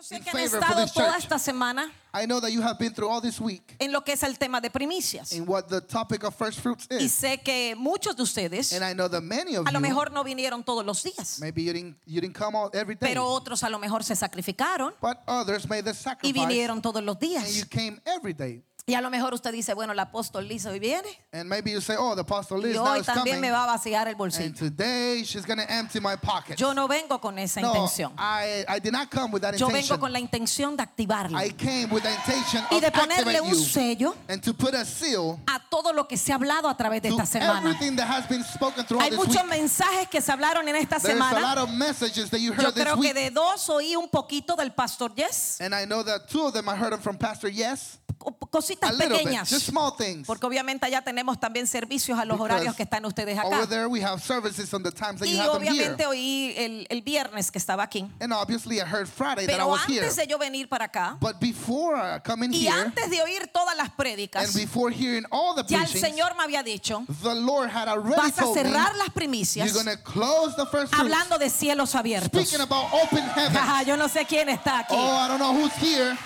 Yo 0.00 0.04
sé 0.04 0.16
in 0.16 0.22
que 0.24 0.30
han 0.30 0.36
favor 0.36 0.48
for 0.50 0.58
estado 0.60 0.82
this 0.82 0.92
toda 0.92 1.06
church. 1.12 1.22
esta 1.24 1.38
semana 1.38 1.92
I 2.12 2.24
know 2.26 2.40
that 2.40 2.50
you 2.50 2.62
have 2.62 2.78
been 2.78 2.92
through 2.94 3.08
all 3.10 3.20
this 3.20 3.38
week 3.40 3.76
en 3.78 3.92
lo 3.92 4.02
que 4.02 4.14
es 4.14 4.22
el 4.22 4.36
tema 4.38 4.60
de 4.60 4.70
primicias. 4.70 5.32
in 5.32 5.44
what 5.46 5.68
the 5.68 5.80
topic 5.80 6.24
of 6.24 6.34
first 6.34 6.58
fruits 6.60 6.86
Y 6.90 7.04
is. 7.04 7.12
sé 7.12 7.38
que 7.42 7.74
muchos 7.76 8.16
de 8.16 8.22
ustedes 8.22 8.72
And 8.72 8.82
I 8.84 8.94
know 8.94 9.08
that 9.08 9.20
many 9.22 9.56
of 9.56 9.66
a 9.66 9.70
lo 9.72 9.78
you, 9.78 9.82
mejor 9.82 10.10
no 10.10 10.24
vinieron 10.24 10.64
todos 10.64 10.84
los 10.84 11.02
días, 11.02 11.38
maybe 11.40 11.62
you 11.62 11.72
didn't, 11.72 11.96
you 12.06 12.20
didn't 12.20 12.34
come 12.36 12.56
out 12.56 12.74
every 12.74 12.94
day, 12.96 13.08
pero 13.10 13.26
otros 13.26 13.62
a 13.62 13.68
lo 13.68 13.78
mejor 13.78 14.02
se 14.02 14.16
sacrificaron 14.16 14.94
but 15.02 15.18
others 15.26 15.68
made 15.68 15.82
the 15.84 15.90
y 15.90 15.94
sacrifice 15.94 16.32
vinieron 16.32 16.80
todos 16.80 17.02
los 17.04 17.16
and 17.16 17.22
you 17.22 17.64
días. 17.64 17.68
came 17.68 18.00
every 18.06 18.32
day. 18.32 18.62
Y 18.86 18.94
a 18.94 19.00
lo 19.00 19.10
mejor 19.10 19.34
usted 19.34 19.52
dice, 19.52 19.74
bueno, 19.74 19.92
el 19.92 19.98
apóstol 19.98 20.48
hoy 20.66 20.78
viene 20.78 21.08
And 21.32 21.48
maybe 21.48 21.70
you 21.70 21.80
say, 21.80 21.96
oh, 21.98 22.14
the 22.14 22.22
apostle 22.22 22.58
y 22.58 22.68
Liz 22.68 22.76
now 22.76 22.84
hoy 22.86 23.00
is 23.00 23.06
también 23.06 23.36
coming. 23.36 23.40
me 23.40 23.50
va 23.50 23.64
a 23.64 23.66
vaciar 23.66 24.06
el 24.08 24.12
And 24.14 24.18
bolsillo. 24.18 24.54
today 24.56 25.22
she's 25.24 25.44
going 25.46 25.58
to 25.58 25.70
empty 25.70 26.00
my 26.00 26.16
pockets. 26.16 26.58
Yo 26.60 26.72
no 26.72 26.88
vengo 26.88 27.20
con 27.20 27.38
esa 27.38 27.60
no, 27.60 27.68
intención. 27.74 28.12
I, 28.18 28.64
I 28.68 28.78
did 28.80 28.92
not 28.92 29.10
come 29.10 29.30
with 29.32 29.42
that 29.42 29.54
Yo 29.56 29.68
vengo 29.68 29.98
con 29.98 30.12
la 30.12 30.18
intención 30.18 30.76
de 30.76 30.82
activarlo 30.82 31.38
I 31.38 31.50
came 31.50 31.86
with 31.90 32.02
the 32.02 32.10
intention 32.10 32.64
y 32.70 32.76
of 32.76 32.80
de 32.82 32.90
ponerle 32.90 33.36
activate 33.36 33.40
un 33.42 33.50
you 33.50 33.64
sello 33.64 34.14
and 34.28 34.42
to 34.42 34.52
put 34.54 34.74
a 34.74 34.84
seal 34.84 35.38
a 35.46 35.60
todo 35.70 35.92
lo 35.92 36.08
que 36.08 36.16
se 36.16 36.32
ha 36.32 36.36
hablado 36.36 36.68
a 36.68 36.76
través 36.76 37.02
de 37.02 37.10
to 37.10 37.14
esta 37.20 37.26
semana. 37.26 37.58
everything 37.60 37.94
that 37.96 38.06
has 38.08 38.26
been 38.28 38.42
spoken 38.44 38.84
throughout 38.84 39.04
Hay 39.04 39.10
this 39.10 39.18
muchos 39.18 39.36
week. 39.42 39.50
mensajes 39.50 40.08
que 40.08 40.20
se 40.20 40.32
hablaron 40.32 40.66
en 40.68 40.76
esta 40.76 40.98
There's 40.98 41.14
a 41.14 41.18
lot 41.18 41.34
semana. 41.34 41.62
of 41.62 41.70
messages 41.70 42.30
that 42.30 42.40
you 42.40 42.52
Yo 42.54 42.62
heard 42.62 42.74
this 42.74 42.84
creo 42.84 42.94
que 42.94 43.00
week. 43.00 43.14
de 43.14 43.30
dos 43.30 43.68
oí 43.68 43.94
un 43.94 44.08
poquito 44.08 44.56
del 44.56 44.72
pastor 44.72 45.12
Yes, 45.14 45.60
And 45.60 45.74
I 45.74 45.84
know 45.84 46.02
that 46.02 46.28
two 46.28 46.46
of 46.46 46.52
them 46.54 46.68
I 46.68 46.74
heard 46.76 46.92
them 46.92 47.00
from 47.00 47.16
Pastor 47.18 47.48
Yes. 47.48 47.98
co- 48.18 48.34
A 48.40 48.60
cositas 48.78 48.92
little 48.98 49.08
bit, 49.18 49.26
pequeñas. 49.26 49.48
just 49.50 49.66
small 49.66 49.90
things. 49.96 50.26
Porque 50.26 50.46
obviamente 50.46 50.86
allá 50.86 51.02
tenemos 51.02 51.38
también 51.38 51.66
servicios 51.66 52.18
a 52.18 52.24
los 52.24 52.36
Because 52.38 52.44
horarios 52.54 52.74
que 52.76 52.82
están 52.84 53.04
ustedes 53.04 53.38
acá. 53.38 53.66
there 53.68 53.88
we 53.88 54.00
have 54.02 54.20
services 54.22 54.72
on 54.74 54.82
the 54.82 54.90
times 54.90 55.20
that 55.20 55.26
you 55.28 55.36
Y 55.36 55.38
have 55.38 55.52
them 55.52 55.62
here. 55.62 55.70
obviamente 55.72 56.06
oí 56.06 56.54
el, 56.56 56.86
el 56.90 57.02
viernes 57.02 57.50
que 57.50 57.58
estaba 57.58 57.82
aquí. 57.82 58.08
And 58.20 58.32
obviously 58.32 58.80
I 58.80 58.84
heard 58.84 59.08
Friday 59.08 59.46
that 59.46 59.54
I 59.54 59.56
Pero 59.58 59.76
here. 59.86 60.00
antes 60.02 60.16
de 60.16 60.26
yo 60.26 60.38
venir 60.38 60.68
para 60.68 60.84
acá 60.86 61.16
But 61.20 61.40
before 61.40 62.20
coming 62.24 62.52
y 62.52 62.66
here 62.66 62.72
antes 62.80 63.10
de 63.10 63.20
oír 63.22 63.48
todas 63.52 63.76
las 63.76 63.88
and 63.88 63.96
prédicas, 63.96 64.54
before 64.54 64.90
hearing 64.92 65.24
all 65.30 65.54
the 65.54 65.64
ya 65.68 65.82
el 65.82 65.88
Señor 65.88 66.34
me 66.36 66.44
había 66.44 66.62
dicho, 66.62 67.04
the 67.22 67.34
Lord 67.34 67.70
had 67.70 67.88
already 67.88 68.16
vas 68.16 68.38
a 68.38 68.46
me 68.46 68.54
cerrar 68.54 68.94
las 68.96 69.10
primicias 69.10 69.70
close 70.04 70.54
the 70.56 70.66
first 70.66 70.92
hablando 70.94 71.38
de 71.38 71.48
cielos 71.50 71.94
abiertos. 71.94 72.30
Speaking 72.46 72.60
about 72.60 72.86
open 72.92 73.22
heaven. 73.34 73.56
Ajá, 73.56 73.82
yo 73.82 73.96
no 73.96 74.08
sé 74.08 74.24
quién 74.26 74.48
está 74.48 74.80
aquí. 74.80 74.94
Oh, 74.96 75.16
I 75.16 75.28
don't 75.28 75.38
know 75.38 75.52
who's 75.54 75.72
here. 75.76 76.16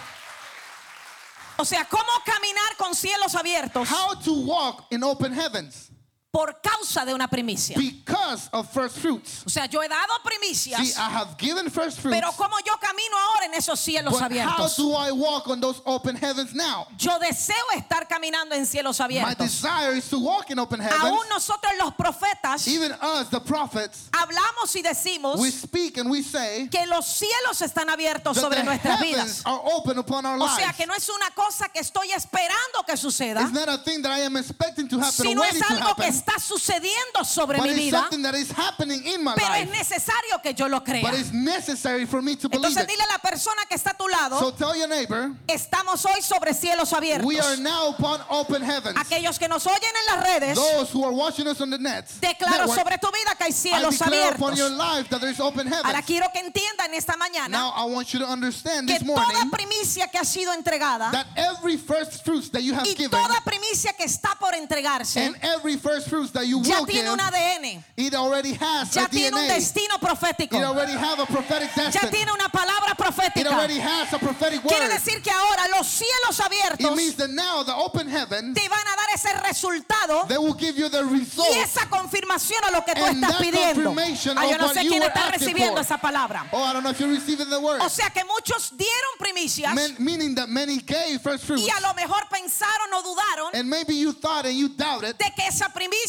O 1.57 1.65
sea, 1.65 1.85
¿cómo 1.85 2.11
caminar 2.25 2.77
con 2.77 2.95
cielos 2.95 3.35
abiertos 3.35 3.89
How 3.91 4.19
to 4.21 4.33
walk 4.33 4.87
in 4.91 5.03
open 5.03 5.33
heavens 5.33 5.91
por 6.35 6.61
causa 6.61 7.05
de 7.05 7.15
una 7.15 7.29
primicia? 7.29 7.77
because 7.79 8.49
of 8.53 8.69
first 8.73 8.99
fruits. 8.99 9.45
O 9.47 9.49
sea, 9.49 9.67
yo 9.67 9.81
he 9.81 9.89
dado 9.89 10.13
See, 10.15 10.29
primicias, 10.29 10.99
I 10.99 11.09
have 11.09 11.37
given 11.39 11.71
first 11.71 12.01
fruits, 12.01 12.19
pero 12.19 12.33
¿cómo 12.33 12.57
yo 12.67 12.77
camino 12.81 13.17
ahora 13.17 13.47
en 13.47 13.55
esos 13.55 13.79
cielos 13.79 14.13
but 14.13 14.21
how 14.21 14.27
abiertos? 14.27 14.77
do 14.77 14.93
I 14.97 15.13
walk 15.13 15.47
on 15.49 15.61
those 15.61 15.81
open 15.87 16.17
heavens 16.17 16.53
now? 16.53 16.89
Yo 16.99 17.17
deseo 17.21 17.55
estar 17.77 18.09
caminando 18.09 18.57
en 18.57 18.67
cielos 18.67 18.99
My 18.99 19.05
abiertos. 19.05 19.39
desire 19.39 19.97
is 19.97 20.09
to 20.11 20.19
walk 20.19 20.51
in 20.51 20.59
open 20.59 20.81
heavens. 20.81 21.05
Aún 21.05 21.29
nosotros 21.29 21.73
los 21.79 21.95
profetas 21.95 22.67
Even 22.67 22.93
us, 23.01 23.29
the 23.31 23.41
prophets, 23.41 24.09
hablamos 24.11 24.75
y 24.75 24.83
decimos 24.83 25.39
we 25.39 25.53
speak 25.53 25.99
and 25.99 26.11
we 26.11 26.21
say 26.23 26.69
que 26.69 26.85
los 26.87 27.07
cielos 27.07 27.63
están 27.63 27.89
abiertos 27.89 28.37
sobre 28.37 28.57
the 28.59 28.65
nuestras 28.65 29.01
vidas. 29.01 29.43
are 29.47 29.61
open 29.73 29.99
upon 29.99 30.27
our 30.27 30.37
O 30.43 30.49
sea 30.49 30.73
que 30.73 30.85
no 30.85 30.95
es 30.95 31.09
una 31.09 31.31
cosa 31.31 31.69
que 31.69 31.79
estoy 31.81 32.11
esperando 32.11 32.83
que 32.85 32.97
suceda, 32.97 33.43
It's 33.43 33.53
not 33.53 33.69
a 33.69 33.79
thing 33.79 34.03
that 34.03 34.11
I 34.11 34.23
am 34.23 34.37
expecting 34.37 34.89
to 34.89 34.97
happen 34.99 35.13
sino 35.13 35.45
es 35.45 35.63
algo 35.63 35.95
que 35.95 36.24
está 36.25 36.39
sucediendo 36.41 37.25
sobre 37.25 37.59
but 37.59 37.67
mi 37.67 37.73
it's 37.73 37.81
vida, 37.85 38.01
something 38.01 38.23
that 38.23 38.35
is 38.35 38.51
happening 38.51 39.03
in 39.07 39.23
my 39.23 39.35
pero 39.35 39.53
es 39.55 39.67
life. 39.69 39.79
necesario 39.79 40.41
que 40.43 40.55
yo 40.55 40.67
lo 40.69 40.81
crea. 40.83 41.03
But 41.03 41.15
it's 41.15 41.33
necessary 41.33 42.07
for 42.07 42.23
me 42.23 42.37
to 42.37 42.49
believe 42.49 42.65
Entonces 42.67 42.83
it. 42.85 42.89
dile 42.89 43.03
a 43.05 43.13
la 43.13 43.19
persona 43.19 43.63
que 43.69 43.75
está 43.77 43.91
a 43.91 43.97
tu 43.97 44.09
lado, 44.09 44.39
So 44.39 44.51
tell 44.53 44.75
your 44.77 44.89
neighbor, 44.89 45.33
estamos 45.47 46.05
hoy 46.05 46.23
sobre 46.23 46.55
cielos 46.55 46.93
abiertos. 46.93 47.27
we 47.27 47.39
are 47.39 47.57
now 47.59 47.89
upon 47.91 48.21
open 48.31 48.63
heavens. 48.63 48.97
Aquellos 48.99 49.39
que 49.39 49.49
nos 49.49 49.67
oyen 49.67 49.81
en 49.83 50.17
las 50.17 50.25
redes, 50.25 50.55
Those 50.57 50.91
who 50.93 51.05
are 51.05 51.13
watching 51.13 51.47
us 51.47 51.61
on 51.61 51.71
the 51.71 51.79
net, 51.79 52.07
declaro 52.21 52.67
network, 52.67 52.79
sobre 52.79 52.99
tu 52.99 53.09
vida 53.11 53.35
que 53.37 53.45
hay 53.45 53.51
I 53.51 53.53
cielos 53.53 53.99
declare 53.99 54.35
upon 54.35 54.53
abiertos. 54.53 54.59
your 54.59 54.71
life 54.71 55.09
that 55.11 55.21
there 55.21 55.31
is 55.31 55.41
open 55.41 55.67
Ahora 55.73 55.89
heavens. 55.89 56.07
quiero 56.07 56.27
que 56.33 56.41
entiendan 56.41 56.93
esta 56.95 57.17
mañana 57.17 57.49
Now 57.51 57.73
I 57.77 57.85
want 57.85 58.13
you 58.13 58.21
to 58.21 58.27
understand 58.27 58.89
que 58.89 58.99
this 58.99 59.07
toda 59.07 59.21
morning 59.23 59.51
primicia 59.51 60.09
que 60.11 60.19
ha 60.19 60.25
sido 60.25 60.53
entregada 60.53 61.11
that 61.13 61.27
every 61.37 61.77
first 61.77 62.25
fruits 62.25 62.49
that 62.51 62.63
you 62.63 62.73
have 62.75 62.87
y 62.87 62.95
given 62.95 63.11
toda 63.11 63.41
primicia 63.45 63.93
que 63.97 64.05
está 64.05 64.35
por 64.39 64.55
entregarse 64.55 65.17
and 65.21 65.37
every 65.43 65.77
first 65.77 66.09
that 66.33 66.47
you 66.47 66.63
ya 66.63 66.79
will 66.79 66.87
tiene 66.87 67.03
give, 67.03 67.13
un 67.13 67.21
ADN, 67.21 67.85
it 67.97 68.15
already 68.15 68.53
has 68.55 68.95
ya 68.95 69.05
a 69.05 69.09
tiene 69.09 69.37
un 69.37 69.49
destino 69.49 69.99
profético, 69.99 70.57
It 70.57 70.65
already 70.65 70.93
have 70.93 71.19
a 71.21 71.27
prophetic 71.27 71.71
ya 71.75 71.85
destiny. 71.91 72.11
tiene 72.13 72.33
una 72.33 72.49
palabra 72.49 72.93
It 72.93 72.97
profética. 72.99 73.51
already 73.51 73.79
has 73.81 74.13
a 74.13 74.19
prophetic 74.19 74.63
Quiere 74.63 74.87
word. 74.87 74.93
decir 74.93 75.21
que 75.23 75.31
ahora 75.31 75.67
los 75.77 75.87
cielos 75.89 76.39
It 76.39 76.45
abiertos 76.45 76.97
means 76.97 77.17
that 77.17 77.31
now 77.31 77.63
the 77.65 77.75
open 77.75 78.09
heaven, 78.09 78.55
te 78.55 78.69
van 78.69 78.79
a 78.87 78.97
dar 78.97 79.09
ese 79.15 79.29
resultado 79.43 80.27
they 80.29 80.39
will 80.39 80.55
give 80.55 80.77
you 80.79 80.89
the 80.89 81.05
result. 81.05 81.49
y 81.53 81.59
esa 81.59 81.89
confirmation 81.89 82.59
a 82.65 82.71
lo 82.71 82.85
que 82.85 82.95
tú 82.95 83.05
And 83.05 83.17
estás 83.23 83.31
that 83.33 83.41
pidiendo. 83.41 83.85
confirmation 83.85 84.39
Ah, 84.39 84.45
yo 84.47 84.53
of 84.55 84.59
no 84.61 84.67
what 84.67 84.77
sé 84.77 84.85
you 84.85 84.91
quién 84.91 85.03
está 85.03 85.21
asking 85.29 85.41
recibiendo 85.41 85.73
for. 85.77 85.81
esa 85.83 85.99
palabra. 85.99 86.47
Oh, 86.53 86.63
I 86.63 86.73
don't 86.73 86.83
know 86.85 86.91
if 86.91 87.01
you're 87.01 87.13
receiving 87.13 87.51
the 87.51 87.59
word. 87.61 87.81
O 87.83 87.89
sea 87.89 88.11
que 88.11 88.23
muchos 88.25 88.71
dieron 88.77 89.19
primicias 89.19 89.75
Men- 89.75 89.97
meaning 89.99 90.35
that 90.37 90.49
many 90.49 90.79
gave 90.79 91.19
first 91.23 91.45
fruits. 91.45 91.63
y 91.67 91.71
a 91.71 91.81
lo 91.81 91.93
mejor 91.95 92.29
pensaron 92.31 92.93
o 92.95 93.03
dudaron 93.03 93.51
And 93.55 93.69
maybe 93.69 93.95
you 93.95 94.13
thought 94.13 94.47
and 94.47 94.55
you 94.57 94.69
doubted 94.69 95.17
de 95.17 95.33
que 95.35 95.47
esa 95.47 95.69
primicia 95.71 96.04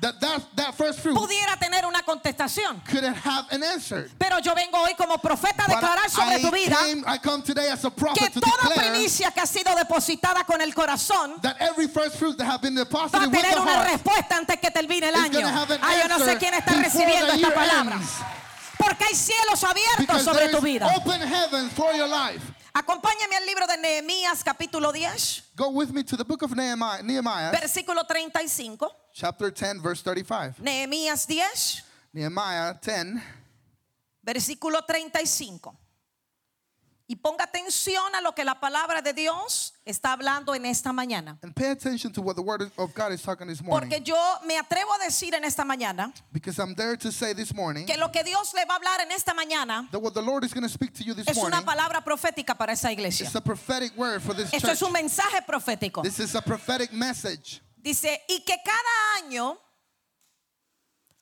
that 0.00 0.20
that, 0.20 0.42
that 0.54 0.74
first 0.74 1.00
fruit 1.00 1.16
pudiera 1.16 1.56
tener 1.58 1.84
una 1.86 2.02
contestación. 2.02 2.80
have 3.24 3.46
an 3.50 3.62
answer. 3.62 4.10
Pero 4.18 4.38
yo 4.40 4.54
vengo 4.54 4.78
hoy 4.78 4.94
como 4.94 5.18
profeta 5.18 5.64
a 5.64 5.74
declarar 5.74 6.10
sobre 6.10 6.38
I 6.38 6.42
tu 6.42 6.50
vida 6.50 6.76
came, 6.76 7.04
I 7.06 7.18
come 7.18 7.42
today 7.42 7.68
as 7.70 7.84
a 7.84 7.90
que 7.90 8.30
to 8.30 8.40
toda 8.40 8.74
primicia 8.74 9.30
que 9.30 9.40
ha 9.40 9.46
sido 9.46 9.74
depositada 9.74 10.44
con 10.44 10.60
el 10.60 10.74
corazón 10.74 11.40
that 11.42 11.56
every 11.60 11.88
first 11.88 12.16
fruit 12.16 12.36
that 12.36 12.46
have 12.46 12.60
been 12.60 12.76
va 12.76 13.04
a 13.04 13.30
tener 13.30 13.58
una 13.58 13.84
respuesta 13.84 14.36
antes 14.36 14.58
que 14.60 14.70
termine 14.70 15.08
el 15.08 15.14
año. 15.14 15.40
Ah, 15.82 15.94
yo 16.02 16.08
no 16.08 16.24
sé 16.24 16.36
quién 16.38 16.54
está 16.54 16.74
recibiendo 16.74 17.32
esta 17.32 17.54
palabra. 17.54 17.96
ends. 17.96 18.10
Porque 18.78 19.04
hay 19.04 19.14
cielos 19.14 19.64
abiertos 19.64 19.98
Because 19.98 20.24
sobre 20.24 20.48
tu 20.48 20.60
vida. 20.60 20.86
open 20.96 21.20
heavens 21.20 21.72
for 21.72 21.92
your 21.94 22.08
life. 22.08 22.42
Acompáñame 22.72 23.36
al 23.36 23.46
libro 23.46 23.66
de 23.66 23.76
Nehemías 23.78 24.44
capítulo 24.44 24.92
10, 24.92 25.52
Go 25.56 25.68
with 25.70 25.88
me 25.90 26.04
to 26.04 26.16
the 26.16 26.24
book 26.24 26.42
of 26.42 26.54
Nehemiah, 26.54 27.02
Nehemiah 27.02 27.50
versículo 27.50 28.06
35. 28.06 28.86
chapter 29.12 29.50
10, 29.50 29.80
verse 29.80 30.02
35. 30.02 30.60
Nehemías 30.60 31.26
10, 31.26 31.84
Nehemiah 32.12 32.74
10, 32.80 33.20
versículo 34.22 34.84
35. 34.86 35.74
Y 37.10 37.16
ponga 37.16 37.44
atención 37.44 38.14
a 38.14 38.20
lo 38.20 38.34
que 38.34 38.44
la 38.44 38.60
palabra 38.60 39.00
de 39.00 39.14
Dios 39.14 39.72
está 39.86 40.12
hablando 40.12 40.54
en 40.54 40.66
esta 40.66 40.92
mañana. 40.92 41.38
and 41.42 41.54
pay 41.54 41.70
attention 41.70 42.12
to 42.12 42.20
what 42.20 42.36
the 42.36 42.42
word 42.42 42.60
of 42.76 42.94
God 42.94 43.12
is 43.12 43.22
talking 43.22 43.46
this 43.48 43.62
morning. 43.62 43.88
Porque 43.88 44.04
yo 44.04 44.14
me 44.44 44.58
atrevo 44.58 44.92
a 44.92 44.98
decir 45.02 45.32
en 45.34 45.42
esta 45.44 45.64
mañana 45.64 46.12
Because 46.30 46.58
I'm 46.58 46.74
there 46.74 46.98
to 46.98 47.10
say 47.10 47.32
this 47.32 47.54
morning 47.54 47.86
que 47.86 47.96
lo 47.96 48.10
que 48.12 48.22
Dios 48.22 48.52
le 48.52 48.66
va 48.66 48.74
a 48.74 48.76
hablar 48.76 49.00
en 49.00 49.10
esta 49.12 49.32
mañana 49.32 49.88
that 49.90 50.00
what 50.00 50.12
the 50.12 50.20
Lord 50.20 50.44
is 50.44 50.52
going 50.52 50.64
to 50.64 50.68
speak 50.68 50.92
to 50.94 51.02
you 51.02 51.14
this 51.14 51.26
es 51.26 51.36
morning 51.36 51.56
una 51.56 51.64
palabra 51.64 52.04
profética 52.04 52.54
para 52.54 52.72
esa 52.72 52.92
iglesia. 52.92 53.26
is 53.26 53.34
a 53.34 53.40
prophetic 53.40 53.96
word 53.96 54.20
for 54.20 54.34
this 54.34 54.52
Esto 54.52 54.68
church. 54.68 54.72
es 54.74 54.82
un 54.82 54.92
mensaje 54.92 55.40
profético. 55.46 56.02
This 56.02 56.20
is 56.20 56.34
a 56.34 56.42
prophetic 56.42 56.92
message. 56.92 57.62
Dice, 57.82 58.20
y 58.28 58.40
que 58.44 58.56
cada 58.62 59.24
año 59.24 59.56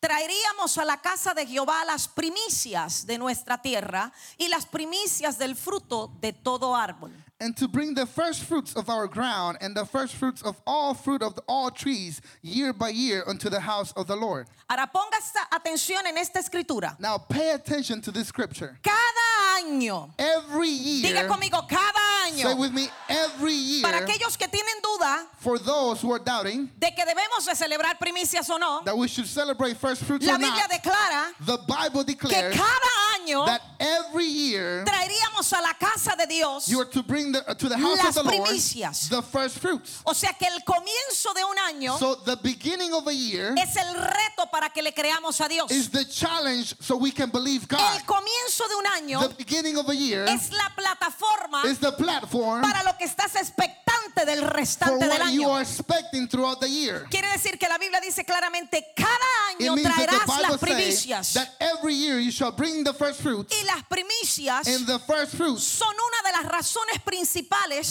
traeríamos 0.01 0.79
a 0.79 0.85
la 0.85 1.01
casa 1.01 1.35
de 1.35 1.47
Jehová 1.47 1.85
las 1.85 2.09
primicias 2.09 3.07
de 3.07 3.19
nuestra 3.19 3.61
tierra 3.61 4.13
y 4.39 4.49
las 4.49 4.67
primicias 4.67 5.39
del 5.39 5.57
fruto 5.57 6.13
de 6.21 6.33
todo 6.33 6.77
árbol. 6.77 7.13
And 7.39 7.55
to 7.59 7.69
bring 7.69 7.93
the 7.93 8.07
first 8.07 8.45
fruits 8.45 8.75
of 8.75 8.89
our 8.89 9.07
ground 9.07 9.59
and 9.61 9.77
the 9.77 9.85
first 9.85 10.15
fruits 10.15 10.41
of 10.41 10.59
all 10.67 10.95
fruit 10.95 11.23
of 11.23 11.39
all 11.47 11.71
trees 11.71 12.23
year 12.41 12.73
by 12.73 12.89
year 12.89 13.25
unto 13.27 13.51
the 13.51 13.61
house 13.61 13.93
of 13.93 14.07
the 14.07 14.17
Lord. 14.17 14.47
Ahora 14.71 14.91
ponga 14.93 15.19
atención 15.53 16.07
en 16.07 16.17
esta 16.17 16.39
escritura. 16.39 16.99
Now 16.99 17.19
pay 17.19 17.51
attention 17.53 18.01
to 18.03 18.11
this 18.11 18.29
scripture. 18.29 18.79
Cada 18.83 19.61
año, 19.63 20.11
Every 20.19 20.71
year, 20.71 21.13
diga 21.13 21.29
conmigo, 21.29 21.69
cada 21.69 22.07
say 22.35 22.55
with 22.55 22.73
me, 22.73 22.89
every 23.09 23.53
year, 23.53 23.83
para 23.83 23.99
aquellos 23.99 24.37
que 24.37 24.47
tienen 24.49 24.81
duda 24.83 25.27
for 25.39 25.59
those 25.59 26.01
who 26.01 26.13
are 26.13 26.19
doubting 26.19 26.71
de 26.79 26.91
que 26.91 27.05
debemos 27.05 27.45
de 27.45 27.55
celebrar 27.55 27.99
primicias 27.99 28.49
o 28.51 28.57
no, 28.57 28.83
that 28.85 28.97
we 28.97 29.09
should 29.09 29.27
celebrate 29.27 29.77
first 29.77 30.03
fruits 30.05 30.27
la 30.27 30.35
or 30.35 30.39
not, 30.39 30.71
declara 30.71 31.33
the 31.41 31.59
Bible 31.67 32.05
que 32.05 32.15
declares 32.15 32.55
cada 32.55 33.21
año 33.21 33.47
that 33.47 33.61
every 33.79 34.27
year 34.27 34.85
traeríamos 34.85 35.53
a 35.53 35.63
la 35.63 35.73
casa 35.75 36.17
de 36.17 36.27
Dios 36.27 36.69
you 36.69 36.81
are 36.81 36.89
to 36.89 37.03
bring 37.03 37.26
the, 37.33 37.43
to 37.55 37.69
the 37.69 37.77
house 37.77 37.99
Las 37.99 38.17
of 38.17 38.25
the 38.25 38.31
Lord 38.31 38.49
primicias. 38.49 39.09
the 39.09 39.23
first 39.23 39.59
fruits. 39.59 40.01
O 40.05 40.13
sea 40.15 40.33
que 40.39 40.47
el 40.47 40.63
comienzo 40.65 41.33
de 41.35 41.45
un 41.45 41.59
año 41.59 41.99
So 41.99 42.17
the 42.17 42.37
beginning 42.37 42.93
of 42.93 43.07
a 43.07 43.15
year 43.15 43.55
es 43.59 43.77
el 43.77 43.95
reto 43.95 44.51
para 44.51 44.71
que 44.71 44.83
le 44.83 44.93
creamos 44.93 45.41
a 45.41 45.49
Dios. 45.49 45.71
is 45.71 45.91
the 45.91 46.05
challenge 46.05 46.75
so 46.81 46.97
we 46.97 47.11
can 47.11 47.31
believe 47.31 47.67
God. 47.69 47.81
El 47.97 48.03
comienzo 48.05 48.67
de 48.69 48.75
un 48.77 48.87
año 48.87 49.21
The 49.29 49.35
beginning 49.45 49.77
of 49.79 49.89
a 49.89 49.95
year 49.95 50.27
es 50.29 50.51
la 50.53 50.71
plataforma 50.77 51.65
is 51.67 51.79
the 51.79 51.93
platform 51.93 52.63
para 52.63 52.83
lo 52.85 52.97
que 52.99 53.05
estás 53.07 53.35
expectante 53.37 54.25
del 54.25 54.41
for 54.41 54.53
restante 54.55 55.07
del 55.07 55.21
what 55.21 55.33
you 55.33 55.43
año. 55.45 55.53
are 55.55 55.63
expecting 55.63 56.27
throughout 56.29 56.61
the 56.61 56.69
year. 56.69 57.07
Quiere 57.11 57.29
decir 57.33 57.59
que 57.59 57.69
la 57.69 57.79
Biblia 57.79 58.01
dice 58.01 58.25
claramente, 58.25 58.85
cada 58.97 59.11
It 59.59 59.63
año 59.63 59.75
means 59.77 59.89
that 59.89 59.97
the 59.97 60.07
traerás 60.07 60.27
las 60.29 60.37
Bible 60.41 60.59
says 60.59 60.61
primicias. 60.61 61.33
that 61.35 61.49
every 61.61 61.95
year 61.95 62.19
you 62.19 62.31
shall 62.31 62.53
bring 62.53 62.83
the 62.85 62.93
first 62.95 63.21
fruits, 63.21 63.55
Y 63.55 63.65
las 63.67 63.83
primicias 63.89 64.67
and 64.67 64.87
the 64.87 64.99
first 65.01 65.35
fruits, 65.37 65.63
son 65.65 65.89
una 65.95 66.31
de 66.31 66.43
las 66.43 66.53
razones 66.53 66.99
principales 67.05 67.16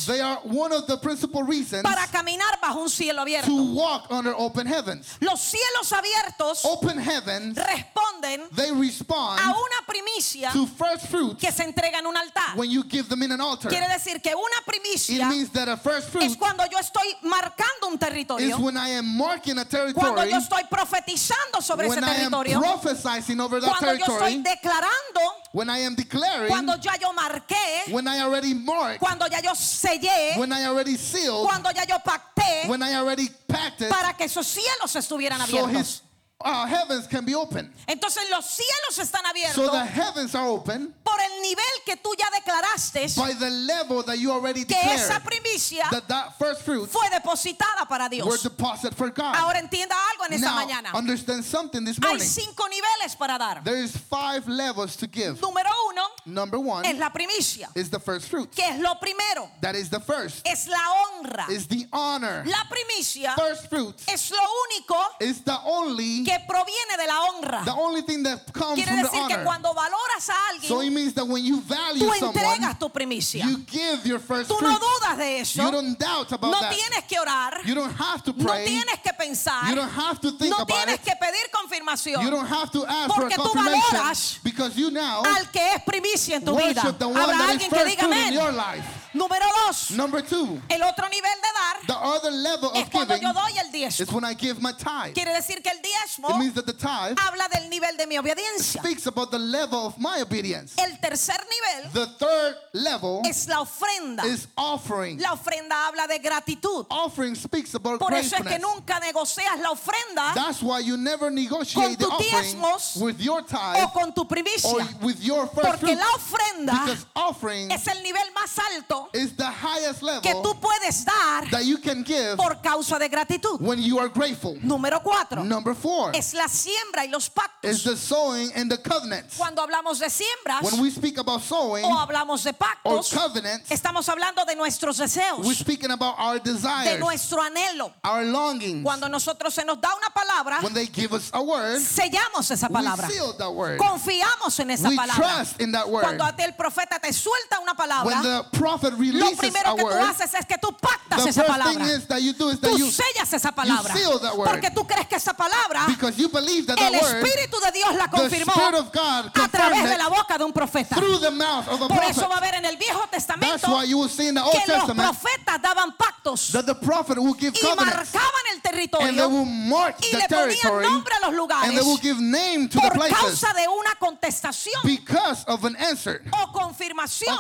they 0.05 0.21
are 0.21 0.39
one 0.43 0.71
of 0.71 0.87
the 0.87 0.97
principal 0.97 1.43
reasons 1.43 1.83
para 1.83 2.07
caminar 2.07 2.59
bajo 2.61 2.81
un 2.81 2.89
cielo 2.89 3.21
abierto. 3.21 3.47
to 3.47 3.73
walk 3.73 4.07
under 4.09 4.33
open 4.35 4.67
heavens. 4.67 5.17
Los 5.21 5.41
cielos 5.41 5.91
abiertos 5.91 6.65
Open 6.65 6.97
heavens, 6.97 7.57
responden 7.57 8.49
they 8.51 8.71
respond 8.71 9.39
a 9.39 9.49
una 9.49 9.85
primicia 9.87 10.51
to 10.51 10.65
first 10.67 11.07
fruits 11.07 11.39
que 11.39 11.51
se 11.51 11.63
entrega 11.63 11.99
en 11.99 12.07
un 12.07 12.15
altar. 12.15 12.55
when 12.55 12.69
you 12.69 12.83
give 12.83 13.07
them 13.09 13.23
in 13.23 13.31
an 13.31 13.41
altar. 13.41 13.69
Quiere 13.69 13.87
decir 13.87 14.21
que 14.21 14.33
una 14.33 14.59
It 14.59 14.65
primicia 14.65 15.29
means 15.29 15.49
that 15.51 15.67
a 15.67 15.77
first 15.77 16.09
fruit 16.09 16.25
es 16.25 16.37
cuando 16.37 16.63
yo 16.71 16.77
estoy 16.77 17.15
marcando 17.23 17.87
un 17.87 17.93
is 17.93 17.99
territorio, 17.99 18.57
when 18.59 18.77
I 18.77 18.89
am 18.89 19.17
marking 19.17 19.57
a 19.59 19.65
cuando 19.65 20.21
territory, 20.21 20.31
yo 20.31 20.37
estoy 20.37 20.63
profetizando 20.69 21.61
sobre 21.61 21.87
ese 21.87 21.95
when 21.95 22.03
I 22.03 22.07
am 22.07 22.31
territorio, 22.31 22.59
prophesying 22.59 23.39
over 23.39 23.59
that 23.59 23.69
cuando 23.69 23.93
yo 23.93 24.05
estoy 24.05 24.19
territory, 24.19 24.43
declarando, 24.43 25.21
when 25.51 25.69
I 25.69 25.79
am 25.79 25.95
declaring, 25.95 26.47
cuando 26.47 26.75
ya 26.77 26.93
yo 26.99 27.11
marqué, 27.13 27.91
when 27.91 28.07
I 28.07 28.21
already 28.21 28.53
marked, 28.53 28.99
cuando 29.17 29.27
ya 29.27 29.41
yo 29.41 29.55
sellé, 29.55 30.37
when 30.37 30.51
I 30.51 30.65
already 30.65 30.97
sealed, 30.97 31.45
cuando 31.45 31.71
ya 31.71 31.85
yo 31.85 31.97
pacté 31.99 32.67
when 32.67 32.81
I 32.83 32.95
already 32.95 33.29
packed 33.47 33.81
it, 33.81 33.89
para 33.89 34.15
que 34.15 34.25
esos 34.25 34.45
cielos 34.45 34.95
estuvieran 34.95 35.39
so 35.39 35.43
abiertos. 35.65 36.03
Uh, 36.43 36.65
heavens 36.67 37.07
can 37.07 37.23
be 37.25 37.33
open. 37.33 37.71
Entonces 37.87 38.23
los 38.29 38.45
cielos 38.45 38.97
están 38.99 39.21
So 39.23 39.29
abiertos 39.29 39.71
the 39.71 39.85
heavens 39.85 40.35
are 40.35 40.47
open 40.47 40.93
por 41.03 41.15
el 41.19 41.41
nivel 41.41 41.65
que 41.85 41.95
tú 41.97 42.09
ya 42.17 42.29
declaraste 42.29 43.07
by 43.15 43.33
the 43.33 43.49
level 43.49 44.03
that 44.03 44.17
you 44.19 44.31
already 44.31 44.65
que 44.65 44.75
esa 44.75 45.19
declared 45.19 45.23
primicia 45.23 45.83
that 45.91 46.07
that 46.07 46.37
first 46.37 46.61
fruit 46.63 46.89
fue 46.89 47.07
depositada 47.09 47.87
para 47.87 48.05
were 48.05 48.09
Dios. 48.09 48.43
deposited 48.43 48.95
for 48.95 49.09
God. 49.11 49.33
Ahora 49.35 49.59
entienda 49.59 49.95
algo 50.11 50.25
en 50.25 50.33
esta 50.33 50.47
Now, 50.49 50.55
mañana. 50.65 50.93
understand 50.93 51.43
something 51.45 51.85
this 51.85 51.97
Hay 52.01 52.09
morning. 52.09 52.25
cinco 52.27 52.67
niveles 52.67 53.15
para 53.17 53.37
dar. 53.37 53.61
There 53.63 53.77
is 53.81 53.95
five 53.95 54.47
levels 54.47 54.97
to 54.97 55.07
give. 55.07 55.39
Número 55.39 55.69
uno 55.89 56.01
Number 56.25 56.59
one 56.59 56.85
es 56.85 56.97
la 56.97 57.11
primicia, 57.11 57.69
is 57.75 57.89
the 57.89 57.99
first 57.99 58.27
fruit. 58.29 58.51
que 58.53 58.63
es 58.65 58.79
lo 58.81 58.95
primero, 58.99 59.49
That 59.61 59.75
is 59.75 59.89
the 59.89 59.99
first. 60.01 60.45
es 60.45 60.67
la 60.67 60.77
honra. 60.77 61.49
Is 61.49 61.67
the 61.67 61.87
honor. 61.93 62.43
La 62.45 62.63
primicia 62.69 63.33
First 63.35 63.69
fruit 63.69 63.95
es 64.07 64.31
lo 64.31 64.37
único 64.67 64.97
is 65.21 65.41
the 65.43 65.57
only 65.65 66.24
que 66.25 66.39
proviene 66.47 66.97
de 66.97 67.07
la 67.07 67.21
honra. 67.21 67.63
the 67.65 67.71
only 67.73 68.01
thing 68.01 68.23
that 68.23 68.39
comes 68.51 68.75
Quiere 68.75 68.87
from 68.91 68.97
the 68.97 69.07
decir 69.09 69.27
que 69.27 69.35
honor. 69.35 69.43
cuando 69.45 69.73
valoras 69.73 70.29
a 70.29 70.67
So 70.67 70.81
it 70.81 70.87
alguien, 70.89 70.93
means 70.93 71.13
that 71.13 71.25
when 71.27 71.43
you 71.45 71.61
value 71.61 72.01
tú 72.05 72.13
someone, 72.19 72.33
entregas 72.35 72.79
tu 72.79 72.89
primicia. 72.89 73.45
you 73.45 73.57
give 73.65 74.05
your 74.05 74.19
first 74.19 74.49
Tú 74.49 74.59
no 74.61 74.77
dudas 74.79 75.17
de 75.17 75.39
eso. 75.41 75.61
You 75.63 75.71
don't 75.71 75.97
doubt 75.97 76.31
about 76.31 76.51
No 76.51 76.59
that. 76.59 76.73
tienes 76.73 77.03
que 77.07 77.19
orar. 77.19 77.61
You 77.65 77.75
don't 77.75 77.93
have 77.95 78.23
to 78.23 78.33
No 78.33 78.43
pray. 78.45 78.65
tienes 78.65 78.99
que 79.01 79.11
pensar. 79.17 79.69
You 79.69 79.75
don't 79.75 79.89
have 79.91 80.19
to 80.21 80.31
think 80.31 80.49
No 80.49 80.63
about 80.63 80.67
tienes 80.67 80.95
it. 80.95 81.03
que 81.03 81.13
pedir 81.15 81.49
confirmación 81.51 82.21
You 82.23 82.29
don't 82.31 82.47
have 82.47 82.71
to 82.71 82.85
ask 82.85 83.13
Porque 83.13 83.35
for 83.35 83.43
tú 83.43 83.49
a 83.49 83.53
confirmation 83.53 83.99
valoras 83.99 84.39
because 84.43 84.75
you 84.75 84.89
now 84.91 85.23
al 85.23 85.49
que 85.51 85.73
es 85.75 85.81
primicia 85.83 86.35
en 86.37 86.43
tu 86.45 86.55
vida. 86.55 86.81
Habrá 86.81 87.49
alguien 87.49 87.69
que 87.69 87.85
diga 87.85 88.03
amén. 88.05 88.33
Número 89.15 89.45
dos, 89.65 89.91
Number 89.91 90.21
two, 90.21 90.61
el 90.69 90.83
otro 90.83 91.07
nivel 91.07 91.31
de 91.41 91.47
dar 91.53 91.87
the 91.87 91.93
other 92.05 92.31
level 92.31 92.71
es 92.75 92.83
of 92.83 92.91
cuando 92.91 93.15
giving 93.15 93.27
yo 93.27 93.33
doy 93.33 93.57
el 93.57 93.67
is 93.67 93.97
diezmo. 93.97 94.13
when 94.13 94.25
I 94.25 94.33
give 94.33 94.61
my 94.61 94.73
tithe. 94.73 95.13
Quiere 95.13 95.31
decir 95.33 95.63
que 95.63 95.71
el 95.71 95.79
diezmo 95.81 96.29
It 96.31 96.37
means 96.39 96.53
that 96.55 96.65
the 96.65 96.73
tithe 96.73 97.17
habla 97.17 97.47
del 97.47 97.69
nivel 97.69 97.95
de 97.97 98.07
mi 98.07 98.17
obediencia. 98.17 98.81
speaks 98.81 99.05
about 99.07 99.31
the 99.31 99.39
level 99.39 99.87
of 99.87 99.97
my 99.97 100.19
obedience. 100.21 100.75
El 100.77 100.97
tercer 100.99 101.39
nivel 101.49 101.91
The 101.93 102.07
third 102.19 102.55
level 102.73 103.21
es 103.25 103.47
la 103.47 103.61
ofrenda. 103.61 104.25
is 104.25 104.47
offering. 104.57 105.17
La 105.19 105.31
ofrenda 105.33 105.87
habla 105.87 106.07
de 106.07 106.19
gratitud. 106.19 106.85
Offering 106.89 107.35
speaks 107.35 107.73
about 107.73 107.99
Por 107.99 108.13
eso 108.15 108.35
es 108.35 108.43
que 108.45 108.59
nunca 108.59 108.99
negocias 108.99 109.57
la 109.61 109.71
ofrenda 109.71 110.33
That's 110.33 110.61
why 110.61 110.79
you 110.79 110.97
never 110.97 111.31
negotiate 111.31 111.97
Con 111.97 112.09
tus 112.17 112.27
diezmos 112.27 112.97
with 112.97 113.19
your 113.21 113.39
o 113.39 113.43
tithe 113.43 113.93
con 113.93 114.13
tu 114.13 114.21
or 114.21 114.27
primicia. 114.27 115.01
with 115.01 115.21
your 115.23 115.47
first 115.47 115.61
Porque 115.61 115.79
fruit. 115.85 115.97
la 115.97 116.09
ofrenda 116.15 117.73
es 117.73 117.87
el 117.87 118.03
nivel 118.03 118.33
más 118.33 118.57
alto 118.59 119.04
is 119.13 119.35
the 119.35 119.45
highest 119.45 119.99
que 120.21 120.33
level 120.33 120.41
tú 120.43 120.59
puedes 120.59 121.05
dar 121.05 121.49
that 121.51 121.63
you 121.65 121.77
can 121.77 122.03
give 122.03 122.37
por 122.37 122.55
causa 122.61 122.97
de 122.99 123.07
gratitud. 123.09 123.59
when 123.61 123.79
you 123.81 123.99
are 123.99 124.09
grateful. 124.09 124.55
Número 124.63 125.01
cuatro 125.03 125.43
Number 125.43 125.73
four 125.75 126.11
es 126.15 126.33
la 126.33 126.47
siembra 126.47 127.05
y 127.05 127.09
los 127.09 127.25
is 127.25 127.29
pactos. 127.29 127.83
the 127.83 127.97
sowing 127.97 128.51
and 128.55 128.69
the 128.71 128.77
covenants. 128.77 129.37
Cuando 129.37 129.61
hablamos 129.61 129.99
de 129.99 130.09
siembras 130.09 130.61
When 130.61 130.81
we 130.81 130.89
speak 130.91 131.17
about 131.17 131.41
sowing 131.41 131.83
o 131.85 131.97
hablamos 131.99 132.43
de 132.43 132.51
or 132.51 132.55
pactos, 132.55 133.13
covenants, 133.13 133.69
estamos 133.71 134.07
hablando 134.09 134.45
de 134.45 134.55
nuestros 134.55 134.97
we're 134.99 135.05
deseos, 135.07 135.55
speaking 135.55 135.91
about 135.91 136.15
our 136.17 136.39
de 136.39 136.53
desires, 136.53 136.99
nuestro 136.99 137.41
anhelo. 137.41 137.91
our 138.03 138.23
longings. 138.25 138.83
Cuando 138.83 139.07
nosotros 139.09 139.53
se 139.53 139.63
nos 139.65 139.79
da 139.79 139.89
una 139.95 140.09
palabra, 140.13 140.61
When 140.63 140.73
they 140.73 140.87
give 140.87 141.13
us 141.13 141.29
a 141.33 141.41
word, 141.41 141.79
sellamos 141.81 142.49
esa 142.51 142.67
we 142.67 142.73
palabra. 142.73 143.07
seal 143.09 143.33
that 143.37 143.51
word. 143.53 143.79
Confiamos 143.79 144.59
en 144.59 144.71
esa 144.71 144.89
We 144.89 144.95
palabra. 144.95 145.15
trust 145.15 145.61
in 145.61 145.71
that 145.71 145.87
word. 145.89 146.03
Cuando 146.03 146.25
el 146.43 146.53
profeta 146.53 146.99
te 146.99 147.11
suelta 147.13 147.59
una 147.61 147.73
When 147.73 147.89
palabra, 147.89 148.21
the 148.21 148.57
prophet 148.57 148.93
lo 148.97 149.31
primero 149.37 149.75
que 149.75 149.81
tú 149.83 149.89
haces 149.89 150.33
es 150.33 150.45
que 150.45 150.57
tú 150.57 150.75
pactas 150.77 151.23
the 151.23 151.29
esa 151.29 151.43
palabra. 151.45 151.85
is 151.87 152.07
that 152.07 152.19
you 152.21 152.33
do 152.33 152.49
is 152.49 152.59
that 152.59 152.69
Tú 152.71 152.77
you, 152.77 152.91
sellas 152.91 153.31
esa 153.33 153.51
palabra. 153.51 153.93
seal 153.93 154.19
that 154.19 154.35
word. 154.37 154.47
Porque 154.49 154.71
tú 154.71 154.85
crees 154.87 155.07
que 155.07 155.15
esa 155.15 155.33
palabra, 155.33 155.85
because 155.87 156.17
you 156.17 156.29
believe 156.29 156.65
that 156.67 156.77
that 156.77 156.93
el 156.93 156.99
Espíritu 156.99 157.59
de 157.59 157.71
Dios 157.71 157.95
la 157.95 158.05
the 158.07 158.17
confirmó 158.17 158.53
Spirit 158.53 158.75
of 158.79 158.91
God 158.91 159.31
a 159.33 159.47
través 159.49 159.89
de 159.89 159.97
la 159.97 160.09
boca 160.09 160.37
de 160.37 160.43
un 160.43 160.53
profeta. 160.53 160.95
through 160.95 161.19
the 161.19 161.31
mouth 161.31 161.67
of 161.67 161.81
a 161.81 161.87
Por 161.87 162.03
eso 162.03 162.21
prophet. 162.21 162.29
va 162.29 162.37
a 162.37 162.41
ver 162.41 162.55
en 162.55 162.65
el 162.65 162.77
Viejo 162.77 162.99
That's 163.11 163.25
Testamento 163.25 163.67
why 163.71 163.83
you 163.85 163.97
will 163.97 164.09
see 164.09 164.27
in 164.27 164.35
the 164.35 164.41
Old 164.43 164.53
que 164.53 164.63
los 164.67 164.77
Testament 164.85 165.09
profetas 165.09 165.61
daban 165.61 165.95
pactos 165.97 166.51
that 166.51 166.65
the 166.65 166.75
prophet 166.75 167.17
will 167.17 167.33
give 167.35 167.53
y 167.55 167.75
marcaban 167.75 168.45
el 168.51 168.55
and 168.55 168.63
they 168.63 168.71
territorio 168.71 169.29
will 169.29 169.45
mark 169.45 169.95
y 169.99 170.11
the 170.11 170.17
le 170.17 170.27
ponían 170.27 170.49
territory 170.49 170.85
nombre 170.85 171.13
a 171.15 171.19
los 171.19 171.27
and 171.29 171.37
lugares 171.37 171.69
they 171.75 171.81
will 171.81 171.97
give 172.01 172.19
name 172.19 172.67
to 172.67 172.79
the 172.79 172.89
por 172.91 173.07
causa 173.09 173.53
de 173.53 173.67
una 173.67 173.95
contestación 173.99 174.81
because 174.83 175.43
of 175.47 175.63
an 175.65 175.75
answer 175.77 176.21
o 176.31 176.51
confirmación 176.51 177.37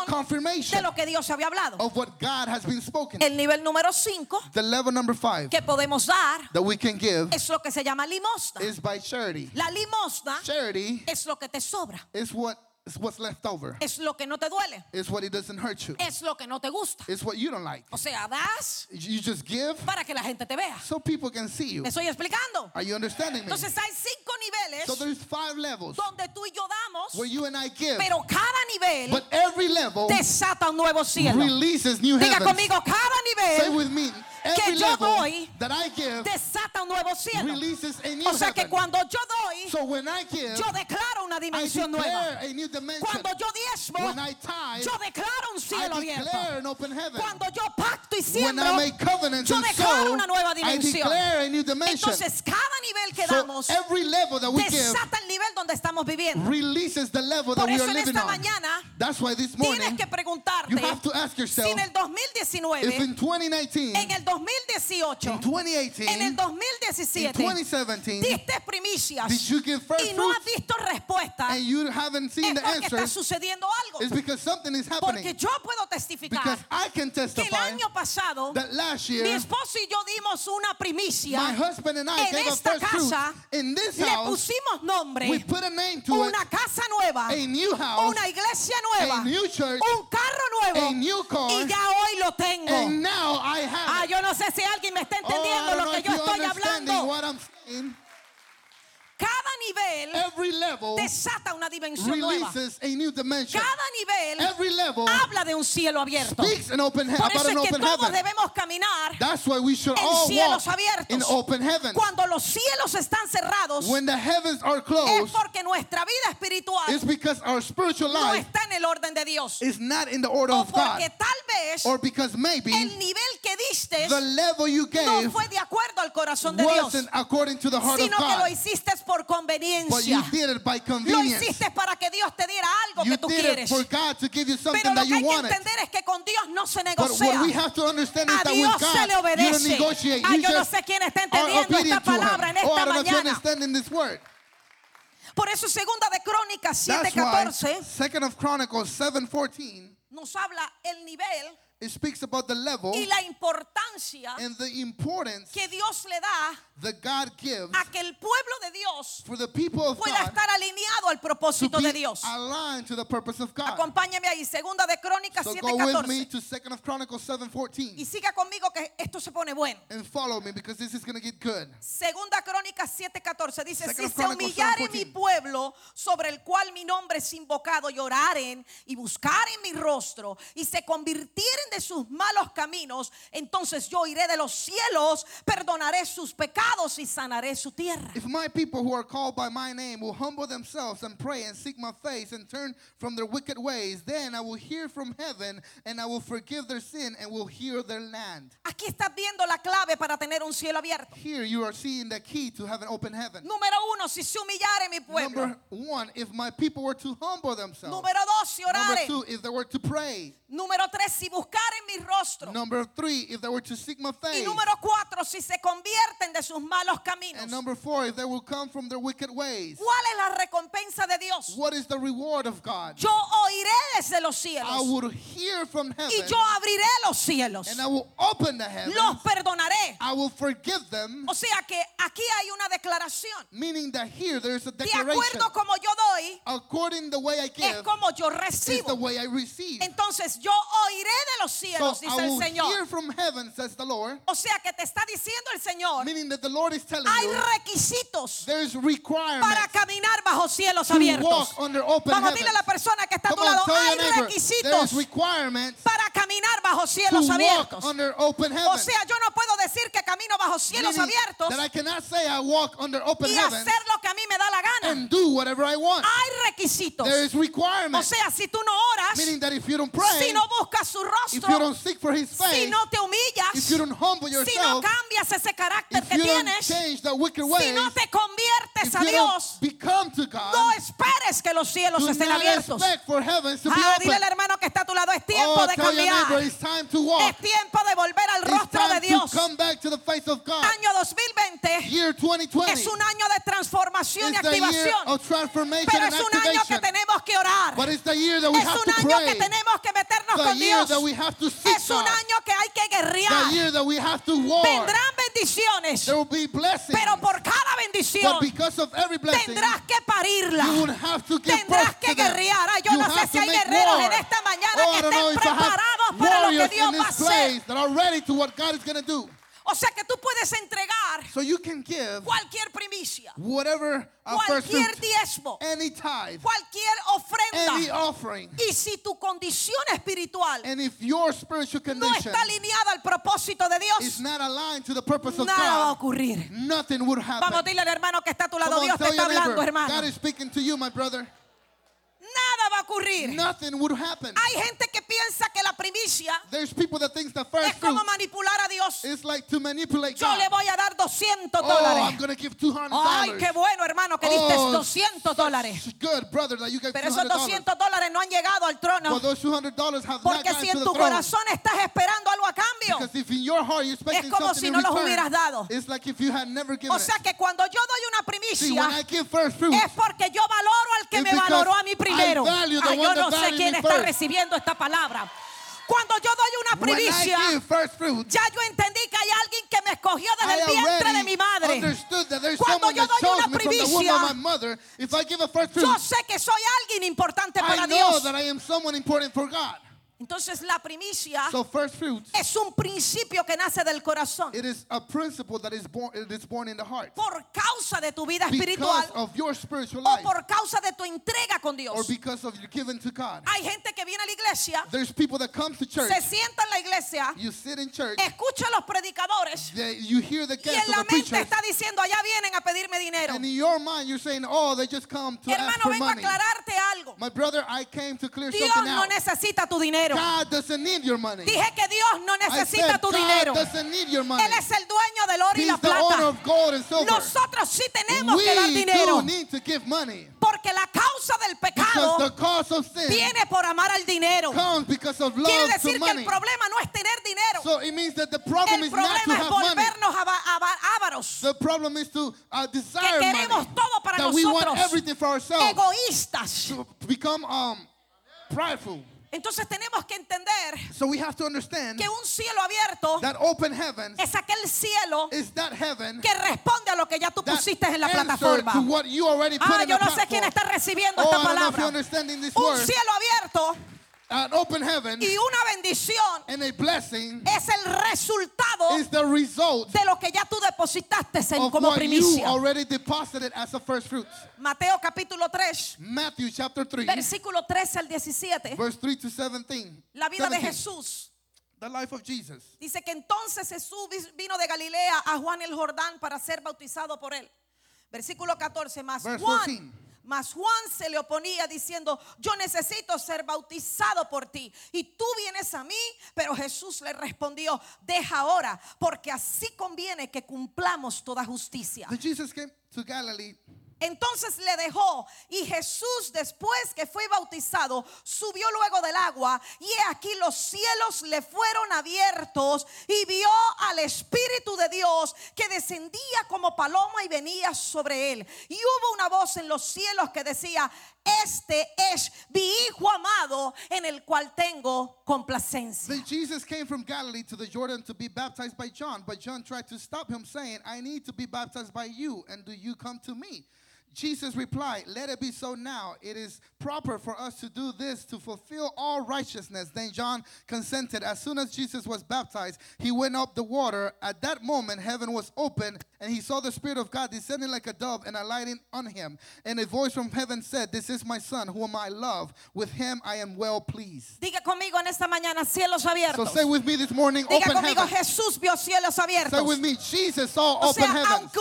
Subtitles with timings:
[0.71, 1.77] de lo que Dios había hablado.
[1.79, 3.21] of what God has been spoken.
[3.21, 7.27] El nivel número 5 The level number five que podemos dar that we can give
[7.31, 8.61] es lo que se llama limosna.
[8.61, 9.49] is by charity.
[9.53, 13.77] La limosna Charity es lo que te sobra, is what is what's left over.
[13.81, 15.95] es lo que no te duele, It's what it doesn't hurt you.
[15.99, 17.03] es lo que no te gusta.
[17.07, 17.83] It's what you don't like.
[17.91, 20.77] O sea, das You just give para que la gente te vea.
[20.83, 21.81] so people can see you.
[21.83, 22.71] ¿Me estoy explicando?
[22.75, 23.51] Are you understanding me?
[23.51, 27.45] Entonces hay cinco niveles So there's five levels donde tú y yo damos, where you
[27.45, 31.37] and I give, pero cada nivel but every level desata un nuevo cielo.
[31.39, 32.51] releases new Diga heavens.
[32.51, 34.11] conmigo, cada Say nivel with me,
[34.45, 35.49] every yo doy,
[36.23, 37.53] desata un nuevo cielo.
[38.29, 42.39] O sea que cuando yo doy, So give, yo declaro una dimensión nueva.
[42.99, 46.29] Cuando yo diezmo, tithe, yo declaro un cielo abierto.
[47.17, 48.65] Cuando yo pacto y siembro,
[49.43, 51.11] yo declaro una nueva dimensión.
[51.45, 56.45] Entonces cada nivel que damos desata el nivel donde estamos viviendo.
[56.45, 61.11] Por eso en esta mañana That's why this tienes morning que preguntarte you have to
[61.13, 66.21] ask si yourself en el if 2019, in 2019, en el 2018, in 2018, en
[66.21, 71.49] el in 2017 2017, diste primicias did you give first y no has visto respuesta,
[71.51, 74.01] and you haven't seen es the porque está sucediendo algo.
[74.01, 75.37] It's because something is Porque happening.
[75.37, 79.87] yo puedo testificar Because I can que el año pasado that last mi esposo y
[79.89, 81.39] yo dimos una primicia.
[81.39, 83.09] my husband and I en gave esta first fruit.
[83.11, 83.33] casa.
[83.53, 87.47] In this Le pusimos nombre, we put a name to it, una casa nueva, a
[87.47, 90.87] new house, una iglesia nueva, a new church, un carro nuevo.
[90.89, 92.69] A new car, y ya hoy lo tengo.
[92.73, 95.85] and now I Ah, have yo no sé si alguien me está Oh, entendiendo don't
[95.85, 96.93] lo que yo estoy hablando.
[99.17, 102.51] Cada nivel Every level desata una dimensión nueva.
[102.81, 103.61] a new dimension.
[103.61, 106.43] Cada nivel level habla de un cielo abierto.
[106.43, 108.11] speaks an open Por eso es que todos heaven.
[108.11, 111.09] debemos caminar That's why we should en all cielos walk abiertos.
[111.09, 111.93] in open heavens.
[111.93, 117.05] Cuando los cielos están cerrados, When the heavens are es porque nuestra vida espiritual it's
[117.05, 119.61] because our spiritual no está en el orden de Dios.
[119.61, 120.97] is not in the order O of God.
[120.97, 125.47] porque tal vez Or because maybe el nivel que diste the level you no fue
[125.47, 128.47] de acuerdo al corazón de Dios, wasn't according to the heart of sino que lo
[128.47, 130.31] hiciste por But you conveniencia.
[130.31, 131.41] did it by Lo convenience.
[131.45, 133.69] hiciste para que Dios te diera algo You que tú quieres.
[133.69, 136.03] for God to give you Pero something lo that que hay que entender es que
[136.03, 137.41] con Dios no se negocia.
[137.41, 139.77] we have to understand is A Dios se le obedece.
[139.77, 142.57] You yo no sé quién está entendiendo esta palabra en.
[142.57, 144.21] Oh, esta you're mañana.
[145.35, 151.03] Por eso segunda de Crónicas That's why 7:14 Second of Chronicles 7:14 nos habla el
[151.03, 156.19] nivel it speaks about the level y la importancia and the importance que Dios le
[156.21, 160.19] da that God gives a que el pueblo de Dios for the people of pueda
[160.19, 162.21] God estar alineado al to propósito de Dios.
[162.25, 163.67] aligned to the purpose of God.
[163.79, 166.29] Acompáñame ahí, segunda de Crónicas So go with me 7:14.
[166.31, 169.79] to Second of Chronicles Y 7:14 siga conmigo que esto se pone bueno.
[169.89, 171.69] and follow me because this is going to get good.
[171.79, 174.91] Segunda Crónicas 7:14 dice, Second si of se Chronicles humillare 7:14.
[174.91, 180.65] mi pueblo sobre el cual mi nombre es invocado, lloraren y buscaren mi rostro y
[180.65, 186.64] se convirtieren de sus malos caminos, entonces yo iré de los cielos, perdonaré sus pecados
[186.97, 188.11] y sanaré su tierra.
[188.13, 191.55] If my people who are called by my name will humble themselves and pray and
[191.55, 195.61] seek my face and turn from their wicked ways, then I will hear from heaven
[195.85, 198.55] and I will forgive their sin and will heal their land.
[198.63, 201.15] Aquí estás viendo la clave para tener un cielo abierto.
[201.15, 203.43] Here you are seeing the key to have an open heaven.
[203.43, 205.41] Número uno, si se humillare mi pueblo.
[205.41, 207.95] Number one, if my people were to humble themselves.
[207.95, 209.07] Número dos, si Number orare.
[209.07, 210.35] two, if they were to pray.
[210.51, 212.51] Número tres, si buscaren mi rostro.
[212.51, 214.45] Number three, if they were to seek my Y face.
[214.45, 217.41] número cuatro, si se convierten de sus malos caminos.
[217.41, 219.77] And number four, if they will come from their wicked ways.
[219.77, 221.53] ¿Cuál es la recompensa de Dios?
[221.57, 222.95] What is the reward of God?
[222.97, 227.67] Yo oiré desde los I cielos will hear from y heaven yo abriré los cielos.
[227.67, 228.95] and I will open the heavens.
[228.95, 229.97] Los perdonaré.
[229.99, 231.25] I will forgive them.
[231.27, 233.45] O sea que aquí hay una declaración.
[233.51, 235.11] Meaning that here there is a De declaration.
[235.41, 238.39] acuerdo como yo doy, According the way I es give como yo is the
[238.81, 238.97] recibo.
[238.99, 239.81] way I receive.
[239.83, 240.51] Entonces yo
[240.87, 242.67] oiré de los So cielos, dice I el will Señor.
[242.71, 244.19] hear from heaven, says the Lord.
[244.27, 247.25] O sea que te está diciendo el Señor, Meaning that the Lord is telling hay
[247.25, 251.23] you requisitos para caminar bajo cielos to abiertos.
[251.25, 253.97] walk under open Vamos, dile a la persona que está a tu on, lado, hay
[253.97, 254.91] neighbor requisitos
[255.83, 257.83] para caminar bajo cielos abiertos.
[257.83, 262.25] O sea, yo no puedo decir que camino bajo cielos abiertos that I cannot say
[262.27, 264.91] I walk under open y hacer lo que a mí me da la gana.
[264.91, 266.05] and do whatever I want.
[266.05, 267.05] Hay requisitos.
[267.05, 270.33] There is O sea, si tú no oras, Meaning that if you don't pray, si
[270.33, 273.69] no buscas su if you rostro, don't seek for His si no te humillas, if
[273.69, 277.13] you don't humble si no cambias ese carácter if que you don't tienes, change the
[277.15, 281.41] wicked si no te conviertes if a you Dios, don't become to God, no esperes
[281.41, 282.81] que los cielos do estén not abiertos.
[282.81, 284.07] expect for heavens to be Ah, open.
[284.07, 286.43] dile al hermano que está a tu lado, es tiempo Oh, de your neighbor cambiar.
[286.43, 287.21] it's time to walk.
[287.29, 289.31] Es tiempo de volver al rostro de Dios.
[289.31, 290.63] to come back to the face of God.
[290.63, 295.07] Año 2020 Year 2020 es un año de transformación y activación.
[295.07, 297.75] of transformation Pero es un año que tenemos que orar.
[297.75, 300.35] But it's the year that we Es have un to año que tenemos que meternos
[300.37, 300.89] The con year Dios.
[300.89, 303.51] that we have to seek Es un año que hay que The guerrear.
[303.51, 304.63] year that we have to war.
[304.63, 306.97] Vendrán bendiciones, There will be blessings.
[306.97, 310.65] pero por cada bendición But because of every blessing, tendrás que parirla.
[310.65, 312.69] you would have to give Tendrás que guerrear.
[312.69, 314.11] Ay, yo You no sé si hay guerreros war.
[314.13, 317.61] en esta mañana Oh, que estén preparados para lo que Dios va a hacer.
[317.67, 319.29] that are ready to what God is going to do.
[319.67, 324.93] O sea que tú puedes entregar So you can give cualquier primicia, whatever uh, cualquier
[324.93, 326.95] fruit, diezmo, any tithe, cualquier
[327.53, 328.07] any ofrenda.
[328.07, 328.49] offering.
[328.59, 333.67] Y si tu condición espiritual And if your spiritual no condition está alineada al propósito
[333.67, 336.49] de is Dios, not aligned to the purpose of nada va a God, ocurrir.
[336.51, 337.49] nothing would happen.
[337.49, 339.41] Vamos, dile al hermano que está a tu Come lado, on, Dios te está neighbor,
[339.41, 339.87] hablando, hermano.
[339.87, 341.25] God is speaking to you, my brother.
[342.35, 343.29] Nada va a ocurrir.
[343.33, 344.33] Nothing would happen.
[344.35, 347.93] Hay gente que piensa que la primicia There's people that think the es first fruit
[347.93, 349.03] como manipular a Dios.
[349.05, 350.37] is like to manipulate Yo God.
[350.37, 352.17] le voy a dar 200 Oh, I'm dólares.
[352.19, 352.89] to give $200.
[352.91, 355.93] Ay, qué bueno, hermano, que diste Oh, 200 dólares.
[355.99, 357.29] Good, brother, that you gave Pero esos $200.
[357.29, 359.09] 200 dólares no han llegado al trono.
[359.11, 362.53] But those $200 have not Porque gotten si en tu corazón estás esperando algo a
[362.53, 362.97] cambio.
[362.99, 365.31] Because if in your heart you're expecting Es como something si no los return, hubieras
[365.31, 365.67] dado.
[365.69, 367.23] it's like if you had never given O sea it.
[367.23, 370.41] que cuando yo doy una See, when I primicia give first fruit, es porque yo
[370.47, 370.74] valoro al
[371.15, 372.43] que me valoró a mí primero.
[372.89, 375.31] Ay, yo no sé quién está recibiendo esta palabra.
[375.87, 377.37] Cuando yo doy una primicia,
[377.95, 381.37] fruit, ya yo entendí que hay alguien que me escogió desde el vientre de mi
[381.37, 381.67] madre.
[382.57, 384.79] Cuando yo doy una primicia, mother.
[385.69, 388.23] Fruit, Yo sé que soy alguien importante para Dios.
[390.17, 394.55] Entonces la primicia So first fruits, es un principio que nace del corazón.
[394.55, 397.13] it is a principle that is born it is born in the heart.
[397.13, 401.59] Por causa de tu vida espiritual of your spiritual o por causa de tu entrega
[401.61, 402.07] con or Dios.
[402.07, 403.43] because of your giving to God.
[403.45, 406.07] Hay gente que viene a la iglesia, There's people that come to church.
[406.07, 410.21] se sienta en la iglesia, You sit in church, escucha a los predicadores they- you
[410.21, 413.33] hear the y en la mente preachers, está diciendo, allá vienen a pedirme dinero.
[413.35, 416.05] and in your mind you're saying, "Oh, they just come to ask Hermano, for vengo
[416.05, 417.15] a money." aclararte algo.
[417.19, 419.09] My brother, I came to clear Dios something no out.
[419.09, 420.04] necesita tu dinero.
[420.13, 421.45] God doesn't need your money.
[421.45, 423.53] Dije que Dios no necesita said tu God dinero.
[423.55, 424.43] doesn't need your money.
[424.43, 426.27] Él es el dueño del oro y la the owner plata.
[426.27, 427.05] of gold and silver.
[427.11, 429.05] Nosotros sí tenemos que dar We dinero.
[429.17, 433.09] do need to give money Porque la causa del because pecado the cause of sin
[433.09, 434.51] viene por amar al dinero.
[434.51, 436.25] comes because of Quiere love to decir que el money.
[436.25, 437.61] problema no es tener dinero.
[437.63, 440.15] So it means that the problem El is not to problema es volvernos
[441.01, 441.41] ávaros.
[441.41, 443.69] The problem is to uh, Que desire queremos money.
[443.75, 444.85] todo para That we want nosotros.
[444.85, 445.73] everything for ourselves.
[445.73, 446.67] Egoístas.
[446.99, 447.87] To become um,
[448.53, 449.03] prideful.
[449.35, 453.73] Entonces tenemos que entender So we have to understand que un cielo abierto that open
[453.73, 457.85] heaven es aquel cielo is that heaven que responde a lo que ya tú pusiste
[457.87, 458.71] en la plataforma.
[458.73, 461.87] to what you already put Ah, yo no sé quién está recibiendo Oh, esta palabra.
[461.87, 462.03] Un
[462.77, 463.77] cielo abierto
[464.27, 469.91] An open heaven y una bendición and a blessing es el resultado is the result
[469.91, 472.47] de lo que ya tú depositaste en of como primicia.
[472.47, 474.27] already deposited as a first fruits.
[474.57, 478.75] Mateo capítulo 3, Matthew chapter 3, versículo 13 al 17.
[478.75, 480.03] verse 3 to 17.
[480.13, 480.65] La vida de 17.
[480.73, 481.29] Jesús.
[481.79, 482.63] The life of Jesus.
[482.79, 487.19] Dice que entonces Jesús vi- vino de Galilea a Juan el Jordán para ser bautizado
[487.19, 487.47] por él.
[488.11, 489.59] Versículo 14 más Verse Juan.
[489.59, 490.04] 14.
[490.25, 495.73] Mas Juan se le oponía diciendo, yo necesito ser bautizado por ti y tú vienes
[495.73, 495.95] a mí.
[496.33, 502.07] Pero Jesús le respondió, deja ahora, porque así conviene que cumplamos toda justicia.
[502.19, 503.03] Jesus came to.
[504.05, 510.29] Entonces le dejó y Jesús después que fue bautizado subió luego del agua y aquí
[510.39, 517.23] los cielos le fueron abiertos y vio al Espíritu de Dios que descendía como paloma
[517.23, 518.47] y venía sobre él.
[518.69, 520.91] Y hubo una voz en los cielos que decía,
[521.43, 526.13] este es mi Hijo amado en el cual tengo complacencia.
[526.13, 529.63] Then Jesus came from Galilee to the Jordan to be baptized by John, but John
[529.63, 532.95] tried to stop him, saying, I need to be baptized by you, and do you
[532.95, 533.65] come to me?
[534.15, 536.15] Jesus replied, Let it be so now.
[536.21, 539.89] It is proper for us to do this to fulfill all righteousness.
[539.93, 541.21] Then John consented.
[541.23, 544.13] As soon as Jesus was baptized, he went up the water.
[544.21, 547.87] At that moment, heaven was open, and he saw the Spirit of God descending like
[547.87, 549.37] a dove and alighting on him.
[549.65, 552.53] And a voice from heaven said, This is my Son, whom I love.
[552.73, 554.39] With him I am well pleased.
[554.41, 556.03] Diga conmigo en esta mañana cielos
[556.35, 558.07] So say with me this morning, Diga open conmigo heaven.
[558.07, 559.13] Jesús vio cielos
[559.49, 561.27] Say with me, Jesus saw O open sea, heavens.
[561.29, 561.59] aunque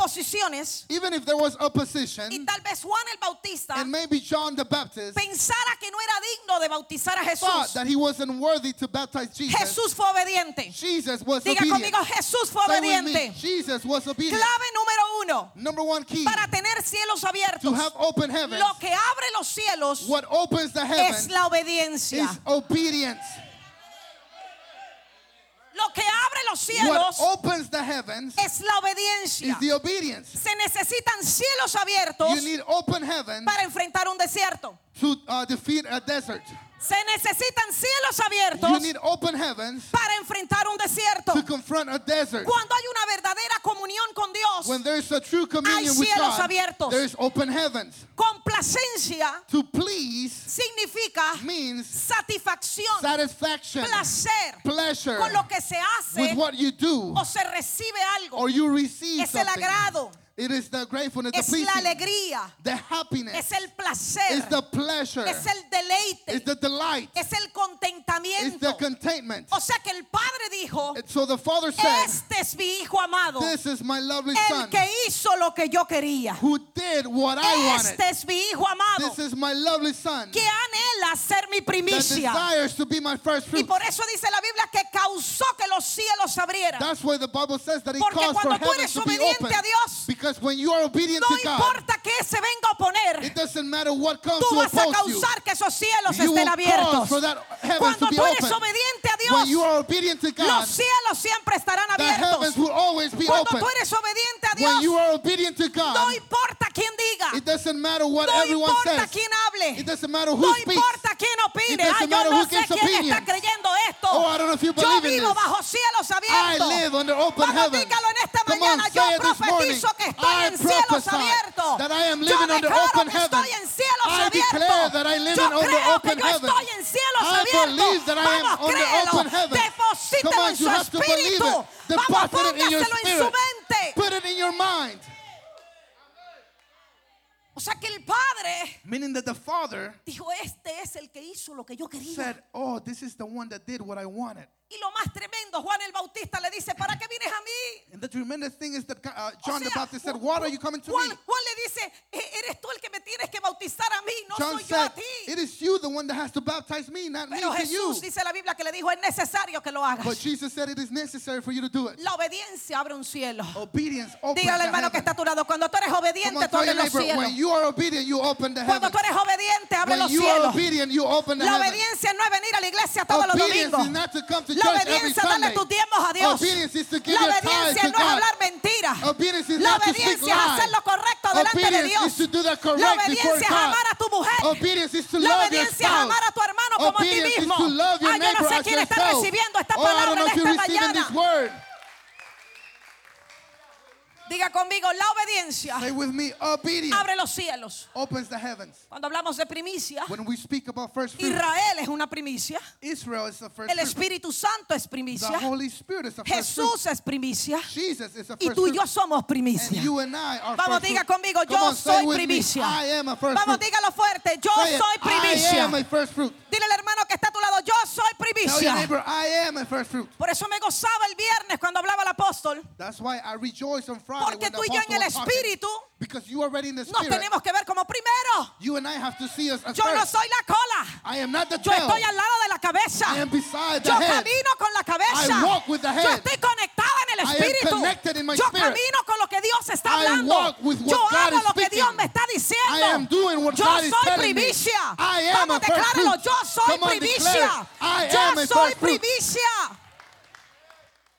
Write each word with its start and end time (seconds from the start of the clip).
oposiciones 0.00 0.84
Even 0.88 1.12
if 1.12 1.24
there 1.24 1.36
was 1.36 1.56
y 1.94 2.44
tal 2.44 2.60
vez 2.62 2.82
Juan 2.82 3.02
el 3.12 3.18
Bautista 3.18 3.74
and 3.74 3.90
maybe 3.90 4.20
John 4.20 4.54
the 4.56 4.64
Baptist 4.64 5.14
pensara 5.16 5.76
que 5.78 5.90
no 5.90 5.98
era 6.00 6.14
digno 6.20 6.60
de 6.60 6.68
bautizar 6.68 7.18
a 7.18 7.36
thought 7.36 7.66
Jesús, 7.68 7.72
that 7.74 7.86
he 7.86 7.96
wasn't 7.96 8.32
worthy 8.40 8.72
to 8.72 8.88
baptize 8.88 9.28
Jesus, 9.36 9.58
Jesús 9.58 9.94
fue 9.94 10.06
obediente. 10.10 10.70
Jesus 10.72 11.22
was 11.22 11.42
Diga 11.44 11.60
obedient. 11.60 11.72
conmigo, 11.92 12.04
Jesús 12.04 12.50
fue 12.50 12.62
obediente. 12.66 13.32
Jesus 13.36 13.84
was 13.84 14.06
obedient. 14.06 14.38
Clave 14.38 14.66
número 14.74 15.02
uno, 15.22 15.52
Number 15.54 15.82
one 15.82 16.04
key 16.04 16.24
para 16.24 16.46
tener 16.48 16.82
cielos 16.82 17.20
to 17.20 17.26
abiertos, 17.28 17.74
have 17.74 17.92
open 17.98 18.30
heavens. 18.30 18.60
lo 18.60 18.78
que 18.78 18.88
abre 18.92 19.26
los 19.36 19.46
cielos 19.48 20.06
What 20.08 20.24
opens 20.30 20.72
the 20.72 20.82
es 20.82 21.28
la 21.28 21.46
obediencia. 21.46 22.24
is 22.24 22.38
obedience. 22.46 23.20
Lo 25.86 25.92
que 25.94 26.02
abre 26.02 26.40
los 26.50 26.60
What 26.60 26.76
cielos 26.76 27.16
opens 27.20 27.70
the 27.70 27.82
heavens 27.82 28.34
es 28.38 28.60
la 28.60 28.78
obediencia. 28.78 29.52
is 29.52 29.58
the 29.60 29.72
obedience. 29.72 30.28
Se 30.38 30.54
necesitan 30.56 31.22
cielos 31.24 31.74
abiertos 31.76 32.34
You 32.34 32.42
need 32.42 32.60
open 32.66 33.02
heaven 33.02 33.44
para 33.44 33.62
enfrentar 33.64 34.06
un 34.08 34.18
desierto. 34.18 34.78
to 35.00 35.16
uh, 35.28 35.44
defeat 35.46 35.86
a 35.88 36.00
desert. 36.00 36.42
Se 36.78 36.94
necesitan 37.14 37.72
cielos 37.72 38.16
You 38.16 38.24
abiertos 38.24 38.80
need 38.82 38.96
open 39.02 39.34
heavens 39.36 39.84
para 39.90 40.14
enfrentar 40.16 40.66
un 40.66 40.78
desierto. 40.78 41.32
to 41.34 41.42
confront 41.44 41.90
a 41.90 41.98
desert. 41.98 42.44
Cuando 42.46 42.74
hay 42.74 42.82
una 42.90 43.06
verdadera 43.16 43.60
comunión 43.62 44.14
con 44.14 44.32
Dios, 44.32 44.66
When 44.66 44.82
there's 44.82 45.10
a 45.12 45.20
true 45.20 45.46
communion 45.46 45.84
Hay 45.92 45.98
with 45.98 46.08
cielos 46.08 46.36
God, 46.36 46.40
abiertos. 46.50 46.90
there's 46.90 47.14
open 47.18 47.48
heavens. 47.50 47.94
complacencia 48.16 49.42
To 49.50 49.62
please 49.64 50.32
significa 50.60 51.42
means 51.44 51.86
satisfacción, 51.86 53.00
satisfaction, 53.00 53.84
placer 53.84 54.54
pleasure 54.62 55.16
con 55.18 55.32
lo 55.32 55.46
que 55.48 55.60
se 55.60 55.76
hace 55.76 56.20
with 56.20 56.36
what 56.36 56.54
you 56.54 56.70
do, 56.72 57.14
o 57.16 57.24
se 57.24 57.40
recibe 57.44 58.00
algo. 58.20 58.36
or 58.38 58.48
you 58.50 58.68
receive 58.68 59.22
Es 59.22 59.34
el 59.34 59.44
something. 59.46 59.62
agrado, 59.64 60.10
It 60.36 60.50
is 60.52 60.70
the 60.70 60.86
gratefulness, 60.86 61.32
the 61.32 61.40
es 61.40 61.50
la 61.66 61.72
alegría, 61.74 62.50
the 62.62 62.74
happiness, 62.74 63.34
es 63.34 63.52
el 63.52 63.68
placer, 63.76 64.22
it's 64.38 64.46
the 64.48 64.62
pleasure, 64.62 65.26
es 65.28 65.44
el 65.44 65.62
deleite, 65.70 66.34
it's 66.34 66.44
the 66.46 66.54
delight, 66.54 67.10
es 67.14 67.30
el 67.34 67.44
it's 67.44 67.52
the 67.52 67.60
contentamiento. 67.60 68.78
contentment. 68.78 69.48
O 69.52 69.58
sea 69.60 69.76
que 69.84 69.90
el 69.90 70.04
Padre 70.04 70.48
dijo, 70.50 70.94
And 70.96 71.06
so 71.06 71.26
the 71.26 71.36
Father 71.36 71.70
said, 71.72 72.04
este 72.06 72.40
es 72.40 72.56
mi 72.56 72.80
Hijo 72.80 72.98
amado, 73.00 73.40
This 73.40 73.66
is 73.66 73.84
my 73.84 73.98
lovely 74.00 74.34
el 74.34 74.48
Son 74.48 74.70
que 74.70 74.88
hizo 75.06 75.28
lo 75.38 75.50
que 75.50 75.68
yo 75.68 75.84
quería. 75.84 76.34
who 76.40 76.58
did 76.74 77.06
what 77.06 77.36
I 77.36 77.66
wanted. 77.66 77.90
Este 77.90 78.08
es 78.08 78.26
mi 78.26 78.40
Hijo 78.50 78.64
amado, 78.66 79.14
This 79.14 79.18
is 79.26 79.36
my 79.36 79.52
lovely 79.52 79.92
Son 79.92 80.30
que 80.30 80.40
anhela 80.50 81.16
ser 81.16 81.48
mi 81.50 81.60
primicia. 81.60 82.32
Y 83.54 83.64
por 83.64 83.82
eso 83.82 84.02
dice 84.12 84.30
la 84.30 84.40
Biblia 84.40 84.68
que 84.70 84.82
causó 84.92 85.44
que 85.56 85.66
los 85.68 85.84
cielos 85.84 86.32
se 86.32 86.40
abrieran. 86.40 86.80
That's 86.80 87.02
why 87.02 87.18
the 87.18 87.28
Bible 87.28 87.58
says 87.58 87.82
that 87.82 87.94
He 87.94 87.98
Porque 87.98 88.26
cuando 88.32 88.58
tú 88.58 88.72
eres 88.72 88.96
obediente 88.96 89.54
a 89.54 89.62
Dios, 89.62 90.04
Because 90.06 90.40
when 90.40 90.58
you 90.58 90.72
are 90.72 90.84
obedient 90.84 91.24
No 91.28 91.36
to 91.36 91.42
God, 91.42 91.58
importa 91.58 92.00
que 92.02 92.24
se 92.24 92.36
venga 92.40 92.68
a 92.68 92.72
oponer, 92.72 93.24
it 93.24 93.34
doesn't 93.34 93.68
matter 93.68 93.92
what 93.92 94.22
comes 94.22 94.40
tú 94.40 94.48
to 94.50 94.54
vas 94.56 94.74
a 94.74 94.92
causar 94.92 95.42
que 95.42 95.52
esos 95.52 95.72
cielos 95.74 96.18
estén 96.18 96.48
abiertos. 96.48 97.08
Cuando 97.78 98.06
tú 98.08 98.24
eres 98.24 98.50
obediente 98.50 99.08
a 99.08 99.16
Dios, 99.16 99.64
are 99.64 99.78
obedient 99.78 100.20
to 100.20 100.32
God, 100.32 100.46
los 100.46 100.68
cielos 100.68 101.18
siempre 101.18 101.56
estarán 101.56 101.90
abiertos. 101.90 102.56
will 102.56 102.70
always 102.70 103.12
be 103.12 103.26
Cuando 103.26 103.50
open. 103.50 103.60
tú 103.60 103.68
eres 103.76 103.92
obediente 103.92 104.46
a 104.46 104.54
When 104.60 104.82
you 104.82 104.90
Dios, 104.92 105.00
are 105.00 105.14
obedient 105.14 105.56
to 105.56 105.68
no 105.68 106.12
importa 106.12 106.66
quién 106.72 106.90
diga, 106.96 107.36
it 107.36 107.44
doesn't 107.44 107.80
matter 107.80 108.06
what 108.06 108.26
no 108.26 108.40
everyone 108.42 108.70
importa 108.70 109.06
quién 109.10 109.30
hable, 109.46 109.80
matter 110.36 110.40
who 110.40 110.46
no 110.46 110.54
speaks. 110.54 110.76
importa 110.76 111.16
quién 111.16 111.40
opine. 111.46 111.84
Ah, 111.90 112.04
yo 112.04 112.30
no 112.30 112.42
sé 112.44 112.48
quién 112.50 112.62
está 112.64 112.74
opinion. 112.74 113.24
creyendo 113.24 113.68
esto. 113.88 114.08
Oh, 114.12 114.26
I 114.28 114.38
don't 114.38 114.46
know 114.48 114.54
if 114.54 114.62
you 114.62 114.72
Yo 114.74 115.00
vivo 115.00 115.28
this. 115.28 115.34
bajo 115.34 115.62
cielos 115.62 116.10
I 116.10 116.14
abiertos. 116.14 116.68
live 116.68 116.94
under 116.96 117.14
open 117.16 117.46
Vamos, 117.46 117.62
heavens. 117.64 117.84
dígalo 117.84 118.08
en 118.10 118.16
esta 118.24 118.40
Come 118.44 118.58
mañana. 118.60 118.84
on, 118.84 118.92
Yo 118.92 119.02
this 119.10 119.40
morning. 119.40 119.58
profetizo 119.80 119.88
que 119.96 120.04
estoy 120.10 120.30
I 120.34 120.46
en 120.46 120.58
cielos 120.58 121.08
abiertos. 121.08 121.78
that 121.78 121.90
I 121.90 122.04
am 122.12 122.22
Yo 122.22 122.36
under 122.38 122.72
open 122.72 123.08
que 123.08 123.18
heaven. 123.18 123.40
estoy 123.40 123.50
en 123.60 123.68
cielos 123.68 124.06
I 124.06 124.22
abiertos. 124.22 124.52
declare 124.60 124.90
that 124.90 125.06
I 125.06 125.18
live 125.18 125.36
Yo 125.36 125.44
under 125.44 125.66
creo 125.68 125.94
open 125.96 126.16
que 126.16 126.22
yo 126.22 126.36
estoy 126.36 126.66
en 126.76 126.84
cielos 126.84 127.22
I 127.22 127.40
abiertos. 127.40 127.66
believes 127.76 128.04
that 128.06 128.18
I 128.18 128.20
am 128.20 128.42
Vamos, 128.42 128.70
créelo. 128.70 129.12
open 129.12 129.28
heavens. 129.30 129.50
Come 129.50 129.70
Deposítelo 129.70 130.42
on, 130.42 130.48
en 130.50 130.56
su 130.56 130.68
espíritu. 130.70 131.46
it. 131.88 131.96
Vamos, 131.96 132.30
póngaselo 132.30 132.96
en 133.04 133.18
su 133.18 133.24
mente. 133.24 133.92
Put 133.94 134.12
it 134.12 134.24
in 134.24 134.36
your 134.36 134.52
mind. 134.52 135.00
O 137.60 137.62
sea 137.62 137.74
que 137.74 137.88
el 137.88 138.02
Padre 138.02 138.80
Meaning 138.84 139.12
that 139.12 139.24
the 139.24 139.34
Father 139.34 139.92
dijo, 140.06 140.24
este 140.42 140.80
es 140.82 140.96
el 140.96 141.10
que 141.10 141.22
hizo 141.22 141.54
lo 141.54 141.62
que 141.62 141.76
yo 141.76 141.88
quería. 141.90 142.14
said, 142.14 142.36
Oh, 142.54 142.80
this 142.80 143.02
is 143.02 143.14
the 143.16 143.24
one 143.24 143.50
that 143.50 143.66
did 143.66 143.82
what 143.82 143.98
I 143.98 144.06
wanted. 144.06 144.48
Y 144.72 144.78
lo 144.78 144.90
más 144.92 145.12
tremendo, 145.12 145.60
Juan 145.62 145.82
el 145.82 145.90
Bautista 145.92 146.38
le 146.40 146.48
dice, 146.50 146.74
¿para 146.76 146.96
qué 146.96 147.06
vienes 147.08 147.26
a 147.28 147.40
mí? 147.42 147.92
And 147.94 148.00
the 148.00 148.08
tremendous 148.08 148.54
thing 148.56 148.74
is 148.74 148.84
that 148.86 148.98
uh, 149.04 149.30
O 149.34 149.38
John 149.44 149.58
the 149.60 149.66
sea, 149.68 149.74
Baptist 149.74 150.04
said, 150.04 150.14
What 150.14 150.42
are 150.42 150.48
you 150.48 150.58
coming 150.60 150.80
to 150.82 150.92
Juan, 150.92 151.08
me? 151.08 151.14
Juan 151.26 151.42
le 151.44 151.62
dice, 151.64 151.92
"E- 152.12 152.38
eres 152.44 152.60
tú 152.60 152.68
el 152.72 152.80
que 152.80 152.88
me 152.90 153.00
tienes 153.00 153.28
que 153.30 153.40
bautizar 153.40 153.88
a 153.92 154.02
mí, 154.02 154.12
no 154.28 154.36
John 154.38 154.58
soy 154.60 154.64
yo 154.68 154.76
a 154.76 154.82
said, 154.84 154.94
ti. 154.94 155.32
It 155.32 155.38
is 155.40 155.60
you, 155.60 155.78
the 155.80 155.88
one 155.88 156.06
that 156.06 156.14
has 156.14 156.30
to 156.32 156.40
baptize 156.40 156.88
me, 156.88 157.08
not 157.08 157.28
me 157.28 157.38
Pero 157.40 157.52
to 157.52 157.64
you. 157.66 157.88
Jesús 157.94 158.00
dice 158.00 158.22
la 158.24 158.32
Biblia 158.32 158.54
que 158.54 158.62
le 158.62 158.70
dijo, 158.70 158.88
es 158.92 158.98
necesario 159.02 159.60
que 159.60 159.72
lo 159.72 159.82
hagas. 159.84 160.04
But 160.04 160.16
Jesus 160.18 160.52
said 160.52 160.68
it 160.70 160.78
is 160.78 160.92
necessary 160.92 161.42
for 161.42 161.50
you 161.50 161.62
to 161.62 161.68
do 161.68 161.88
it. 161.88 161.98
La 161.98 162.14
obediencia 162.14 162.78
abre 162.78 162.94
un 162.94 163.02
cielo. 163.02 163.42
Obedience 163.56 164.14
opens 164.22 164.40
Dígale 164.40 164.58
the 164.62 164.64
hermano 164.66 164.90
que 164.92 164.98
está 164.98 165.10
a 165.10 165.16
tu 165.16 165.24
lado, 165.24 165.44
cuando 165.46 165.68
tú 165.68 165.78
eres 165.78 165.92
obediente, 165.92 166.48
tú 166.48 166.56
abres 166.58 166.76
los 166.76 166.90
cielos. 166.92 167.16
when 167.18 167.34
you 167.34 167.50
are 167.50 167.64
obedient, 167.66 168.06
you 168.06 168.20
open 168.20 168.54
the 168.54 168.62
Cuando 168.64 168.86
heaven. 168.88 168.92
tú 168.92 168.98
eres 168.98 169.16
obediente, 169.20 169.74
abre 169.74 169.90
When 169.94 169.98
los 169.98 170.10
you 170.12 170.22
are 170.24 170.38
cielos. 170.38 170.54
obedient, 170.54 170.92
you 170.92 171.04
open 171.04 171.38
the 171.40 171.44
La 171.44 171.56
obediencia 171.56 172.12
no 172.14 172.22
es 172.22 172.30
a 172.60 172.62
la 172.62 172.68
iglesia 172.68 173.04
todos 173.04 173.26
los 173.26 173.36
domingos. 173.36 173.88
La 173.90 174.70
obediencia 174.70 175.06
es 175.08 175.14
darle 175.28 175.50
tus 175.50 175.68
diezmos 175.68 176.08
a 176.08 176.12
Dios. 176.12 176.40
La 176.40 177.24
obediencia 177.24 177.82
no 177.88 177.98
es 177.98 178.04
hablar 178.04 178.36
mentiras. 178.40 178.98
La 179.00 179.76
obediencia 179.76 180.34
es 180.34 180.40
hacer 180.50 180.70
lo 180.70 180.82
correcto 180.82 181.28
delante 181.34 181.70
de 181.70 181.82
Dios. 181.84 182.18
La 182.78 182.92
obediencia 182.92 183.34
es 183.36 183.50
amar 183.50 183.86
a 183.90 183.94
tu 183.96 184.08
mujer. 184.10 184.34
La 185.20 185.36
obediencia 185.38 185.86
es 185.86 185.92
amar 185.92 186.22
a 186.26 186.32
tu 186.32 186.40
hermano 186.42 186.76
como 186.78 186.98
a 186.98 187.02
ti 187.02 187.20
mismo. 187.20 187.54
your 188.00 188.10
Ah, 188.10 188.16
yo 188.18 188.40
no 188.40 188.48
sé 188.48 188.62
quién 188.62 188.78
está 188.78 188.94
recibiendo 189.12 189.58
esta 189.58 189.74
Oh, 189.76 189.82
palabra 189.82 190.20
en 190.22 190.28
esta 190.28 190.54
mañana. 190.54 191.06
Diga 194.30 194.48
conmigo, 194.50 194.86
la 194.92 195.04
obediencia 195.10 195.80
Say 195.80 195.90
with 195.90 196.10
me, 196.12 196.32
obedience 196.40 196.96
abre 196.96 197.16
los 197.16 197.30
cielos. 197.32 197.88
opens 197.94 198.28
the 198.28 198.38
heavens. 198.38 198.86
Cuando 198.88 199.08
hablamos 199.08 199.36
de 199.36 199.44
primicia, 199.44 200.04
When 200.08 200.24
we 200.24 200.36
speak 200.36 200.68
about 200.68 200.94
first 200.94 201.16
fruit, 201.16 201.32
Israel 201.32 201.78
es 201.80 201.88
una 201.88 202.06
primicia. 202.08 202.60
Israel 202.80 203.26
is 203.26 203.38
the 203.40 203.50
first 203.50 203.70
El 203.72 203.76
fruit. 203.78 203.88
Espíritu 203.88 204.32
Santo 204.32 204.72
es 204.74 204.84
The 204.84 204.88
primicia. 204.88 205.40
Holy 205.40 205.66
Spirit 205.68 206.06
is 206.06 206.14
the 206.14 206.22
first 206.24 206.54
fruit. 206.54 206.68
Jesús 206.70 206.86
es 206.86 207.00
primicia. 207.00 207.58
Jesus 207.74 208.14
is 208.14 208.28
the 208.28 208.36
Y 208.38 208.46
first 208.46 208.54
tú 208.56 208.66
y 208.68 208.70
fruit. 208.70 208.74
yo 208.80 208.86
somos 208.86 209.18
And 209.18 209.26
primicia. 209.26 209.82
you 209.82 209.98
and 209.98 210.14
I 210.16 210.38
are 210.38 210.56
Vamos, 210.56 210.78
first 210.78 210.84
diga 210.84 211.04
fruit. 211.04 211.06
conmigo, 211.08 211.40
Come 211.44 211.58
yo 211.58 211.64
on, 211.66 211.74
say 211.74 211.92
soy 211.92 212.06
with 212.06 212.16
me, 212.18 212.26
primicia. 212.26 212.62
I 212.62 212.84
am 213.00 213.08
a 213.08 213.16
first 213.16 213.34
Vamos, 213.36 213.56
fruit. 213.58 213.60
dígalo 213.72 213.92
fuerte, 213.92 214.38
yo 214.40 214.50
Say 214.62 214.74
it, 214.76 214.78
soy 214.80 214.94
I 214.94 215.08
primicia. 215.08 215.64
am 215.64 215.74
a 215.74 215.82
first 215.84 216.12
fruit. 216.12 216.32
Dile 216.50 216.64
al 216.66 216.78
hermano 216.78 217.02
que 217.08 217.14
está 217.16 217.28
a 217.28 217.32
tu 217.32 217.40
lado, 217.40 217.60
yo 217.66 217.74
soy 217.84 218.04
Tell 218.16 218.26
your 218.26 218.46
primicia. 218.46 218.74
neighbor, 218.76 219.02
I 219.04 219.26
am 219.48 219.56
a 219.56 219.64
first 219.64 219.90
fruit. 219.90 220.08
Por 220.16 220.30
eso 220.30 220.46
me 220.48 220.58
gozaba 220.60 221.06
el 221.08 221.16
viernes 221.16 221.58
cuando 221.58 221.80
hablaba 221.80 222.02
el 222.04 222.08
apóstol. 222.08 222.62
That's 222.78 223.00
why 223.00 223.18
I 223.18 223.34
rejoice 223.34 223.88
on 223.88 223.98
Friday 224.00 224.19
Porque 224.24 224.50
tú 224.50 224.62
y 224.64 224.74
yo 224.74 224.80
en 224.88 224.94
el 224.94 225.02
espíritu 225.02 225.68
nos 226.00 227.08
tenemos 227.08 227.42
que 227.42 227.52
ver 227.52 227.64
como 227.66 227.84
primero. 227.84 228.54
You 228.58 228.76
and 228.76 228.86
I 228.86 228.96
have 228.96 229.18
to 229.18 229.28
see 229.28 229.50
us 229.50 229.60
as 229.64 229.76
Yo 229.76 229.84
no 229.84 230.06
soy 230.06 230.26
la 230.28 230.54
cola. 230.54 230.86
I 231.04 231.18
am 231.20 231.30
not 231.30 231.48
the 231.48 231.58
Yo 231.58 231.72
estoy 231.72 232.02
al 232.02 232.16
lado 232.16 232.34
de 232.42 232.48
la 232.48 232.58
cabeza. 232.58 233.06
I 233.14 233.20
am 233.20 233.30
beside 233.30 233.82
the 233.82 233.88
Yo 233.88 233.98
camino 233.98 234.50
con 234.58 234.72
la 234.72 234.82
cabeza. 234.82 235.40
I 235.40 235.44
walk 235.44 235.68
with 235.68 235.80
the 235.82 235.88
Yo 235.88 236.10
estoy 236.10 236.38
conectada 236.38 236.96
en 237.08 237.18
el 237.18 237.26
espíritu. 237.28 238.36
Yo 238.36 238.50
camino 238.50 239.04
con 239.06 239.18
lo 239.18 239.26
que 239.28 239.40
Dios 239.40 239.68
está 239.68 239.94
hablando. 239.94 240.56
Yo 240.86 241.08
hago 241.08 241.40
lo 241.46 241.54
que. 241.54 241.68
Dios 241.70 241.94
me 241.94 242.04
está 242.04 242.22
diciendo. 242.32 243.10
Yo 243.52 243.66
soy 243.66 244.12
primicia. 244.16 244.96
Vamos, 244.96 245.60
decláralo. 245.60 246.16
Yo 246.22 246.32
soy 246.44 246.78
primicia. 246.78 247.66
yo 248.10 248.46
soy 248.46 248.74
primicia. 248.76 249.40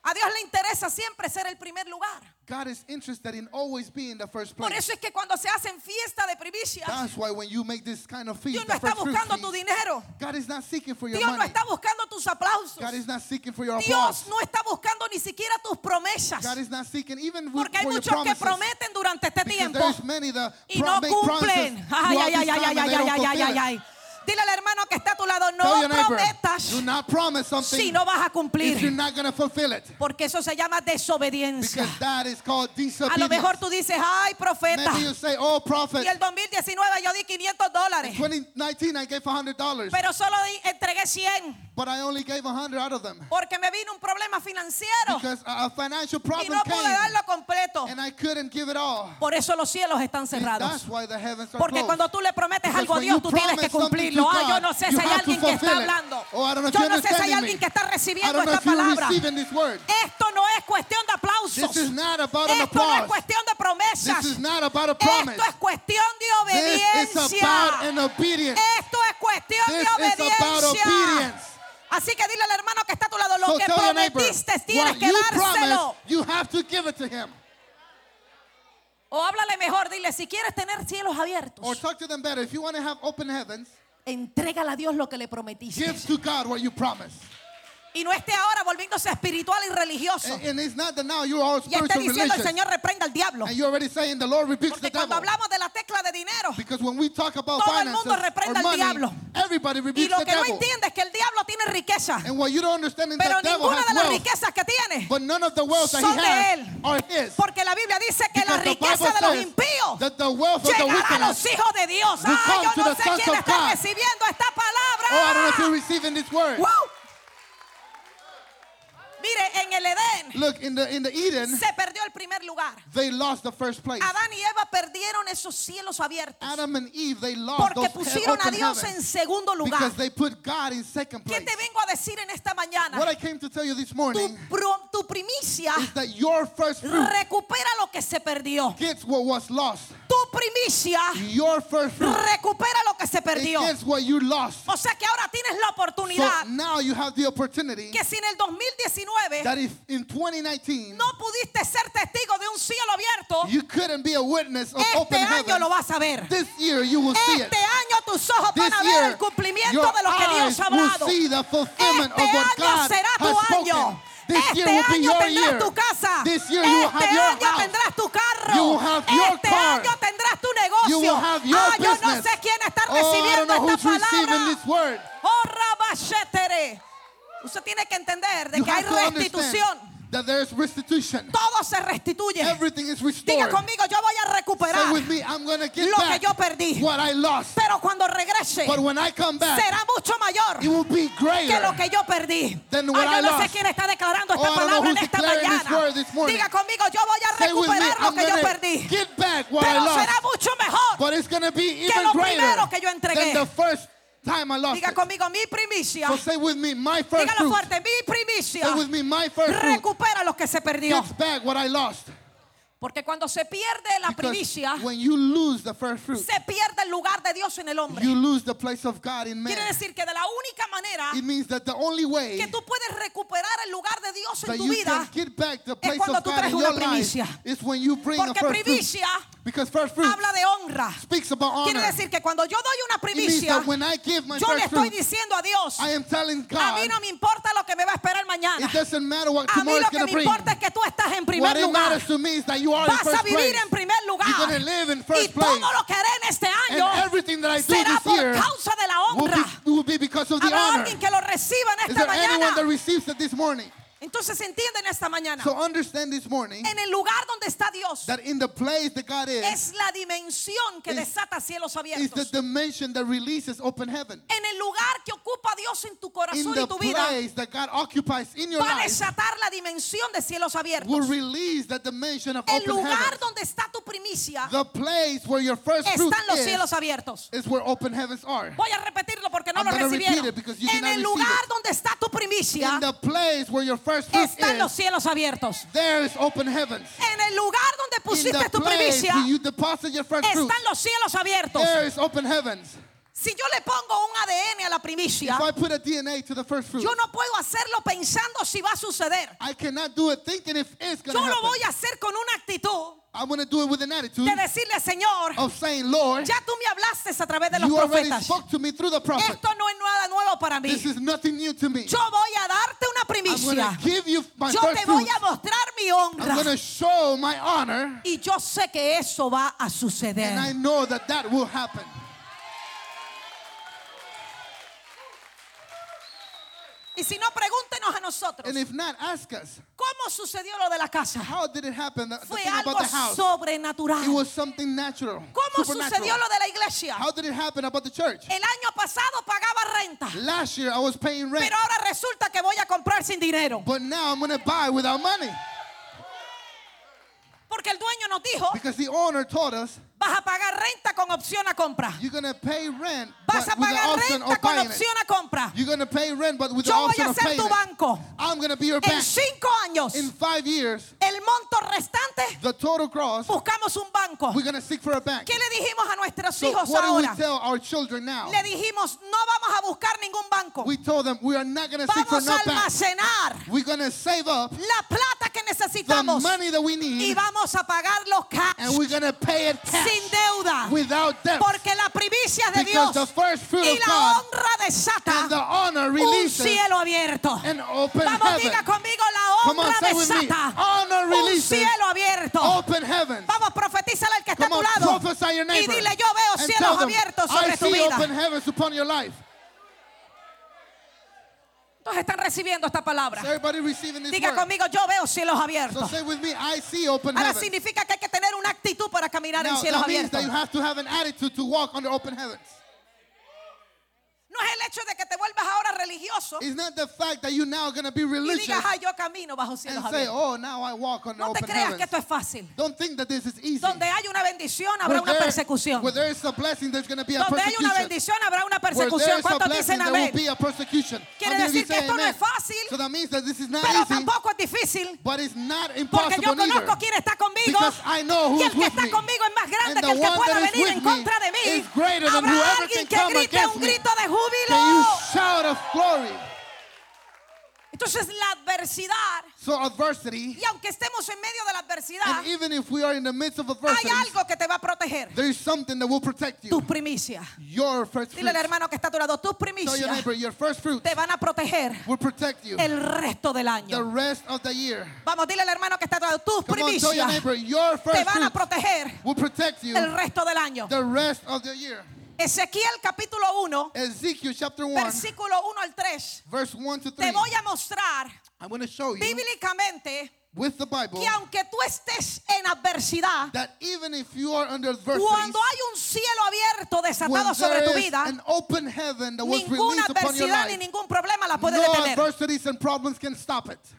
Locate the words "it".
23.76-23.80, 29.74-29.84, 48.70-48.78, 55.66-55.74, 76.90-76.96, 143.20-143.24, 157.42-157.52, 190.62-190.68, 204.92-204.96, 221.16-221.24, 238.64-238.72, 300.10-300.26, 303.62-303.70, 331.64-331.74, 334.04-334.10, 337.26-337.34, 379.50-379.58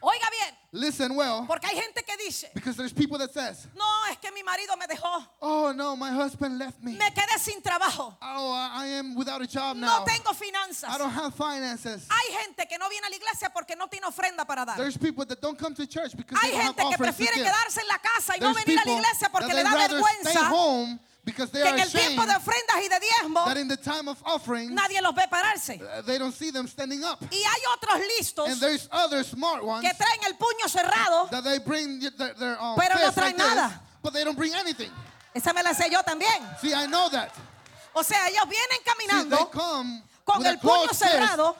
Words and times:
Oiga 0.01 0.29
bien, 0.29 0.55
Listen 0.75 1.15
well, 1.15 1.45
porque 1.47 1.67
hay 1.67 1.75
gente 1.79 2.01
que 2.01 2.17
dice, 2.17 2.49
because 2.55 2.75
there's 2.75 2.91
people 2.91 3.19
that 3.19 3.31
says, 3.31 3.67
no, 3.77 3.85
es 4.09 4.17
que 4.17 4.31
mi 4.31 4.41
marido 4.41 4.75
me 4.75 4.87
dejó, 4.87 5.23
"Oh 5.39 5.71
no, 5.71 5.95
my 5.95 6.09
husband 6.09 6.57
left 6.57 6.81
me. 6.81 6.93
me 6.93 7.11
quedé 7.11 7.37
sin 7.37 7.61
trabajo, 7.61 8.17
Oh, 8.19 8.51
I 8.51 8.87
am 8.97 9.13
without 9.15 9.39
a 9.39 9.45
job 9.45 9.77
no 9.77 9.85
now. 9.85 10.03
tengo 10.03 10.33
finanzas. 10.33 10.89
I 10.89 10.97
don't 10.97 11.13
have 11.13 11.35
finances." 11.35 12.07
Hay 12.09 12.33
gente 12.41 12.65
que 12.67 12.79
no 12.79 12.89
viene 12.89 13.05
a 13.05 13.09
la 13.11 13.15
iglesia 13.15 13.51
porque 13.53 13.75
no 13.77 13.87
tiene 13.87 14.07
ofrenda 14.07 14.45
para 14.47 14.65
dar. 14.65 14.75
There's 14.75 14.97
people 14.97 15.25
that 15.27 15.39
don't 15.41 15.59
come 15.59 15.75
to 15.75 15.85
church 15.85 16.17
because 16.17 16.39
Hay 16.41 16.49
they 16.49 16.57
don't 16.57 16.65
have 16.65 16.75
gente 16.75 16.81
que 16.81 16.95
offerings 16.95 17.17
to 17.17 17.23
prefiere 17.23 17.43
quedarse 17.43 17.79
en 17.79 17.87
la 17.87 17.99
casa 17.99 18.33
y 18.35 18.39
no 18.39 18.51
There's 18.53 18.65
venir 18.65 18.79
a 18.79 18.85
la 18.85 18.93
iglesia 18.97 19.29
porque 19.29 19.53
le 19.53 19.63
da 19.63 19.75
vergüenza 19.75 20.49
home 20.51 20.99
because 21.25 21.51
they 21.51 21.61
que 21.61 21.69
are 21.69 21.75
en 21.77 21.81
el 21.83 21.91
tiempo 21.91 22.25
de 22.25 22.35
ofrendas 22.35 22.75
y 22.83 22.87
de 22.89 22.99
diezmo 22.99 23.45
that 23.45 23.57
in 23.57 23.67
the 23.67 23.77
time 23.77 24.07
of 24.09 24.21
offering 24.25 24.73
nadie 24.75 25.01
los 25.01 25.13
ve 25.15 25.23
pararse. 25.29 25.79
uh, 25.81 26.01
they 26.01 26.17
don't 26.17 26.33
see 26.33 26.51
them 26.51 26.67
standing 26.67 27.03
up. 27.03 27.19
Y 27.31 27.37
hay 27.37 27.61
otros 27.73 27.99
listos 28.19 28.49
And 28.49 28.59
there's 28.59 28.87
other 28.91 29.23
smart 29.23 29.63
ones 29.63 29.81
que 29.87 29.93
traen 29.97 30.19
el 30.25 30.33
puño 30.35 30.67
cerrado. 30.67 31.29
that 31.31 31.43
they 31.43 31.59
bring 31.59 31.99
their, 32.17 32.33
their 32.33 32.61
um, 32.61 32.75
Pero 32.77 32.95
no 32.95 33.05
like 33.05 33.15
traen 33.15 33.37
this, 33.37 33.55
nada. 33.55 33.81
but 34.01 34.13
they 34.13 34.23
don't 34.23 34.37
bring 34.37 34.53
anything. 34.53 34.91
Esa 35.33 35.53
me 35.53 35.63
la 35.63 35.73
sé 35.73 35.89
yo 35.91 36.01
también. 36.03 36.41
See, 36.61 36.73
I 36.73 36.85
know 36.87 37.09
that. 37.09 37.33
O 37.95 38.03
sea, 38.03 38.27
ellos 38.27 38.43
vienen 38.47 38.77
See, 38.77 39.29
they 39.29 39.37
caminando, 39.37 39.51
come 39.51 40.03
con 40.23 40.45
el 40.45 40.57
puño 40.57 40.87
fist, 40.89 41.03
cerrado, 41.03 41.55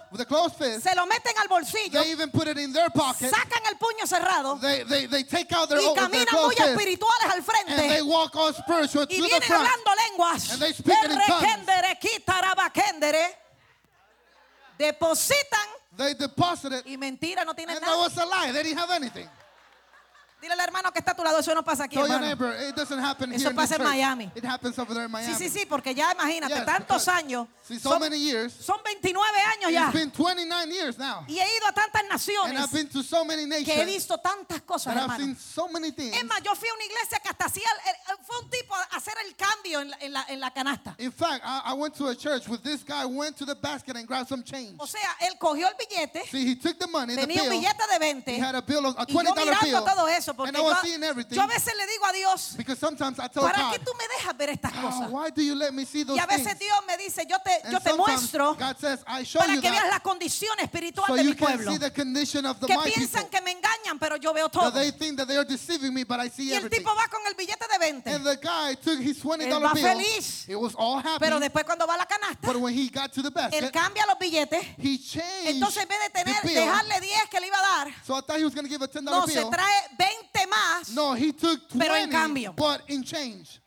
fist. 0.57 0.83
se 0.83 0.95
lo 0.95 1.05
meten 1.05 1.37
al 1.37 1.47
bolsillo, 1.47 2.01
They 2.01 2.11
even 2.11 2.31
put 2.31 2.47
it 2.47 2.57
in 2.57 2.71
their 2.71 2.89
pocket. 2.91 3.29
sacan 3.29 3.65
el 3.69 3.77
puño 3.77 4.07
cerrado 4.07 4.57
They, 4.59 4.83
they, 4.85 5.07
they 5.07 5.23
take 5.23 5.53
out 5.53 5.69
their, 5.69 5.81
y 5.81 5.93
caminan 5.93 6.35
muy 6.41 6.55
espirituales 6.55 7.29
al 7.29 7.43
frente. 7.43 8.01
walk 8.03 8.35
all 8.35 8.53
spiritual 8.53 9.07
to 9.07 9.13
y 9.13 9.21
vienen 9.21 9.51
hablando 9.51 9.91
lenguas. 10.09 10.59
Depositan 14.77 15.67
y 16.85 16.97
mentira, 16.97 17.45
no 17.45 17.53
tienen 17.53 17.79
nada. 17.79 17.97
was 17.97 18.17
a 18.17 18.25
lie. 18.25 18.51
They 18.51 18.63
didn't 18.63 18.79
have 18.79 18.91
anything. 18.91 19.29
Dile 20.43 20.55
al 20.55 20.59
hermano 20.59 20.91
que 20.91 20.99
está 20.99 21.11
a 21.13 21.15
tu 21.15 21.23
lado, 21.23 21.39
eso 21.39 21.55
no 21.55 21.63
pasa 21.63 21.85
aquí, 21.85 21.95
Tell 21.95 22.05
your 22.05 22.15
hermano. 22.17 22.27
neighbor, 22.27 22.67
it 22.67 22.75
doesn't 22.75 22.99
happen 22.99 23.31
Eso 23.31 23.43
here 23.43 23.51
in 23.51 23.55
this 23.55 23.63
pasa 23.69 23.75
en 23.75 23.79
church. 23.79 23.89
Miami. 23.95 24.31
It 24.35 24.43
happens 24.43 24.77
over 24.77 24.93
there 24.93 25.05
in 25.05 25.11
Miami. 25.11 25.33
Sí, 25.35 25.49
sí, 25.49 25.59
sí, 25.61 25.65
porque 25.65 25.95
ya 25.95 26.11
imagínate, 26.13 26.53
Yes, 26.53 26.65
tantos 26.65 27.05
because- 27.05 27.07
años. 27.07 27.47
See, 27.63 27.79
so 27.79 27.91
Son, 27.91 28.01
many 28.01 28.17
years. 28.17 28.51
son 28.53 28.77
29 28.83 29.39
años 29.55 29.71
ya. 29.71 29.85
It's 29.87 29.93
been 29.93 30.11
29 30.11 30.69
years 30.69 30.97
now. 30.97 31.23
Y 31.29 31.39
he 31.39 31.45
ido 31.57 31.65
a 31.67 31.71
tantas 31.71 32.01
And 32.01 32.09
naciones 32.09 32.59
I've 32.59 32.73
been 32.73 32.89
to 32.89 33.01
so 33.03 33.23
many 33.23 33.47
que 33.63 33.71
he 33.71 33.77
nations 33.85 33.85
visto 33.85 34.17
tantas 34.17 34.61
cosas, 34.63 34.87
I've 34.93 35.01
hermano. 35.03 35.17
seen 35.23 35.37
so 35.37 35.69
many 35.69 35.91
things. 35.91 36.13
Es 36.17 36.25
más, 36.25 36.41
yo 36.43 36.53
fui 36.55 36.67
a 36.67 36.73
una 36.73 36.83
iglesia 36.83 37.19
que 37.23 37.29
hasta 37.29 37.45
hacía, 37.45 37.63
el- 37.85 38.11
el- 38.11 38.25
fue 38.25 38.37
un 38.39 38.49
tipo 38.49 38.75
a 38.75 38.97
hacer 38.97 39.13
el 39.25 39.33
cambio 39.37 39.79
en 39.79 39.91
la, 39.91 39.97
en 40.01 40.11
la- 40.11 40.25
en 40.27 40.39
la 40.41 40.51
canasta. 40.51 40.93
In 40.99 41.13
fact, 41.13 41.41
I, 41.45 41.71
I 41.71 41.73
went 41.73 41.95
to 41.95 42.09
a 42.09 42.15
church 42.15 42.49
where 42.49 42.57
this 42.61 42.83
guy 42.83 43.05
went 43.05 43.37
to 43.37 43.45
the 43.45 43.55
basket 43.55 43.95
and 43.95 44.05
grabbed 44.05 44.27
some 44.27 44.43
change. 44.43 44.75
O 44.77 44.85
sea, 44.85 45.15
él 45.21 45.37
cogió 45.39 45.67
el 45.69 45.75
billete, 45.79 46.27
See, 46.29 46.45
he 46.45 46.55
took 46.55 46.77
the 46.77 46.87
money, 46.87 47.15
the 47.15 47.21
tenía 47.25 47.43
un 47.43 47.49
bill. 47.49 47.61
billete 47.61 47.87
de 47.93 47.99
20. 47.99 48.35
He 48.35 48.39
had 48.39 48.55
a 48.55 48.61
bill 48.61 48.85
of 48.87 48.97
a 48.97 49.05
Y 49.07 49.13
yo 49.13 49.19
$20 49.21 49.35
mirando 49.45 49.61
bill. 49.85 49.85
todo 49.85 50.07
eso, 50.09 50.32
porque 50.35 50.49
And 50.49 50.57
I 50.57 50.61
was 50.61 50.77
yo, 50.77 50.81
seeing 50.87 51.03
everything. 51.03 51.35
yo 51.35 51.41
a 51.41 51.47
veces 51.47 51.73
le 51.75 51.85
digo 51.87 52.05
a 52.05 52.11
Dios, 52.13 52.55
¿para 52.57 53.71
qué 53.71 53.79
tú 53.79 53.91
me 53.97 54.07
dejas 54.17 54.37
ver 54.37 54.49
estas 54.49 54.71
"Oh, 54.77 54.81
cosas? 54.81 55.09
why 55.11 55.29
do 55.31 55.41
you 55.41 55.55
let 55.55 55.71
me 55.71 55.85
see 55.85 56.03
those 56.03 56.17
Y 56.17 56.19
a 56.19 56.25
veces? 56.27 56.57
Dios 56.59 56.77
me 56.87 56.97
dice, 56.97 57.25
yo 57.29 57.37
te, 57.39 57.61
yo 57.71 57.79
te 57.79 57.93
muestro 57.93 58.57
says, 58.79 58.99
para 59.03 59.61
que 59.61 59.69
veas 59.71 59.89
la 59.89 59.99
condición 59.99 60.57
espiritual 60.59 61.07
so 61.07 61.15
de 61.15 61.23
mi 61.23 61.33
pueblo. 61.33 61.71
Que 61.71 62.77
piensan 62.85 63.29
que 63.29 63.41
me 63.41 63.51
engañan, 63.51 63.99
pero 63.99 64.15
yo 64.17 64.33
veo 64.33 64.49
todo. 64.49 64.71
They 64.71 64.91
think 64.91 65.17
that 65.17 65.27
they 65.27 65.37
are 65.37 65.45
deceiving 65.45 65.93
me, 65.93 66.03
but 66.03 66.19
I 66.19 66.29
see 66.29 66.49
Y 66.49 66.51
el 66.53 66.57
everything. 66.65 66.79
tipo 66.79 66.95
va 66.95 67.07
con 67.07 67.21
el 67.27 67.35
billete 67.35 67.65
de 67.71 67.77
20. 67.79 68.09
And 68.13 68.25
the 68.25 68.35
guy 68.37 68.75
took 68.75 68.99
his 68.99 69.17
$20 69.21 69.41
Él 69.47 69.63
va 69.63 69.73
bill. 69.73 69.83
feliz. 69.83 70.45
It 70.49 70.55
was 70.55 70.73
all 70.77 70.99
happy. 70.99 71.19
Pero 71.19 71.39
después 71.39 71.63
cuando 71.65 71.85
va 71.87 71.95
a 71.95 71.97
la 71.97 72.05
canasta, 72.05 72.45
But 72.47 72.57
when 72.57 72.73
he 72.73 72.89
got 72.89 73.11
to 73.13 73.21
the 73.21 73.29
él 73.29 73.33
basket, 73.33 73.71
cambia 73.71 74.05
los 74.07 74.17
billetes. 74.19 74.63
he 74.77 74.97
changed 74.97 75.47
Entonces 75.47 75.83
en 75.83 75.87
vez 75.89 75.97
de 76.01 76.09
tener, 76.09 76.41
dejarle 76.43 76.99
10 76.99 77.29
que 77.29 77.39
le 77.39 77.47
iba 77.47 77.57
a 77.57 77.61
dar, 77.85 77.93
So 78.05 78.15
I 78.17 78.21
thought 78.21 78.37
he 78.39 78.45
was 78.45 78.53
going 78.53 78.65
to 78.65 78.69
give 78.69 78.81
a 78.81 78.87
$10 78.87 79.01
no, 79.03 79.27
se 79.27 79.43
trae 79.45 79.89
20 79.97 80.22
más. 80.49 80.91
No, 80.93 81.13
he 81.15 81.31
took 81.33 81.59
Pero 81.77 81.95
en 81.95 82.09
20, 82.09 82.11
cambio. 82.11 82.53
but 82.53 82.81
in 82.87 83.03
change. 83.03 83.59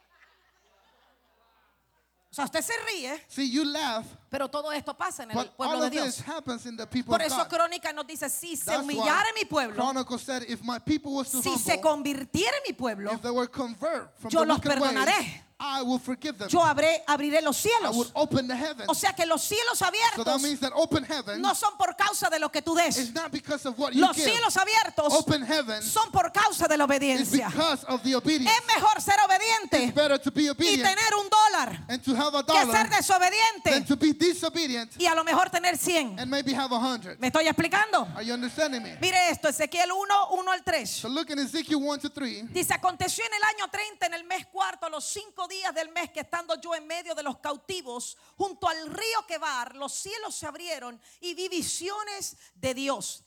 Sea, 2.37 2.44
usted 2.44 2.61
se 2.62 2.75
ríe, 2.87 3.18
See, 3.29 3.51
you 3.51 3.64
laugh, 3.64 4.05
pero 4.29 4.46
todo 4.51 4.70
esto 4.70 4.92
pasa 4.94 5.22
en 5.22 5.31
el 5.31 5.37
but 5.38 5.57
pueblo 5.57 5.77
all 5.77 5.81
de 5.81 5.87
of 5.87 6.05
this 6.05 6.16
Dios. 6.16 6.29
happens 6.37 6.66
in 6.66 6.77
the 6.77 6.87
people 6.87 7.11
Por 7.16 7.22
of 7.22 7.27
eso 7.27 7.37
God. 7.38 7.49
Crónica 7.49 7.94
nos 7.94 8.07
dice, 8.07 8.29
si 8.29 8.57
se 8.57 8.66
That's 8.66 8.83
humillara 8.83 9.31
why 9.35 9.40
mi 9.40 9.44
pueblo, 9.46 9.75
Chronicle 9.77 10.18
said, 10.18 10.42
if 10.46 10.62
my 10.62 10.79
people 10.79 11.14
was 11.14 11.31
to 11.31 11.40
si 11.42 11.57
se 11.57 11.81
humble, 11.83 12.12
convirtiera 12.12 12.53
mi 12.66 12.75
pueblo, 12.75 13.11
if 13.14 13.22
they 13.22 13.31
were 13.31 13.46
convert 13.46 14.11
from 14.18 14.31
yo 14.31 14.40
the 14.40 14.46
los 14.49 14.59
wicked 14.59 14.81
ways, 14.81 14.92
perdonaré. 14.92 15.42
I 15.59 15.81
will 15.81 15.99
forgive 15.99 16.37
them. 16.37 16.51
yo 16.51 16.61
abré, 16.61 17.03
abriré 17.09 17.40
los 17.40 17.64
I 17.64 17.70
would 17.90 18.09
cielos. 18.09 18.12
open 18.14 18.46
the 18.46 18.55
heavens. 18.55 18.90
O 18.90 18.92
sea 18.94 19.14
que 19.14 19.25
los 19.25 19.40
cielos 19.42 19.79
so 19.79 19.87
that 19.87 19.94
abiertos 19.94 20.42
means 20.42 20.61
that 20.61 20.70
open 20.77 21.03
heaven 21.03 21.40
no 21.40 21.55
son 21.55 21.79
por 21.79 21.94
causa 21.96 22.29
de 22.29 22.38
lo 22.38 22.51
que 22.51 22.61
tú 22.61 22.75
des. 22.77 23.14
not 23.14 23.33
because 23.33 23.64
of 23.64 23.79
what 23.79 23.94
you 23.94 24.03
Los 24.03 24.14
give. 24.14 24.29
cielos 24.31 24.55
abiertos 24.55 25.11
Open 25.14 25.40
heaven 25.46 25.81
son 25.81 26.11
por 26.12 26.31
causa 26.31 26.68
de 26.68 26.77
la 26.77 26.85
is 26.85 26.90
obediencia. 26.90 27.49
because 27.49 27.85
of 27.85 28.03
the 28.03 28.14
obedience. 28.14 28.53
Es 28.55 28.66
mejor 28.66 29.01
ser 29.01 29.14
It's 29.14 29.25
obediente 29.25 29.92
better 29.94 30.18
to 30.20 30.31
be 30.31 30.42
y 30.42 30.49
obedient 30.51 30.83
tener 30.83 31.14
un 31.22 31.31
dólar 31.57 31.85
and 31.88 32.03
to 32.03 32.14
have 32.14 32.35
a 32.35 32.42
que 32.42 32.53
ser 32.55 32.66
dollar 32.66 32.73
than 32.73 32.90
desobediente 32.90 33.87
to 33.87 33.97
be 33.97 34.12
disobedient 34.12 34.92
y 34.99 35.07
a 35.07 35.14
lo 35.14 35.25
mejor 35.25 35.51
tener 35.51 35.77
100. 35.77 36.19
and 36.19 36.31
maybe 36.31 36.53
have 36.53 36.73
a 36.73 36.79
hundred. 36.79 37.19
¿Me 37.19 37.29
estoy 37.29 37.47
explicando? 37.47 38.07
Are 38.14 38.25
you 38.25 38.35
understanding 38.35 38.83
me? 38.83 38.97
Mire 39.01 39.31
esto, 39.31 39.49
Ezequiel 39.49 39.90
1, 39.92 40.31
1 40.31 40.53
al 40.53 40.62
3. 40.64 40.88
So 40.88 41.09
look 41.09 41.31
in 41.31 41.38
Ezekiel 41.38 41.81
1 41.81 42.01
to 42.01 42.11
3. 42.11 42.53
Dice, 42.53 42.75
aconteció 42.75 43.25
en 43.25 43.35
el 43.35 43.42
año 43.42 43.71
30, 43.71 44.07
en 44.07 44.14
el 44.14 44.25
mes 44.25 44.47
cuarto, 44.47 44.87
a 44.87 44.90
los 44.90 45.05
cinco 45.05 45.47
días 45.49 45.75
del 45.75 45.90
mes, 45.90 46.11
que 46.11 46.21
estando 46.21 46.61
yo 46.61 46.75
en 46.75 46.87
medio 46.87 47.14
de 47.14 47.23
los 47.23 47.38
cautivos, 47.38 48.16
junto 48.37 48.69
al 48.69 48.87
río 48.88 49.27
Quebar, 49.27 49.77
los 49.77 49.92
cielos 49.92 50.35
se 50.35 50.47
abrieron 50.47 51.01
y 51.21 51.35
vi 51.35 51.49
visiones 51.49 52.37
de 52.55 52.75
Dios. 52.75 53.23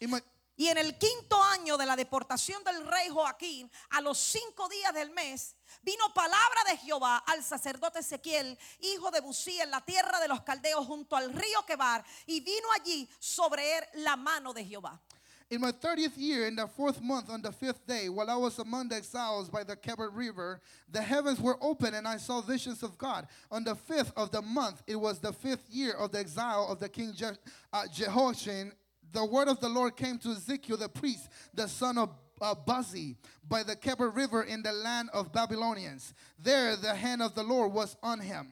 Y 0.60 0.68
en 0.68 0.78
el 0.78 0.98
quinto 0.98 1.42
año 1.42 1.78
de 1.78 1.86
la 1.86 1.96
deportación 1.96 2.62
del 2.66 2.86
rey 2.86 3.08
Joaquín, 3.08 3.72
a 3.92 4.02
los 4.02 4.18
cinco 4.18 4.68
días 4.68 4.94
del 4.94 5.10
mes, 5.12 5.56
vino 5.82 6.14
palabra 6.14 6.66
de 6.68 6.76
Jehová 6.76 7.24
al 7.28 7.42
sacerdote 7.46 8.00
Ezequiel, 8.00 8.60
hijo 8.82 9.10
de 9.10 9.22
Busí, 9.22 9.58
en 9.62 9.72
la 9.72 9.80
tierra 9.80 10.20
de 10.20 10.28
los 10.28 10.42
caldeos, 10.42 10.86
junto 10.86 11.16
al 11.16 11.32
río 11.32 11.66
Quebar, 11.66 12.04
y 12.26 12.42
vino 12.42 12.68
allí 12.78 13.10
sobre 13.20 13.78
él 13.78 13.86
la 13.94 14.18
mano 14.18 14.52
de 14.52 14.66
Jehová. 14.66 15.00
in 15.52 15.62
my 15.62 15.72
30th 15.72 16.16
year, 16.16 16.46
in 16.46 16.56
the 16.56 16.68
fourth 16.68 17.02
month, 17.02 17.30
on 17.30 17.42
the 17.42 17.52
fifth 17.52 17.88
day, 17.88 18.08
while 18.08 18.30
I 18.30 18.36
was 18.36 18.60
among 18.60 18.90
the 18.90 18.96
exiles 18.96 19.50
by 19.50 19.64
the 19.64 19.76
Kebar 19.76 20.10
River, 20.14 20.62
the 20.92 21.02
heavens 21.02 21.42
were 21.42 21.58
open 21.60 21.96
and 21.96 22.08
I 22.08 22.18
saw 22.18 22.42
visions 22.42 22.84
of 22.84 22.98
God. 23.00 23.28
On 23.50 23.64
the 23.64 23.74
fifth 23.74 24.12
of 24.16 24.30
the 24.30 24.44
month, 24.44 24.84
it 24.86 24.96
was 24.96 25.20
the 25.20 25.34
fifth 25.34 25.68
year 25.72 25.94
of 25.94 26.12
the 26.12 26.20
exile 26.20 26.68
of 26.70 26.80
the 26.80 26.90
king 26.90 27.14
Je- 27.16 27.32
uh. 27.74 27.86
The 29.12 29.26
word 29.26 29.48
of 29.48 29.60
the 29.60 29.70
Lord 29.70 29.96
came 29.96 30.18
to 30.20 30.30
Ezekiel 30.30 30.78
the 30.78 30.90
priest, 30.90 31.30
the 31.54 31.68
son 31.68 31.98
of 31.98 32.10
uh, 32.42 32.54
Buzi, 32.56 33.16
by 33.48 33.64
the 33.64 33.76
Kebar 33.76 34.16
River 34.16 34.44
in 34.44 34.62
the 34.62 34.72
land 34.72 35.10
of 35.14 35.34
Babylonians. 35.34 36.14
There 36.38 36.76
the 36.76 36.94
hand 36.94 37.22
of 37.22 37.34
the 37.36 37.44
Lord 37.44 37.74
was 37.74 37.96
on 38.04 38.20
him. 38.20 38.48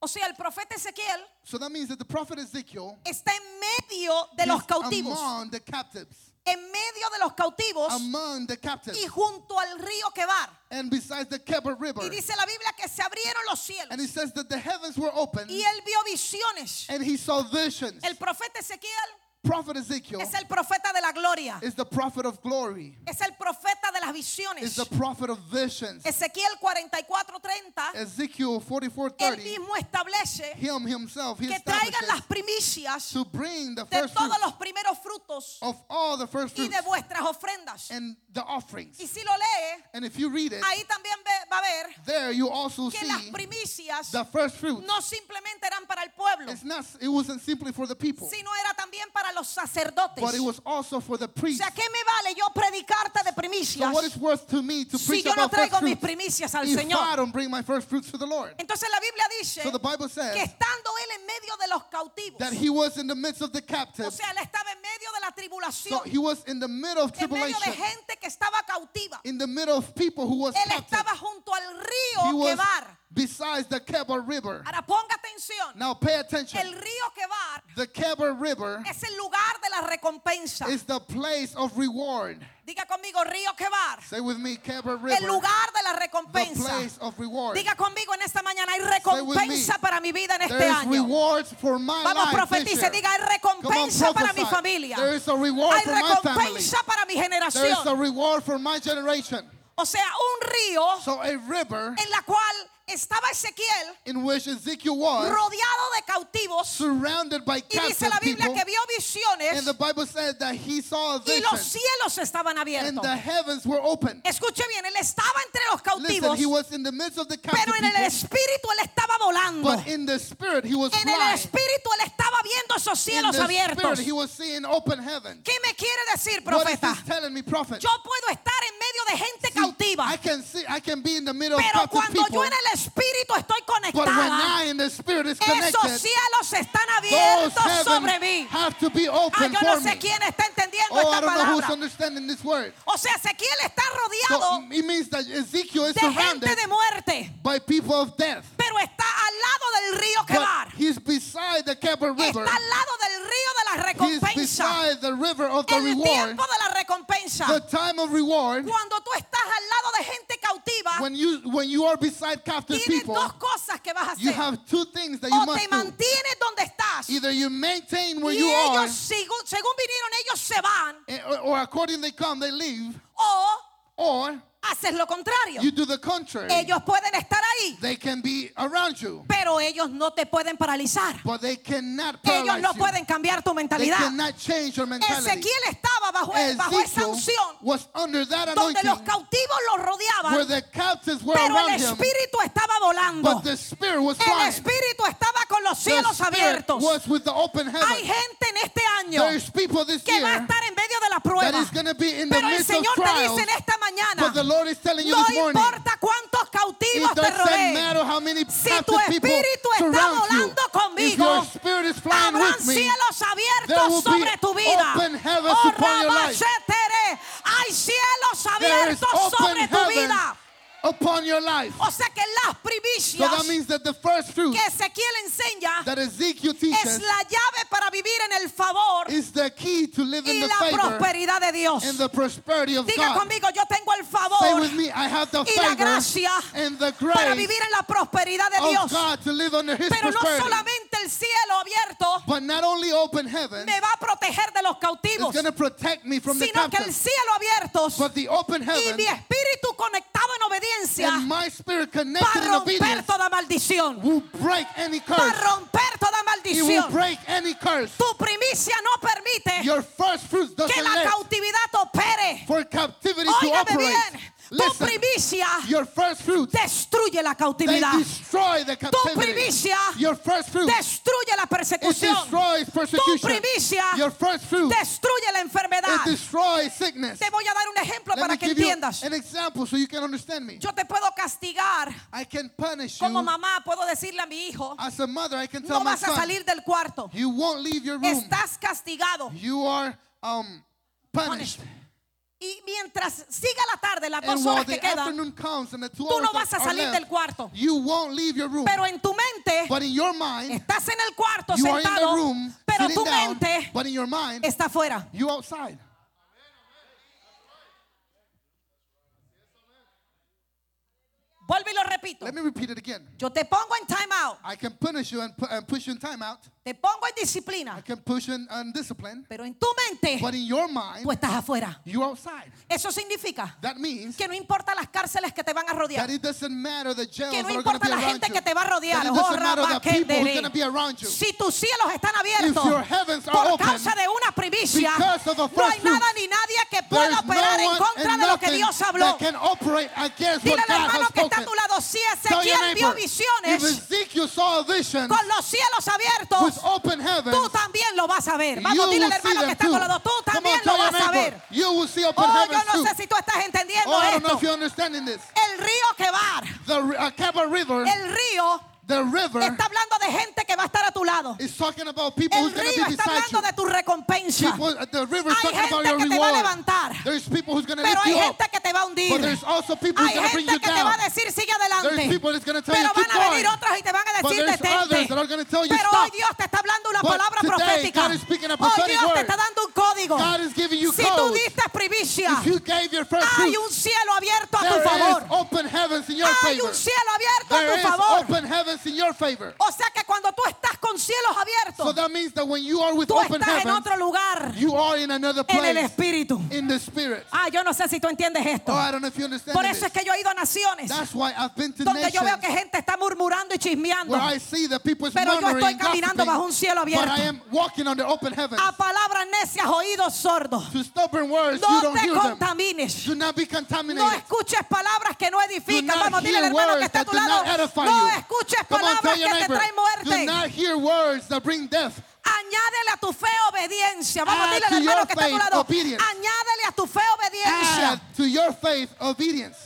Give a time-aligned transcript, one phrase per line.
[0.00, 4.12] O sea, el profeta Ezequiel So that means that the prophet Ezekiel está en medio
[4.36, 5.18] de los is cautivos.
[5.18, 6.32] among the captives.
[6.46, 8.96] En medio de los cautivos Among the captives.
[8.96, 10.48] y junto al río Quebar.
[10.70, 12.02] And besides the Kebar River.
[12.02, 13.88] Y dice la Biblia que se abrieron los cielos.
[13.90, 16.86] And it says that the heavens were open Y él vio visiones.
[16.90, 18.02] and he saw visions.
[18.04, 19.10] El profeta Ezequiel
[19.42, 21.58] Prophet Ezekiel es el profeta de la gloria.
[21.62, 24.74] is the prophet of glory, Es el profeta de las is visiones.
[24.74, 26.02] the prophet of visions.
[26.04, 27.94] Ezequiel 44:30.
[27.94, 33.84] Ezekiel Él 44:30, mismo establece him himself, he que traigan las primicias to bring the
[33.84, 37.90] de first todos los primeros frutos of all the first y fruits de vuestras ofrendas.
[37.90, 38.98] and the offerings.
[39.00, 41.94] Y si lo lee, And if you read it, ahí también ve- va a ver
[42.04, 44.84] there you also que las see primicias the first fruits.
[44.86, 48.50] no simplemente eran para el pueblo, It's not, it wasn't simply for the people, sino
[48.64, 50.22] era también para los sacerdotes.
[50.22, 51.62] but it O was also for the priests.
[51.62, 54.98] sea, ¿qué me vale yo predicarte de So primicias what it's worth to me to
[54.98, 57.16] si preach yo no traigo mis primicias al if I Señor.
[57.16, 58.54] don't bring my first fruits to the Lord.
[58.58, 61.82] Entonces la Biblia dice So the Bible que says estando él en medio de los
[61.90, 64.14] cautivos, that he was in the midst of the o captives.
[64.16, 67.12] sea, él estaba en medio de la So tribulación, he was in the middle of
[67.20, 69.20] en medio tribulation, de gente que estaba cautiva.
[69.24, 70.84] in the middle of people who was Él captive.
[70.98, 72.98] estaba junto al río Quebar.
[73.12, 74.62] Besides the Kebar River.
[74.66, 75.74] Ahora ponga atención.
[75.76, 76.60] Now pay attention.
[76.60, 80.68] El río Quebar The Kebar River es el lugar de la recompensa.
[80.68, 82.38] is the place of reward.
[82.66, 84.02] Diga conmigo, río Quebar.
[84.04, 86.64] Say with me, Kebar El River, lugar de la the recompensa.
[86.68, 87.56] place of reward.
[87.56, 89.78] Diga conmigo en esta mañana, hay recompensa me.
[89.80, 90.90] para mi vida en este año.
[90.90, 94.96] rewards for my Vamos, profetice, diga, hay Come on, recompensa para mi familia.
[94.96, 96.42] There is a reward Hay for my family.
[96.44, 97.98] recompensa para mi There is a generación.
[98.00, 99.50] reward for my generation.
[99.76, 104.96] O sea, un río So a river en la cual estaba Ezequiel in which Ezekiel
[104.96, 108.54] was rodeado de cautivos surrounded by y dice la Biblia people.
[108.54, 112.56] que vio visiones And the Bible said that he saw a y los cielos estaban
[112.58, 113.02] and abiertos.
[113.02, 114.20] the heavens were open.
[114.24, 117.38] Escuche bien, él estaba entre los Listen, cautivos, he was in the midst of the
[117.38, 119.62] pero en el espíritu él estaba volando.
[119.62, 123.36] but in the spirit he was En el espíritu él estaba viendo esos In cielos
[123.36, 123.78] the abiertos.
[123.78, 125.40] spirit he was seeing open heaven.
[125.44, 126.94] ¿Qué me quiere decir, What is profeta?
[126.94, 127.80] this telling me, prophet?
[127.80, 131.16] Yo puedo estar en medio de gente See, cautiva, I can see, I can be
[131.16, 136.00] in the middle of pero captive cuando people, yo en el espíritu estoy conectada, esos
[136.00, 138.46] cielos están abiertos sobre mí.
[138.50, 141.72] have to be Ah, yo no sé quién está entendiendo Oh, esta palabra.
[141.72, 142.72] understanding this word.
[142.86, 147.30] O sea, Ezequiel está So rodeado it means that Ezekiel is de gente de muerte,
[147.42, 148.44] by people of death.
[148.56, 150.68] pero está al lado del río But Quebar.
[150.76, 152.44] he's beside the Kebar River.
[152.44, 154.90] Está al lado del río de la recompensa.
[154.90, 157.46] El tiempo de la recompensa.
[157.46, 158.66] The time of reward.
[158.66, 162.67] Cuando tú estás al lado de gente cautiva, When you when you are beside captive
[162.76, 164.34] tienes people, dos cosas que vas a you hacer.
[164.42, 165.76] have two things that you O must te do.
[165.76, 167.08] mantienes donde estás.
[167.08, 170.96] Either you maintain where Y you are, ellos, según, según vinieron, ellos se van.
[171.06, 173.60] eh, or, or according they come, they leave, O
[173.96, 175.62] or haces lo contrario.
[175.62, 176.48] you do the contrary.
[176.52, 181.20] Ellos pueden estar ahí, They can be around you, pero ellos no te pueden paralizar.
[181.24, 182.78] but they cannot Ellos no you.
[182.78, 183.98] pueden cambiar tu They mentalidad.
[183.98, 185.28] cannot change your mentality.
[185.28, 190.48] Ezequiel estaba bajo, bajo esa unción was under that donde los cautivos lo where rodeaban,
[190.48, 193.22] the captives were pero around el him, espíritu estaba volando.
[193.34, 194.48] but the spirit was El flying.
[194.52, 196.34] espíritu estaba con los The cielos spirit
[196.64, 196.82] abiertos.
[196.82, 198.14] was with the open Hay heaven.
[198.14, 201.08] gente en este año There's people this que va a year estar en medio de
[201.10, 201.62] la that prueba.
[201.62, 203.76] is going to be in the Pero el midst of Señor te dice en esta
[203.78, 207.60] mañana, but the Lord is telling you no this morning, importa cuántos cautivos te doesn't
[207.60, 212.60] rodeen, matter how many si tu espíritu está volando conmigo, your spirit is flying habrán
[212.60, 214.94] cielos abiertos sobre tu vida.
[214.94, 215.72] Oh,
[217.44, 220.36] hay cielos abiertos sobre tu vida.
[220.84, 221.74] Upon your life.
[221.80, 225.84] O sea que las So primicias that means that the first fruit que Ezequiel enseña
[225.84, 230.26] that Ezekiel es la llave para vivir en el favor is the key to live
[230.26, 231.84] in y the la favor prosperidad de Dios.
[231.84, 233.18] and the prosperity of Diga God.
[233.20, 236.30] conmigo, yo tengo el Say favor with me, I have the y la favor gracia
[236.54, 238.92] and the para vivir en la prosperidad de of Dios.
[238.92, 243.26] God to live under His Pero no solamente el cielo abierto But not only open
[243.26, 246.68] heaven me va a proteger de los cautivos, going to protect me from the sino
[246.70, 250.67] que el cielo abierto but the open y heaven mi espíritu conectado en obediencia
[250.98, 254.02] and my spirit va a romper toda maldición.
[254.02, 255.42] will break any Va a curse.
[255.44, 256.90] romper toda maldición.
[256.92, 257.92] break any curse.
[257.96, 262.44] Tu primicia no permite Your first fruits que la cautividad opere.
[262.46, 264.20] for captivity to Óigame operate.
[264.50, 267.92] Tu primicia your first destruye la cautividad.
[267.92, 272.16] Tu primicia Your first fruit destruye la persecución.
[272.30, 276.04] Tu primicia Your first fruit destruye la enfermedad.
[276.04, 279.02] Te voy a dar un ejemplo Let para que entiendas.
[279.02, 280.58] an example so you can understand me.
[280.58, 284.98] Yo te puedo castigar I can punish como mamá, puedo decirle a mi hijo, as
[285.00, 285.38] a mother.
[285.38, 287.10] I can tell no vas a salir del cuarto.
[287.12, 288.04] you won't leave your room.
[288.04, 289.30] Estás castigado.
[289.34, 290.62] You are um,
[291.12, 291.60] punished.
[292.40, 295.34] Y mientras siga la tarde, las dos horas que quedan,
[295.96, 297.50] tú no vas a salir del cuarto.
[297.52, 298.64] you won't leave your room.
[298.64, 304.46] Pero en tu mente mind, estás en el cuarto sentado, room pero tu down, mente
[304.46, 305.08] está afuera.
[305.12, 305.78] you outside.
[311.48, 312.26] Vuelvo y lo repito.
[312.26, 313.08] Let me repeat it again.
[313.18, 315.94] Yo te pongo en time out, I can punish you and, pu- and push you
[315.94, 316.38] in timeout.
[316.62, 319.24] te pongo en I disciplina, can push you in undiscipline.
[319.26, 321.80] pero en tu mente But in your mind, tú estás afuera.
[321.86, 322.52] you outside.
[322.68, 326.10] Eso significa That means que no importa las cárceles que te van a that rodear,
[326.10, 328.34] it doesn't matter the jails que no that are importa la gente you.
[328.34, 328.96] que te va a rodear.
[329.02, 330.34] That it Oh, doesn't matter the people who's rabaquendere.
[330.34, 331.08] going to be around you.
[331.08, 334.92] Si tus cielos están abiertos If your heavens are por open, causa de una primicia,
[334.98, 338.16] because of the no hay first nada ni nadie que pueda operar no en contra
[338.18, 339.16] de lo que Dios habló.
[339.16, 341.44] that Dile al hermano que está a spoken.
[341.46, 343.62] tu lado, si Tell your Ezequiel vio visiones
[344.66, 346.54] vision con los cielos abiertos,
[347.00, 348.60] heavens, tú también lo vas a ver.
[348.60, 349.72] Vamos, dile al hermano que está too.
[349.72, 351.42] tu lado, tú Come también on, lo vas a ver.
[352.16, 352.84] Oh, yo no too.
[352.86, 354.38] sé si tú estás entendiendo Oh, esto.
[355.44, 355.86] El río
[356.66, 357.10] The uh,
[357.52, 361.04] River, el río the river está hablando de gente que va a estar a tu
[361.04, 361.36] lado.
[361.38, 364.50] is talking about people El río está hablando de tu recompensa.
[364.50, 367.04] People, uh, the river is Hay talking about gente your que te va a levantar,
[367.04, 368.24] There's people who's going to pero hay you up.
[368.24, 369.12] gente que te va a hundir.
[369.12, 371.04] Hay gente que te va a down.
[371.04, 372.20] decir sigue adelante.
[372.64, 375.06] Pero van a venir otros y te van a decir detente.
[375.08, 376.10] Pero hoy.
[376.10, 378.06] Dios te está hablando una But palabra today, profética.
[378.06, 380.18] Hoy Dios te está dando un código.
[380.92, 385.26] Si tú diste primicia, hay un cielo abierto a tu favor.
[386.42, 388.26] Hay un cielo abierto a tu favor.
[388.86, 389.54] In your favor.
[389.58, 392.80] O sea que cuando tú estás con cielos So abiertos, that means that when you
[392.82, 395.84] are with tú open estás en otro lugar, you are in another en el place
[395.84, 396.40] espíritu.
[396.52, 397.24] in the spirit.
[397.32, 398.72] Ah, yo no sé si tú entiendes esto.
[398.72, 399.76] Oh, I don't know if you understand Por this.
[399.78, 402.22] eso es que yo he ido a naciones That's why I've been to donde yo
[402.22, 404.12] veo que gente está murmurando y chismeando.
[404.12, 406.92] where I see that people is Pero yo estoy and caminando bajo un cielo but
[406.92, 407.12] abierto.
[407.16, 408.60] I am walking on the open heavens.
[408.64, 410.70] A palabras necias, oídos sordos.
[410.72, 412.38] To stubborn words, you No don't te hear them.
[412.38, 413.04] contamines.
[413.06, 414.18] Do not be No contaminated.
[414.18, 415.98] escuches palabras que no edifican.
[415.98, 417.44] Vamos, dile al hermano que words está a that tu do lado.
[417.44, 419.56] not edify No escuches Come on, palabras tell que te neighbor.
[419.56, 420.26] traen Do muerte.
[420.26, 422.00] not hear words that bring death.
[422.24, 424.24] Añádele a tu fe obediencia.
[424.24, 425.60] Vamos, Add al to hermano que está a tu faith lado.
[425.60, 426.02] obedience.
[426.04, 428.00] Añádele a tu fe obediencia.
[428.16, 429.56] To your faith obedience.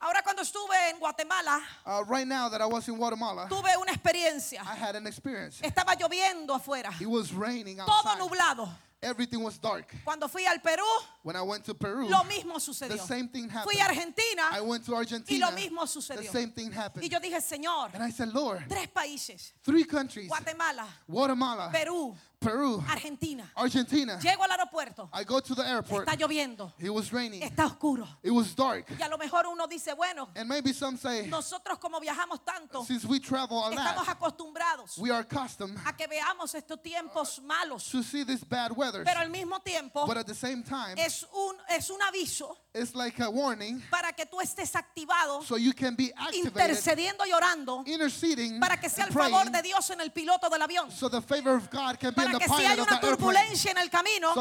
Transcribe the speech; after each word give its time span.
Ahora 0.00 0.22
cuando 0.22 0.42
estuve 0.42 0.74
en 0.90 0.98
Guatemala, 0.98 1.60
Uh, 1.84 2.04
right 2.06 2.26
now 2.26 2.48
that 2.48 2.60
I 2.60 2.66
was 2.66 2.86
in 2.88 2.96
Guatemala, 2.96 3.46
tuve 3.48 3.76
una 3.80 3.92
experiencia. 3.92 4.60
I 4.62 4.74
had 4.76 4.94
an 4.94 5.06
experience. 5.06 5.60
Estaba 5.62 5.94
lloviendo 5.96 6.54
afuera. 6.54 6.92
It 7.00 7.08
was 7.08 7.32
raining 7.32 7.78
Todo 7.78 7.90
outside. 7.92 8.18
nublado. 8.18 8.68
Everything 9.02 9.42
was 9.42 9.58
dark. 9.58 9.94
Cuando 10.04 10.26
fui 10.26 10.46
al 10.46 10.58
Perú, 10.58 10.82
When 11.22 11.36
I 11.36 11.42
went 11.42 11.64
to 11.66 11.74
Peru, 11.74 12.08
lo 12.08 12.24
mismo 12.24 12.54
the 12.54 12.60
sucedió. 12.72 12.98
same 13.06 13.28
thing 13.28 13.48
happened. 13.48 13.70
Fui 13.72 13.80
a 13.80 13.84
Argentina 13.88 14.42
I 14.52 14.60
went 14.62 14.84
to 14.86 14.92
y 14.92 14.96
Argentina. 14.98 15.46
lo 15.50 15.52
mismo 15.56 15.80
The 15.82 15.86
sucedió. 16.00 16.32
same 16.32 16.50
thing 16.50 16.72
happened. 16.72 17.04
Y 17.04 17.08
yo 17.08 17.20
dije, 17.20 17.40
Señor, 17.42 17.90
And 17.94 18.02
I 18.02 18.10
said, 18.10 18.32
Lord, 18.32 18.64
tres 18.68 18.88
países, 18.88 19.52
three 19.62 19.84
countries, 19.84 20.28
Guatemala, 20.28 20.86
Guatemala, 21.06 21.70
Perú, 21.72 22.16
Peru, 22.40 22.84
Argentina. 22.88 23.50
Argentina. 23.56 24.18
Llego 24.20 24.44
al 24.44 24.50
aeropuerto, 24.50 25.08
I 25.12 25.24
go 25.24 25.40
to 25.40 25.54
the 25.54 25.62
airport. 25.66 26.06
está 26.06 26.16
lloviendo, 26.16 26.70
It 26.78 26.90
was 26.90 27.10
raining. 27.12 27.40
está 27.42 27.64
oscuro. 27.64 28.06
It 28.22 28.30
was 28.30 28.54
dark. 28.54 28.84
Y 28.98 29.02
a 29.02 29.08
lo 29.08 29.16
mejor 29.16 29.46
uno 29.46 29.66
dice, 29.66 29.94
bueno, 29.94 30.28
And 30.36 30.46
maybe 30.48 30.72
some 30.74 30.98
say, 30.98 31.26
nosotros 31.28 31.78
como 31.78 31.98
viajamos 31.98 32.44
tanto, 32.44 32.84
since 32.84 33.06
we 33.06 33.20
travel 33.20 33.64
a 33.64 33.70
estamos 33.70 34.06
lot, 34.06 34.08
acostumbrados 34.08 34.98
we 34.98 35.10
are 35.10 35.20
accustomed 35.20 35.78
a 35.86 35.94
que 35.94 36.06
veamos 36.06 36.54
estos 36.54 36.78
tiempos 36.82 37.40
malos. 37.42 37.90
to 37.90 38.02
see 38.02 38.22
this 38.22 38.44
bad 38.44 38.70
weather. 38.76 39.02
Pero 39.02 39.20
al 39.20 39.30
mismo 39.30 39.58
tiempo 39.64 40.06
But 40.06 40.18
at 40.18 40.26
the 40.26 40.34
same 40.34 40.62
time, 40.62 40.94
es 40.98 41.24
un, 41.34 41.56
es 41.70 41.88
un 41.90 42.00
aviso 42.02 42.54
it's 42.74 42.94
like 42.94 43.18
a 43.20 43.30
warning 43.30 43.82
para 43.90 44.12
que 44.12 44.26
tú 44.26 44.40
estés 44.42 44.74
activado, 44.76 45.42
so 45.42 45.56
you 45.56 45.72
can 45.72 45.96
be 45.96 46.12
intercediendo 46.34 47.24
y 47.26 47.32
orando, 47.32 47.82
interceding, 47.86 48.60
para 48.60 48.76
que 48.78 48.90
sea 48.90 49.06
el 49.06 49.12
favor 49.12 49.50
de 49.50 49.62
Dios 49.62 49.88
en 49.90 50.02
el 50.02 50.10
piloto 50.12 50.50
del 50.50 50.60
avión. 50.60 50.90
so 50.90 51.08
the 51.08 51.22
favor 51.22 51.56
of 51.56 51.70
God 51.70 51.98
can 51.98 52.12
be 52.14 52.25
Para 52.32 52.38
que 52.38 52.48
si 52.48 52.64
hay 52.66 52.80
una 52.80 53.00
turbulencia 53.00 53.70
en 53.70 53.78
el 53.78 53.90
camino, 53.90 54.32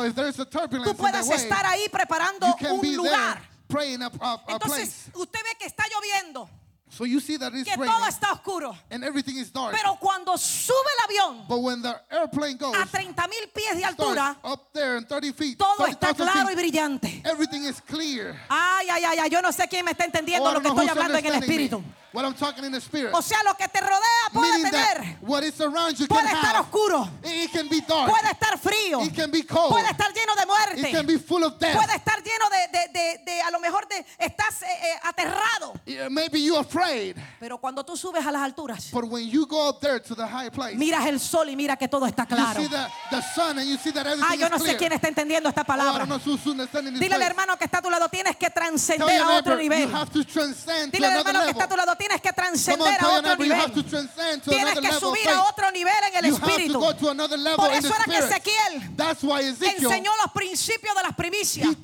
tú 0.84 0.96
puedas 0.96 1.30
estar 1.30 1.66
ahí 1.66 1.88
preparando 1.90 2.48
un 2.72 2.96
lugar. 2.96 3.42
Entonces, 4.48 5.06
usted 5.14 5.40
ve 5.44 5.56
que 5.60 5.66
está 5.66 5.84
lloviendo, 5.88 6.50
So 6.88 7.04
you 7.04 7.20
see 7.20 7.36
that 7.38 7.52
it's 7.54 7.66
que 7.68 7.76
raining 7.76 7.94
todo 7.94 8.08
está 8.08 8.32
oscuro. 8.32 8.78
and 8.90 9.04
everything 9.04 9.36
is 9.38 9.52
dark. 9.52 9.72
Pero 9.76 9.98
cuando 10.00 10.38
sube 10.38 10.76
el 10.98 11.04
avión 11.04 11.46
But 11.48 11.58
when 11.60 11.82
the 11.82 11.94
airplane 12.10 12.58
goes 12.58 12.74
a 12.78 12.86
30 12.86 13.28
mil 13.28 13.50
pies 13.54 13.76
de 13.76 13.84
altura, 13.84 14.38
up 14.44 14.72
there 14.72 14.98
in 14.98 15.06
30 15.06 15.34
feet, 15.34 15.58
todo 15.58 15.88
está 15.88 16.14
30,000 16.14 16.16
claro 16.32 16.44
y 16.52 16.54
feet, 16.54 16.58
brillante. 16.58 17.22
everything 17.26 17.64
is 17.66 17.82
clear. 17.82 18.40
Ay, 18.48 18.88
ay, 18.90 19.04
ay, 19.20 19.30
yo 19.30 19.42
no 19.42 19.52
sé 19.52 19.68
quién 19.68 19.84
me 19.84 19.92
está 19.92 20.04
Oh, 20.06 20.08
entendiendo 20.08 20.50
I 20.50 20.54
lo 20.54 20.62
que 20.62 20.68
estoy 20.70 20.88
hablando 20.88 21.18
en 21.18 21.26
el 21.26 21.34
understanding 21.34 21.66
espíritu. 21.66 21.80
me. 21.80 22.05
What 22.16 22.24
I'm 22.26 22.34
talking 22.34 22.64
in 22.64 22.72
the 22.72 22.80
spirit. 22.80 23.14
O 23.14 23.22
sea, 23.22 23.44
lo 23.44 23.54
que 23.56 23.68
te 23.68 23.80
rodea 23.82 24.30
puede 24.32 24.52
Meaning 24.58 24.72
tener, 24.72 25.18
what 25.22 25.44
is 25.44 25.60
around 25.60 26.00
you 26.00 26.08
puede 26.08 26.26
can 26.26 26.36
estar 26.38 26.56
have. 26.56 26.66
oscuro, 26.66 27.10
It, 27.24 27.46
it 27.46 27.52
can 27.52 27.68
be 27.68 27.82
dark. 27.82 28.10
puede 28.10 28.32
estar 28.32 28.58
frío, 28.58 29.02
It 29.06 29.14
can 29.14 29.30
be 29.32 29.44
cold. 29.44 29.72
puede 29.72 29.90
estar 29.90 30.12
lleno 30.14 30.34
de 30.36 30.44
It 30.44 30.82
can 30.94 31.06
muerte, 31.06 31.14
be 31.14 31.20
full 31.20 31.44
of 31.44 31.60
death. 31.60 31.76
puede 31.76 31.96
estar 31.96 32.24
lleno 32.24 32.50
de, 32.50 32.68
de, 32.72 32.88
de, 32.94 33.24
de- 33.26 33.42
a 33.42 33.52
lo 33.52 33.60
mejor 33.60 33.86
de, 33.90 34.06
estás 34.18 34.62
eh, 34.62 34.66
eh, 34.68 35.00
aterrado. 35.04 35.74
Yeah, 35.86 36.10
Maybe 36.10 36.40
you're 36.42 36.60
afraid. 36.62 37.18
Pero 37.40 37.58
cuando 37.60 37.84
tú 37.84 37.98
subes 37.98 38.26
a 38.26 38.32
las 38.32 38.42
alturas, 38.42 38.90
But 38.92 39.06
when 39.06 39.28
you 39.30 39.46
go 39.46 39.68
up 39.70 39.82
there 39.82 40.00
to 40.00 40.16
the 40.16 40.26
high 40.26 40.50
place, 40.50 40.78
miras 40.78 41.06
el 41.08 41.20
sol 41.20 41.50
y 41.50 41.56
mira 41.56 41.76
que 41.76 41.88
todo 41.90 42.06
está 42.08 42.24
you 42.30 42.36
claro. 42.36 42.62
see 42.62 42.68
the, 42.70 42.88
the 43.12 43.22
sun 43.36 43.60
and 43.60 43.68
you 43.70 43.78
see 43.78 43.92
that 43.92 44.08
everything 44.08 44.26
Ah, 44.26 44.36
yo 44.36 44.46
is 44.46 44.52
no 44.52 44.60
sé 44.60 44.78
quién 44.78 44.94
está 44.94 45.08
entendiendo 45.10 45.50
esta 45.50 45.62
Oh, 45.62 45.66
palabra. 45.66 46.06
Dile 47.00 47.16
al 47.16 47.22
hermano 47.22 47.58
que 47.58 47.66
está 47.66 47.80
a 47.80 47.82
tu 47.82 47.90
lado, 47.90 48.08
tienes 48.10 48.36
que 48.38 48.50
trascender 48.50 49.22
a 49.22 49.38
otro 49.38 49.56
neighbor, 49.58 49.78
you 49.80 49.86
nivel. 49.88 49.96
have 49.96 50.12
to 50.12 50.24
Dile 50.92 51.08
al 51.08 51.18
hermano 51.20 51.42
que 51.44 51.52
está 51.52 51.64
a 51.66 51.68
tu 51.68 51.76
lado, 51.76 51.96
tienes 52.08 52.22
que 52.22 52.34
trascender 52.34 53.02
a 53.02 53.08
otro 53.10 53.36
nivel. 53.38 53.72
Tienes 54.44 54.80
que 54.80 54.92
subir 55.00 55.30
a 55.30 55.44
otro 55.44 55.72
nivel 55.72 55.94
en 56.14 56.26
el 56.26 56.26
espíritu. 56.34 56.80
Por 57.56 57.72
eso 57.74 57.94
era 57.96 58.06
que. 58.06 58.18
Ezequiel 58.26 58.96
enseñó 59.86 60.12
los 60.24 60.32
principios 60.34 60.96
de 60.96 61.04
las 61.04 61.16
primicias. 61.16 61.68
El 61.68 61.76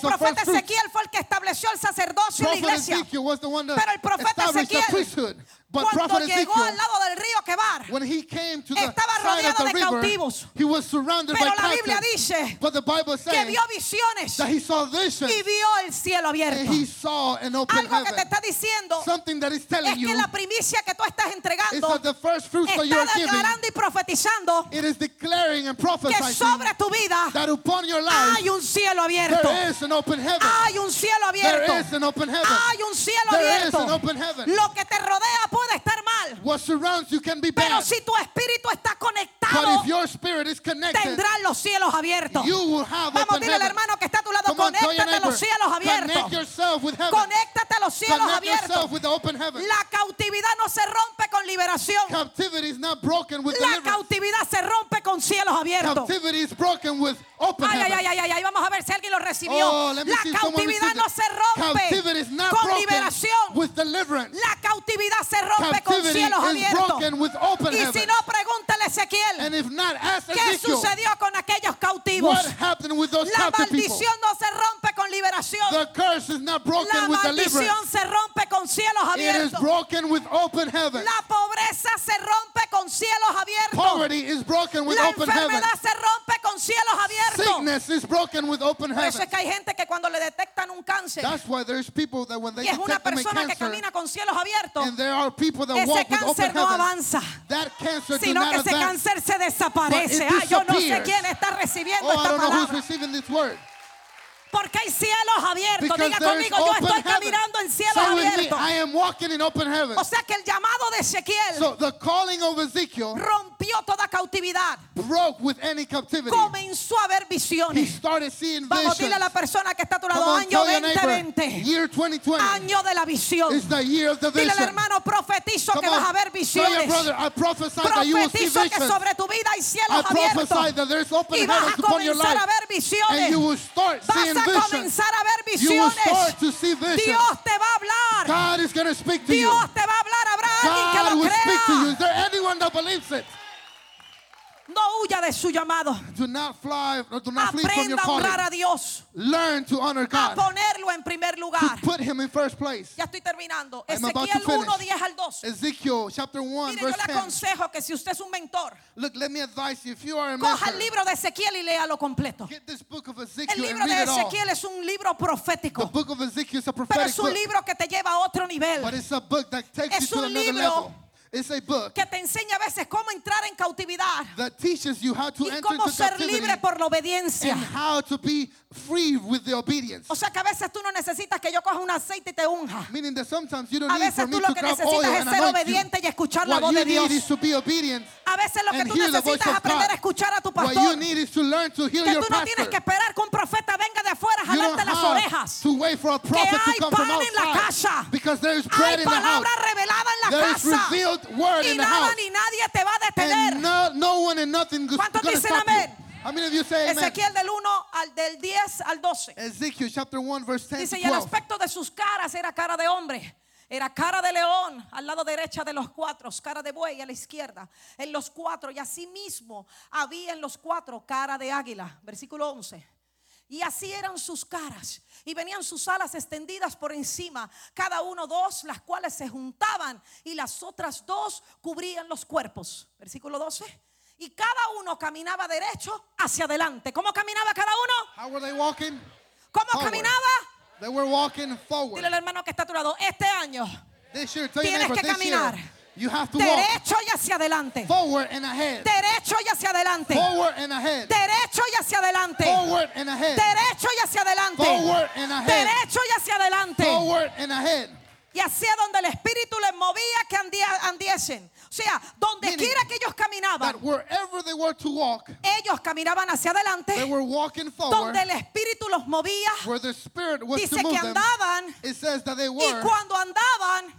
profeta. 0.00 0.42
Ezequiel 0.42 0.90
fue 0.92 1.02
el 1.02 1.10
que 1.10 1.18
estableció 1.18 1.68
el 1.72 1.78
sacerdocio 1.80 2.44
en 2.46 2.50
la 2.50 2.56
iglesia. 2.68 2.96
Pero 3.10 3.92
el 3.92 4.00
profeta 4.00 4.44
Ezequiel. 4.50 5.36
But 5.74 5.86
Cuando 5.92 6.20
llegó 6.20 6.54
Ezekiel, 6.54 6.68
al 6.68 6.76
lado 6.76 6.98
del 7.08 7.16
río 7.16 7.42
Quebar, 7.44 7.90
when 7.90 8.02
he 8.04 8.22
came 8.22 8.62
to 8.62 8.74
the 8.74 8.80
Estaba 8.80 9.18
rodeado 9.22 9.64
de 9.64 9.72
river, 9.72 9.80
cautivos. 10.00 10.46
he 10.54 10.64
was 10.64 10.84
surrounded 10.86 11.34
pero 11.36 11.50
by 11.50 11.62
la 11.62 11.70
Biblia 11.74 11.94
captives. 11.96 12.28
dice 12.28 12.58
But 12.60 12.72
the 12.74 12.82
Bible 12.82 13.16
que 13.18 13.44
vio 13.46 13.60
visiones 13.68 14.36
that 14.36 14.48
he 14.48 14.60
saw 14.60 14.84
visions 14.86 15.30
y 15.30 15.42
vio 15.42 15.66
el 15.84 15.92
cielo 15.92 16.28
and 16.28 16.36
abierto. 16.40 16.72
he 16.72 16.86
saw 16.86 17.36
an 17.42 17.54
open 17.56 17.76
Algo 17.76 18.04
que 18.04 18.12
te 18.12 18.22
está 18.22 18.40
diciendo 18.40 19.02
Something 19.04 19.40
that 19.40 19.52
is 19.52 19.66
telling 19.66 19.92
es 19.92 19.98
que 19.98 20.14
la 20.14 20.28
primicia 20.28 20.80
que 20.84 20.94
tú 20.94 21.02
estás 21.04 21.32
entregando 21.34 21.88
that 21.88 22.02
the 22.02 22.14
first 22.14 22.48
fruits 22.48 22.74
that 22.76 22.86
you 22.86 22.94
está 22.94 23.12
giving, 23.14 23.26
declarando 23.26 23.66
y 23.66 23.70
profetizando 23.72 24.68
it 24.72 24.84
is 24.84 24.96
declaring 24.96 25.66
and 25.68 25.76
que 25.76 26.32
sobre 26.34 26.72
tu 26.78 26.88
vida 26.90 27.30
that 27.32 27.48
upon 27.48 27.86
your 27.88 28.00
life 28.02 28.36
hay 28.38 28.48
un 28.48 28.62
cielo 28.62 29.02
abierto. 29.02 29.42
there 29.42 29.70
is 29.70 29.82
an 29.82 29.92
open 29.92 30.20
heaven. 30.20 30.40
Hay 30.40 30.78
un 30.78 30.90
cielo 30.90 31.32
There 31.32 31.64
abierto. 31.66 31.80
is 31.80 31.92
an 31.92 32.04
open 32.04 32.28
heaven. 32.28 32.46
Hay 32.46 32.82
un 32.82 32.94
cielo 32.94 33.30
There 33.30 33.68
is 33.68 33.74
abierto. 33.74 33.82
an 33.84 33.90
open 33.90 34.16
heaven. 34.16 34.54
Lo 34.54 34.72
que 34.74 34.84
te 34.84 34.98
rodea 34.98 35.44
puede 35.50 35.63
estar 35.74 36.02
mal, 36.04 36.38
What 36.42 36.58
surrounds 36.60 37.10
you 37.10 37.20
can 37.20 37.40
be 37.40 37.52
pero 37.52 37.76
bad. 37.76 37.84
si 37.84 38.00
tu 38.02 38.12
espíritu 38.16 38.68
está 38.70 38.96
But 38.98 39.08
conectado, 39.08 39.80
if 39.80 39.86
your 39.86 40.04
spirit 40.06 40.46
is 40.48 40.60
connected, 40.60 41.00
tendrás 41.02 41.40
los 41.42 41.58
cielos 41.58 41.92
abiertos. 41.94 42.44
you 42.44 42.56
will 42.58 42.84
have 42.84 43.12
Vamos, 43.14 43.40
dile 43.40 43.54
al 43.54 43.62
hermano 43.62 43.96
que 43.98 44.06
está 44.06 44.18
a 44.20 44.22
tu 44.22 44.32
lado, 44.32 44.44
Come 44.54 44.60
on, 44.62 44.74
a 44.74 44.80
neighbor, 44.80 45.20
los 45.26 45.38
cielos 45.38 45.72
abiertos. 45.72 46.12
connect 46.12 46.32
yourself 46.32 46.82
with 46.82 46.94
heaven. 46.96 47.10
Conéctate 47.20 47.74
a 47.76 47.80
los 47.80 47.94
cielos 47.94 48.18
Connect 48.18 48.44
yourself 48.44 48.70
abiertos. 48.70 48.90
with 48.90 49.02
the 49.02 49.08
open 49.08 49.36
heaven. 49.36 49.62
La 49.66 49.84
cautividad 49.90 50.50
no 50.58 50.68
se 50.68 50.80
rompe 50.86 51.28
con 51.30 51.46
liberación. 51.46 52.02
Captivity 52.08 52.68
is 52.68 52.78
not 52.78 53.00
broken 53.02 53.42
with 53.44 53.54
La 53.60 53.68
deliverance. 53.68 53.90
cautividad 53.90 54.48
se 54.50 54.62
rompe 54.62 55.02
con 55.02 55.20
cielos 55.20 55.54
abiertos. 55.54 55.94
Captivity 56.06 56.40
is 56.40 56.52
broken 56.56 57.00
with 57.00 57.16
open 57.38 57.66
Ay, 57.70 57.78
ay, 57.80 57.90
heaven. 57.90 58.06
ay, 58.06 58.18
ay, 58.18 58.30
ay, 58.32 58.42
vamos 58.42 58.62
a 58.66 58.70
ver 58.70 58.82
si 58.84 58.92
alguien 58.92 59.12
lo 59.12 59.18
recibió. 59.18 59.68
Oh, 59.70 59.92
let 59.92 60.04
me 60.04 60.12
La 60.12 60.40
cautividad 60.40 60.94
no 60.94 61.04
se 61.08 61.22
rompe 61.28 61.88
con 62.50 62.78
liberación. 62.78 63.34
with 63.54 63.70
deliverance. 63.74 64.34
La 64.40 64.56
cautividad 64.60 65.22
se 65.28 65.40
rompe 65.42 65.53
con 65.56 65.70
Captivity 65.70 66.12
cielos 66.12 66.44
abiertos. 66.44 67.02
Y 67.72 67.98
si 67.98 68.06
no, 68.06 68.14
pregúntale 68.26 68.84
a 68.84 68.86
Ezequiel, 68.86 69.72
not, 69.72 69.96
¿qué 70.32 70.58
sucedió 70.58 71.10
con 71.18 71.34
aquellos 71.36 71.76
cautivos? 71.76 72.38
La 72.58 73.50
maldición 73.58 74.14
no 74.22 74.34
se 74.38 74.50
rompe 74.50 74.94
con 74.94 75.10
liberación. 75.10 75.66
La 75.72 77.08
maldición 77.08 77.76
se 77.90 78.04
rompe 78.04 78.48
con 78.48 78.68
cielos 78.68 79.02
abiertos. 79.04 79.60
La 79.62 81.24
pobreza 81.28 81.90
se 82.04 82.18
rompe 82.18 82.68
con 82.70 82.90
cielos 82.90 83.30
abiertos. 83.36 84.08
La 84.94 85.08
enfermedad 85.08 85.80
se 85.80 85.94
rompe 85.94 86.40
con 86.42 86.60
cielos 86.60 86.94
abiertos. 87.02 87.44
Sickness 87.44 87.88
is 87.90 88.06
broken 88.06 88.48
with 88.48 88.62
open 88.62 88.94
Por 88.94 89.04
eso 89.04 89.22
es 89.22 89.28
que 89.28 89.36
hay 89.36 89.46
gente 89.46 89.74
que 89.74 89.86
cuando 89.86 90.08
le 90.08 90.20
detectan 90.20 90.70
un 90.70 90.82
cáncer 90.82 91.24
y 91.24 92.68
es 92.68 92.78
una 92.78 92.98
persona 92.98 93.46
que 93.46 93.56
camina 93.56 93.90
con 93.90 94.08
cielos 94.08 94.36
abiertos, 94.36 94.84
people 95.44 95.66
that 95.66 95.76
ese 95.78 95.88
walk 95.88 96.08
with 96.10 96.22
open 96.22 96.34
cáncer 96.34 96.54
no 96.54 96.66
heaven, 96.66 96.80
avanza, 96.80 97.20
that 97.48 97.68
cancer 97.78 98.18
do 98.18 98.24
sino 98.24 98.40
not 98.40 98.50
que 98.52 98.60
ese 98.60 98.70
advance. 98.70 99.08
cáncer 99.08 99.20
se 99.20 99.38
desaparece. 99.38 100.18
But 100.18 100.32
it 100.32 100.32
Ah, 100.32 100.44
yo 100.50 100.58
no 100.64 100.74
sé 100.74 100.80
disappears. 100.80 101.04
quién 101.08 101.24
está 101.26 101.50
recibiendo 101.60 102.08
Oh, 102.08 102.10
I 102.10 102.14
esta 102.16 102.28
don't 102.28 102.40
know 102.40 102.50
who's 102.50 102.66
palabra. 102.68 102.76
receiving 102.76 103.12
this 103.12 103.28
word. 103.28 103.58
Porque 104.54 104.78
hay 104.78 104.90
cielos 104.90 105.44
abiertos. 105.44 105.98
Diga 105.98 106.18
conmigo, 106.18 106.56
yo 106.58 106.72
estoy 106.86 107.02
caminando 107.02 107.58
en 107.60 107.70
cielos 107.70 107.94
Say 107.94 108.14
with 108.14 108.22
me, 108.22 108.28
abiertos. 108.28 108.58
I 108.60 108.72
am 108.78 108.92
walking 108.94 109.30
in 109.32 109.42
open 109.42 109.66
heaven. 109.72 109.98
O 109.98 110.04
sea 110.04 110.22
que 110.22 110.34
el 110.34 110.44
llamado 110.44 110.90
de 110.92 110.98
Ezequiel 111.00 111.58
So 111.58 111.76
the 111.76 111.92
calling 111.98 112.40
of 112.42 112.58
Ezekiel 112.60 113.14
rompió 113.16 113.82
toda 113.84 114.06
cautividad. 114.08 114.78
broke 114.94 115.38
with 115.40 115.56
any 115.62 115.84
captivity. 115.86 116.30
Comenzó 116.30 116.94
a 117.04 117.08
ver 117.08 117.22
He 117.28 117.34
visiones. 117.34 117.94
started 117.96 118.30
seeing 118.32 118.68
Vamos, 118.68 118.84
visions. 118.96 118.98
dile 118.98 119.14
a 119.14 119.18
la 119.18 119.30
persona 119.30 119.74
que 119.74 119.82
está 119.82 119.96
a 119.96 120.00
tu 120.00 120.08
lado, 120.08 120.22
on, 120.24 120.40
año 120.42 120.50
tell 120.62 120.70
your 120.72 120.80
neighbor, 120.80 121.24
2020, 121.34 121.62
year 121.64 121.88
2020 121.88 122.40
año 122.44 122.82
de 122.82 122.94
la 122.94 123.04
visión. 123.04 123.52
is 123.52 123.68
the 123.68 123.82
year 123.84 124.10
of 124.10 124.20
the 124.20 124.30
Dile 124.30 124.50
al 124.50 124.56
vision. 124.56 124.68
hermano, 124.68 125.00
profetizo 125.02 125.72
Come 125.72 125.82
que 125.82 125.90
vas 125.90 126.02
a 126.04 126.08
on, 126.10 126.14
ver 126.14 126.30
visiones. 126.30 126.86
brother, 126.86 127.14
I 127.18 127.28
prophesy 127.30 127.80
that 127.82 128.06
you 128.06 128.14
will 128.16 128.30
see 128.30 128.46
Profetizo 128.48 128.62
que 128.62 128.68
visions. 128.70 128.88
sobre 128.92 129.14
tu 129.16 129.26
vida 129.26 129.50
hay 129.52 129.58
I 129.58 129.62
cielos 129.62 130.04
prophesy 130.04 130.54
abiertos. 130.54 130.74
that 130.76 131.12
open 131.12 131.38
Y 131.42 131.46
vas 131.46 131.72
a 131.78 131.82
comenzar 131.82 132.36
a 132.36 132.46
ver 132.46 132.54
And 132.64 132.68
visiones. 132.68 133.30
you 133.30 133.40
will 133.40 133.56
start 133.58 134.02
Vas 134.06 134.16
seeing 134.16 134.34
a 134.50 134.60
comenzar 134.62 135.12
a 135.14 135.24
ver 135.24 135.44
visiones. 135.46 135.94
Dios 137.04 137.42
te 137.44 137.58
va 137.58 137.66
a 137.66 137.74
hablar. 137.76 138.26
God 138.26 138.60
is 138.64 138.72
going 138.72 138.86
to 138.86 138.94
speak 138.94 139.26
to 139.26 139.34
you. 139.34 139.48
Dios 139.48 139.74
te 139.74 139.80
va 139.80 139.92
a 139.92 140.00
hablar. 140.00 140.26
Habrá 140.32 140.48
alguien 140.62 140.86
que 140.92 141.02
lo 141.10 141.22
crea. 141.22 141.92
Is 141.92 141.98
there 141.98 142.14
anyone 142.26 142.58
that 142.58 142.72
believes 142.72 143.10
it? 143.12 143.24
No 144.74 144.80
huya 145.02 145.20
de 145.20 145.32
su 145.32 145.50
llamado. 145.50 145.94
Do 146.16 146.26
not 146.26 146.56
fly 146.60 147.02
do 147.22 147.30
not 147.30 147.52
flee 147.52 147.62
from 147.62 147.88
your 147.88 147.98
Aprenda 147.98 148.02
a 148.02 148.06
honrar 148.10 148.36
calling. 148.38 148.46
a 148.46 148.50
Dios. 148.50 149.02
Learn 149.14 149.64
to 149.66 149.80
honor 149.80 150.02
A 150.02 150.06
God. 150.06 150.34
ponerlo 150.34 150.90
en 150.92 151.02
primer 151.04 151.34
To 151.36 151.40
lugar. 151.40 151.78
put 151.82 152.00
him 152.00 152.20
in 152.20 152.28
first 152.28 152.56
place. 152.58 152.94
Ya 152.96 153.04
estoy 153.04 153.20
terminando. 153.20 153.84
I'm 153.88 154.04
about 154.04 154.28
to 154.28 154.38
Ezequiel 154.38 154.46
1, 154.46 154.78
finish. 154.78 154.88
10 154.88 155.02
al 155.02 155.14
12. 155.16 155.44
Ezekiel 155.46 156.08
chapter 156.10 156.40
1 156.42 156.66
Mire, 156.74 156.80
yo 156.80 156.86
verse 156.88 156.98
le 156.98 157.06
10. 157.06 157.16
aconsejo 157.18 157.70
que 157.70 157.80
si 157.82 157.94
usted 157.94 158.12
es 158.12 158.20
un 158.20 158.30
mentor, 158.30 158.72
Look, 158.96 159.14
let 159.14 159.30
me 159.30 159.40
advise 159.42 159.84
you. 159.84 159.92
If 159.92 160.04
you 160.04 160.18
are 160.18 160.34
a 160.34 160.38
coja 160.38 160.52
el 160.70 160.72
mentor, 160.72 160.78
libro 160.82 161.04
de 161.04 161.12
Ezequiel 161.12 161.56
y 161.56 161.62
léalo 161.62 161.96
completo. 161.98 162.46
get 162.48 162.66
this 162.66 162.82
book 162.82 163.06
of 163.08 163.16
El 163.18 163.24
Ezekiel 163.24 163.50
and 163.54 163.62
libro 163.62 163.86
de 163.86 163.92
read 163.94 164.02
it 164.02 164.08
all. 164.08 164.18
Ezequiel 164.18 164.48
es 164.50 164.64
un 164.64 164.84
libro 164.84 165.10
The 165.16 165.24
profético, 165.24 165.92
book 165.92 166.10
of 166.10 166.20
Ezekiel 166.22 166.60
is 166.60 166.66
a 166.68 166.72
pero 166.72 166.86
prophetic 166.86 167.10
es 167.12 167.18
un 167.18 167.26
book. 167.26 167.34
libro 167.34 167.62
que 167.64 167.74
te 167.76 167.86
lleva 167.86 168.10
a 168.10 168.18
otro 168.26 168.46
nivel, 168.46 168.82
But 168.82 168.94
it's 168.94 169.12
a 169.12 169.20
book 169.20 169.50
that 169.50 169.64
takes 169.72 169.96
Es 169.96 170.10
you 170.10 170.16
to 170.16 170.18
un 170.18 170.24
another 170.30 170.52
libro 170.52 170.62
level. 170.62 170.94
It's 171.34 171.50
a 171.50 171.60
book 171.60 171.92
que 171.94 172.06
te 172.06 172.16
enseña 172.18 172.54
a 172.54 172.58
veces 172.64 172.86
cómo 172.86 173.10
entrar 173.10 173.44
en 173.50 173.56
cautividad 173.56 174.24
that 174.36 174.56
teaches 174.56 175.00
you 175.00 175.12
how 175.14 175.30
to 175.30 175.44
y 175.44 175.48
enter 175.48 175.62
cómo 175.62 175.84
into 175.86 175.90
ser 175.90 176.20
libre 176.20 176.56
por 176.58 176.78
la 176.78 176.86
obediencia. 176.86 177.52
and 177.54 177.64
how 177.74 178.00
to 178.00 178.16
be 178.18 178.48
free 178.74 179.16
with 179.16 179.44
the 179.44 179.54
obedience. 179.54 180.06
O 180.10 180.14
sea 180.14 180.30
que 180.30 180.38
a 180.38 180.42
veces 180.42 180.70
tú 180.72 180.80
no 180.82 180.90
necesitas 180.92 181.40
que 181.40 181.50
yo 181.52 181.62
coja 181.62 181.78
un 181.78 181.90
aceite 181.90 182.30
y 182.30 182.32
te 182.32 182.46
unja. 182.46 182.86
Meaning 182.90 183.14
that 183.14 183.26
sometimes 183.26 183.70
you 183.70 183.78
don't 183.80 183.90
A 183.90 183.98
need 183.98 184.12
for 184.12 184.26
veces 184.26 184.28
me 184.28 184.36
tú 184.36 184.40
lo 184.40 184.48
to 184.48 184.54
que 184.54 184.62
necesitas 184.62 185.26
es 185.26 185.30
ser 185.30 185.44
obediente 185.44 186.00
y 186.02 186.06
escuchar 186.06 186.48
la 186.48 186.58
voz 186.60 186.74
de 186.74 186.84
Dios. 186.84 187.10
is. 187.10 187.24
A 188.26 188.36
veces 188.36 188.62
lo 188.64 188.72
que 188.72 188.84
tú 188.84 188.94
the 188.94 189.10
necesitas 189.10 189.46
es 189.46 189.54
aprender 189.56 189.90
a 189.90 189.94
escuchar 189.94 190.32
a 190.34 190.40
tu 190.40 190.48
What 190.50 190.66
pastor. 190.74 190.82
you 190.82 190.96
need 190.96 191.18
is 191.18 191.30
to 191.30 191.42
learn 191.42 191.70
to 191.72 191.86
hear 191.88 192.04
Que 192.04 192.12
your 192.12 192.24
tú 192.24 192.32
no 192.32 192.42
tienes 192.44 192.68
que 192.68 192.76
esperar 192.76 193.14
que 193.14 193.22
un 193.22 193.30
profeta 193.30 193.76
venga 193.76 194.02
de 194.02 194.10
afuera 194.10 194.42
a 194.42 194.46
jalarte 194.46 194.84
las 194.84 194.98
orejas. 194.98 195.60
to 195.62 195.74
wait 195.74 195.98
for 195.98 196.10
a 196.12 196.18
prophet 196.18 196.58
hay 196.64 196.74
to 196.74 196.80
come 196.82 196.94
from 196.96 197.08
pan 197.08 197.20
en 197.22 197.34
la 197.34 197.52
casa. 197.60 198.06
because 198.10 198.40
there 198.40 198.54
is 198.58 198.66
bread 198.66 198.98
Hay 198.98 199.02
in 199.04 199.08
the 199.08 199.14
house. 199.14 199.44
revelada 199.62 200.10
en 200.10 200.20
la 200.30 200.30
There 200.38 200.50
is 200.56 200.62
casa. 200.62 200.88
revealed 200.90 201.38
word 201.38 201.64
Y 201.64 201.70
in 201.70 201.76
the 201.76 201.82
nada 201.84 202.06
house. 202.06 202.16
ni 202.16 202.30
nadie 202.30 202.68
te 202.72 202.84
va 202.84 202.90
a 202.94 202.98
detener. 203.12 203.52
And 203.54 203.62
no, 203.62 203.92
no 203.94 204.20
one 204.20 204.38
and 204.38 204.50
nothing 204.52 204.88
is 204.88 204.96
¿Cuántos 204.96 205.22
to 205.22 205.28
dicen 205.30 205.52
amén? 205.54 205.90
How 206.24 206.32
many 206.32 206.46
of 206.46 206.54
you 206.54 206.64
say 206.64 206.88
amen? 206.88 207.04
Ezequiel 207.04 207.34
del 207.34 207.50
1 207.50 207.86
al 207.92 208.14
del 208.14 208.40
10 208.40 208.80
al 208.86 208.98
12. 208.98 209.34
Ezekiel 209.36 209.92
chapter 209.92 210.18
1 210.18 210.46
verse 210.46 210.66
10 210.74 210.80
Dice, 210.80 210.98
y 210.98 211.04
el 211.04 211.10
12. 211.10 211.22
aspecto 211.22 211.58
de 211.58 211.68
sus 211.68 211.90
caras 211.90 212.34
era 212.34 212.50
cara 212.50 212.78
de 212.78 212.88
hombre. 212.88 213.36
Era 213.68 213.92
cara 213.92 214.22
de 214.22 214.32
león 214.32 214.86
al 214.90 215.06
lado 215.06 215.22
derecha 215.22 215.64
de 215.64 215.74
los 215.74 215.90
cuatro, 215.90 216.30
cara 216.42 216.62
de 216.62 216.72
buey 216.72 216.98
a 217.02 217.04
la 217.04 217.12
izquierda. 217.12 217.68
En 217.98 218.10
los 218.10 218.30
cuatro, 218.30 218.70
y 218.70 218.78
asimismo 218.78 219.66
había 219.90 220.32
en 220.32 220.40
los 220.40 220.56
cuatro 220.56 221.04
cara 221.04 221.36
de 221.36 221.52
águila. 221.52 222.00
Versículo 222.02 222.48
11. 222.52 222.86
Y 223.48 223.60
así 223.60 223.92
eran 223.92 224.18
sus 224.18 224.46
caras. 224.46 225.02
Y 225.26 225.34
venían 225.34 225.62
sus 225.62 225.86
alas 225.88 226.14
extendidas 226.14 226.74
por 226.74 226.92
encima, 226.92 227.50
cada 227.74 228.00
uno 228.00 228.26
dos, 228.26 228.64
las 228.64 228.80
cuales 228.80 229.12
se 229.12 229.28
juntaban, 229.28 230.02
y 230.22 230.32
las 230.32 230.62
otras 230.62 231.04
dos 231.04 231.42
cubrían 231.60 232.08
los 232.08 232.24
cuerpos. 232.24 232.88
Versículo 232.98 233.38
12. 233.38 233.64
Y 234.18 234.30
cada 234.30 234.68
uno 234.78 234.96
caminaba 234.98 235.46
derecho 235.48 236.04
hacia 236.18 236.44
adelante. 236.44 236.92
¿Cómo 236.92 237.12
caminaba 237.12 237.52
cada 237.52 237.72
uno? 237.72 238.22
How 238.24 238.28
were 238.32 238.40
they 238.40 238.52
walking? 238.56 239.00
¿Cómo 239.50 239.66
Forward. 239.72 239.84
caminaba? 239.90 240.30
They 240.80 240.88
were 240.88 241.06
walking 241.08 241.56
forward. 241.68 241.96
Dile 241.96 242.06
al 242.08 242.14
hermano 242.14 242.42
que 242.44 242.50
está 242.50 242.62
a 242.62 242.66
tu 242.66 242.72
lado, 242.74 242.94
este 242.98 243.26
año, 243.26 243.64
This 244.12 244.32
year, 244.34 244.48
Tienes 244.48 244.90
que 244.92 245.02
caminar. 245.02 245.54
year, 245.56 245.70
you 245.96 246.08
have 246.08 246.30
to 246.30 246.38
walk 246.38 246.46
derecho 246.46 246.96
y 247.04 247.10
hacia 247.12 247.34
adelante. 247.34 247.84
forward 247.86 248.28
and 248.30 248.44
ahead. 248.44 248.84
Derecho 248.84 249.36
y 249.44 249.48
hacia 249.48 249.70
adelante. 249.70 250.14
Forward 250.14 250.54
and 250.56 250.72
ahead. 250.72 251.08
Derecho 251.08 251.62
y 251.72 251.74
hacia 251.80 251.98
adelante. 251.98 252.44
Forward 252.44 252.90
and 252.94 253.08
ahead. 253.10 253.36
Derecho 253.36 253.88
y 253.92 254.00
hacia 254.04 254.20
adelante. 254.22 254.64
Forward 254.64 255.10
and 255.16 255.32
ahead. 255.32 255.66
Derecho 255.66 256.00
y 256.08 256.12
hacia 256.20 256.34
adelante. 256.36 256.84
Forward 256.84 257.32
and 257.38 257.52
ahead. 257.52 257.90
Y 258.34 258.40
hacia 258.40 258.74
donde 258.76 258.98
el 258.98 259.04
Espíritu 259.06 259.56
les 259.60 259.74
movía 259.76 260.26
que 260.28 260.36
andiesen. 260.82 261.50
O 261.68 261.72
sea, 261.72 262.00
donde 262.18 262.56
quiera 262.56 262.84
que 262.86 262.96
ellos 262.96 263.14
caminaban, 263.14 263.72
That 263.74 263.80
wherever 263.80 264.42
they 264.42 264.54
were 264.54 264.74
to 264.74 264.90
walk, 264.90 265.30
ellos 265.42 265.80
caminaban 265.80 266.28
hacia 266.28 266.52
they 266.52 266.60
adelante. 266.62 266.94
forward. 267.70 268.12
Donde 268.12 268.22
el 268.22 268.30
Espíritu 268.30 268.88
los 268.88 269.06
movía, 269.06 269.52
dice 270.56 270.76
que 270.76 270.82
them, 270.82 271.06
andaban. 271.06 271.74
it 271.84 271.94
says 271.96 272.24
that 272.24 272.36
they 272.36 272.48
Y 272.48 272.72
cuando 272.82 273.14
andaban, 273.16 273.94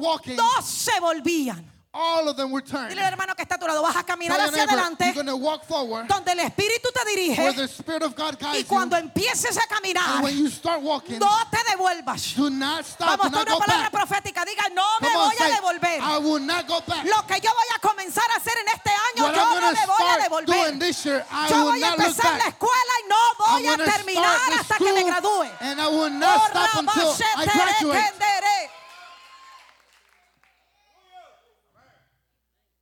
walking, 0.00 0.36
dos 0.36 0.64
se 0.66 0.98
volvían. 1.00 1.73
All 1.94 2.28
of 2.28 2.36
them 2.36 2.50
were 2.50 2.60
turned. 2.60 2.90
Dile 2.90 3.02
al 3.02 3.12
hermano 3.12 3.34
que 3.36 3.42
está 3.42 3.54
a 3.54 3.58
tu 3.58 3.66
lado, 3.66 3.80
vas 3.82 3.94
a 3.96 4.02
caminar 4.02 4.36
Tell 4.36 4.48
hacia 4.48 4.56
neighbor, 4.66 4.74
adelante. 4.80 5.04
you're 5.06 5.14
going 5.14 5.26
to 5.26 5.36
walk 5.36 5.64
forward 5.64 6.08
donde 6.08 6.32
el 6.32 6.40
Espíritu 6.40 6.90
te 6.92 7.00
where 7.04 7.14
dirige 7.16 7.54
the 7.56 7.68
Spirit 7.68 8.02
of 8.02 8.16
God 8.16 8.34
y 8.34 8.44
guides 8.44 8.62
you. 8.62 8.66
cuando 8.68 8.96
empieces 8.96 9.56
a 9.56 9.66
caminar, 9.68 10.16
And 10.16 10.24
when 10.24 10.36
you 10.36 10.48
start 10.50 10.82
walking, 10.82 11.18
no 11.20 11.30
te 11.50 11.58
devuelvas. 11.70 12.34
do 12.34 12.50
not 12.50 12.84
stop, 12.84 13.18
Vamos, 13.20 13.26
una 13.32 13.44
go 13.44 13.58
palabra 13.60 13.90
back. 13.90 13.92
profética, 13.92 14.44
diga, 14.44 14.68
no 14.74 14.82
me 15.00 15.06
Come 15.08 15.16
on, 15.16 15.28
voy 15.28 15.36
a 15.36 15.38
say, 15.38 15.54
devolver. 15.54 16.00
I 16.02 16.18
will 16.18 16.40
not 16.40 16.66
go 16.66 16.80
back. 16.86 17.04
Lo 17.04 17.22
que 17.26 17.40
yo 17.40 17.50
voy 17.54 17.68
a 17.74 17.78
comenzar 17.78 18.28
a 18.32 18.36
hacer 18.36 18.54
en 18.58 18.68
este 18.74 18.90
año, 18.90 19.24
What 19.24 19.34
yo 19.36 19.40
I'm 19.40 19.60
no 19.60 19.72
me 19.72 19.86
voy 19.86 20.06
a 20.10 20.18
devolver. 20.22 20.78
this 20.80 21.04
year, 21.06 21.24
I 21.30 21.48
Yo 21.48 21.56
will 21.56 21.70
voy 21.72 21.82
a 21.84 21.92
empezar 21.94 22.38
la 22.38 22.48
escuela 22.48 22.92
y 23.04 23.08
no 23.08 23.16
voy 23.38 23.66
I'm 23.68 23.80
a 23.80 23.84
terminar 23.84 24.38
hasta 24.58 24.76
que 24.78 24.92
me 24.92 25.04
gradúe. 25.04 25.48
And 25.60 25.80
I 25.80 25.86
will 25.88 26.10
not 26.10 26.50
stop 26.50 26.74
until 26.80 27.14
I 27.36 27.44
graduate. 27.46 28.12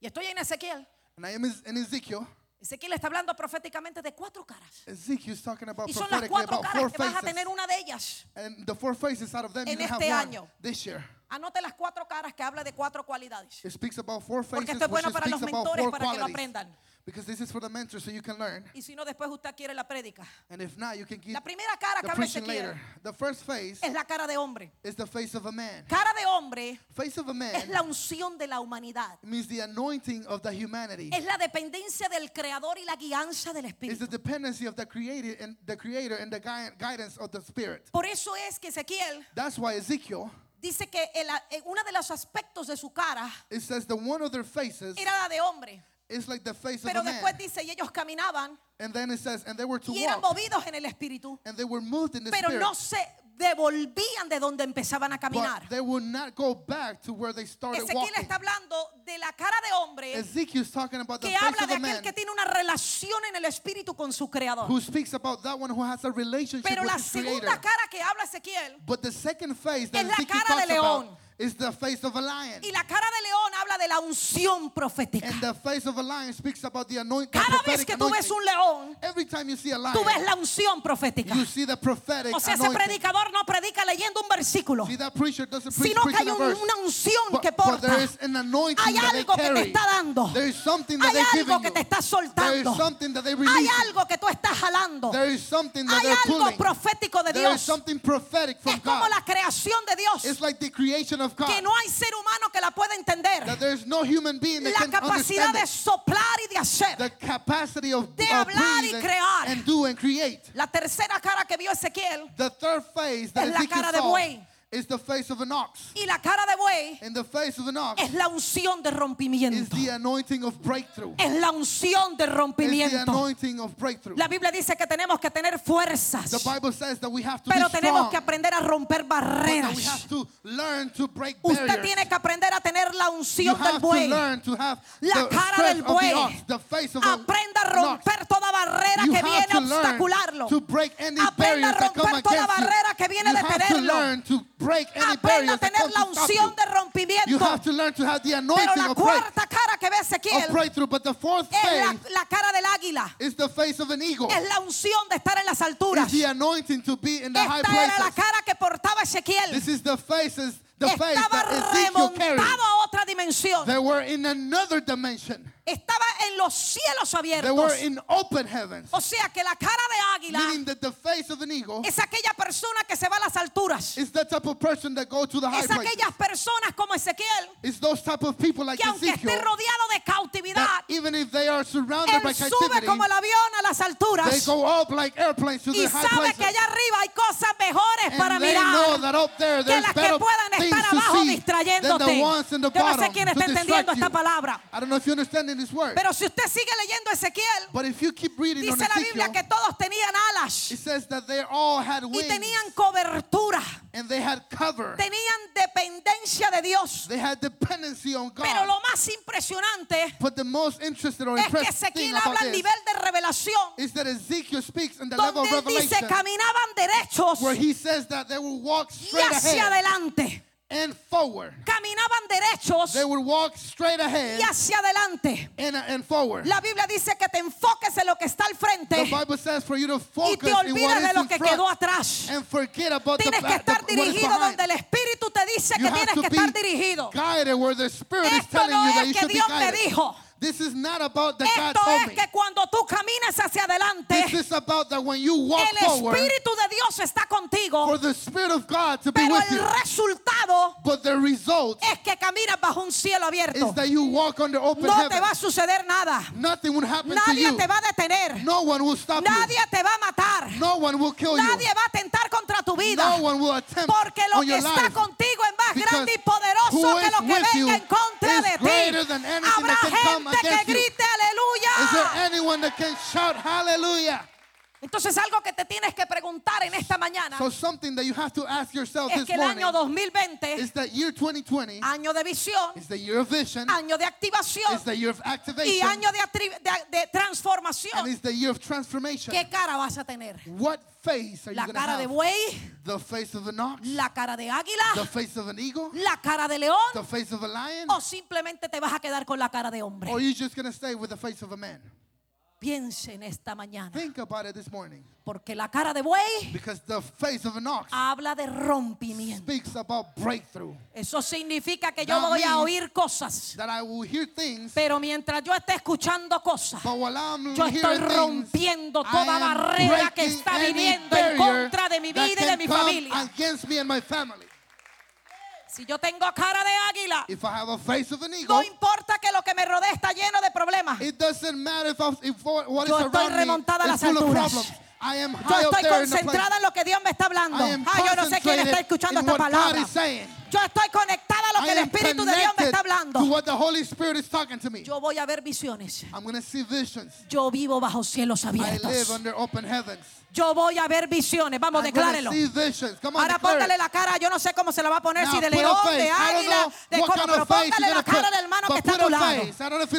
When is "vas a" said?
6.98-7.20, 289.76-290.05, 298.80-298.99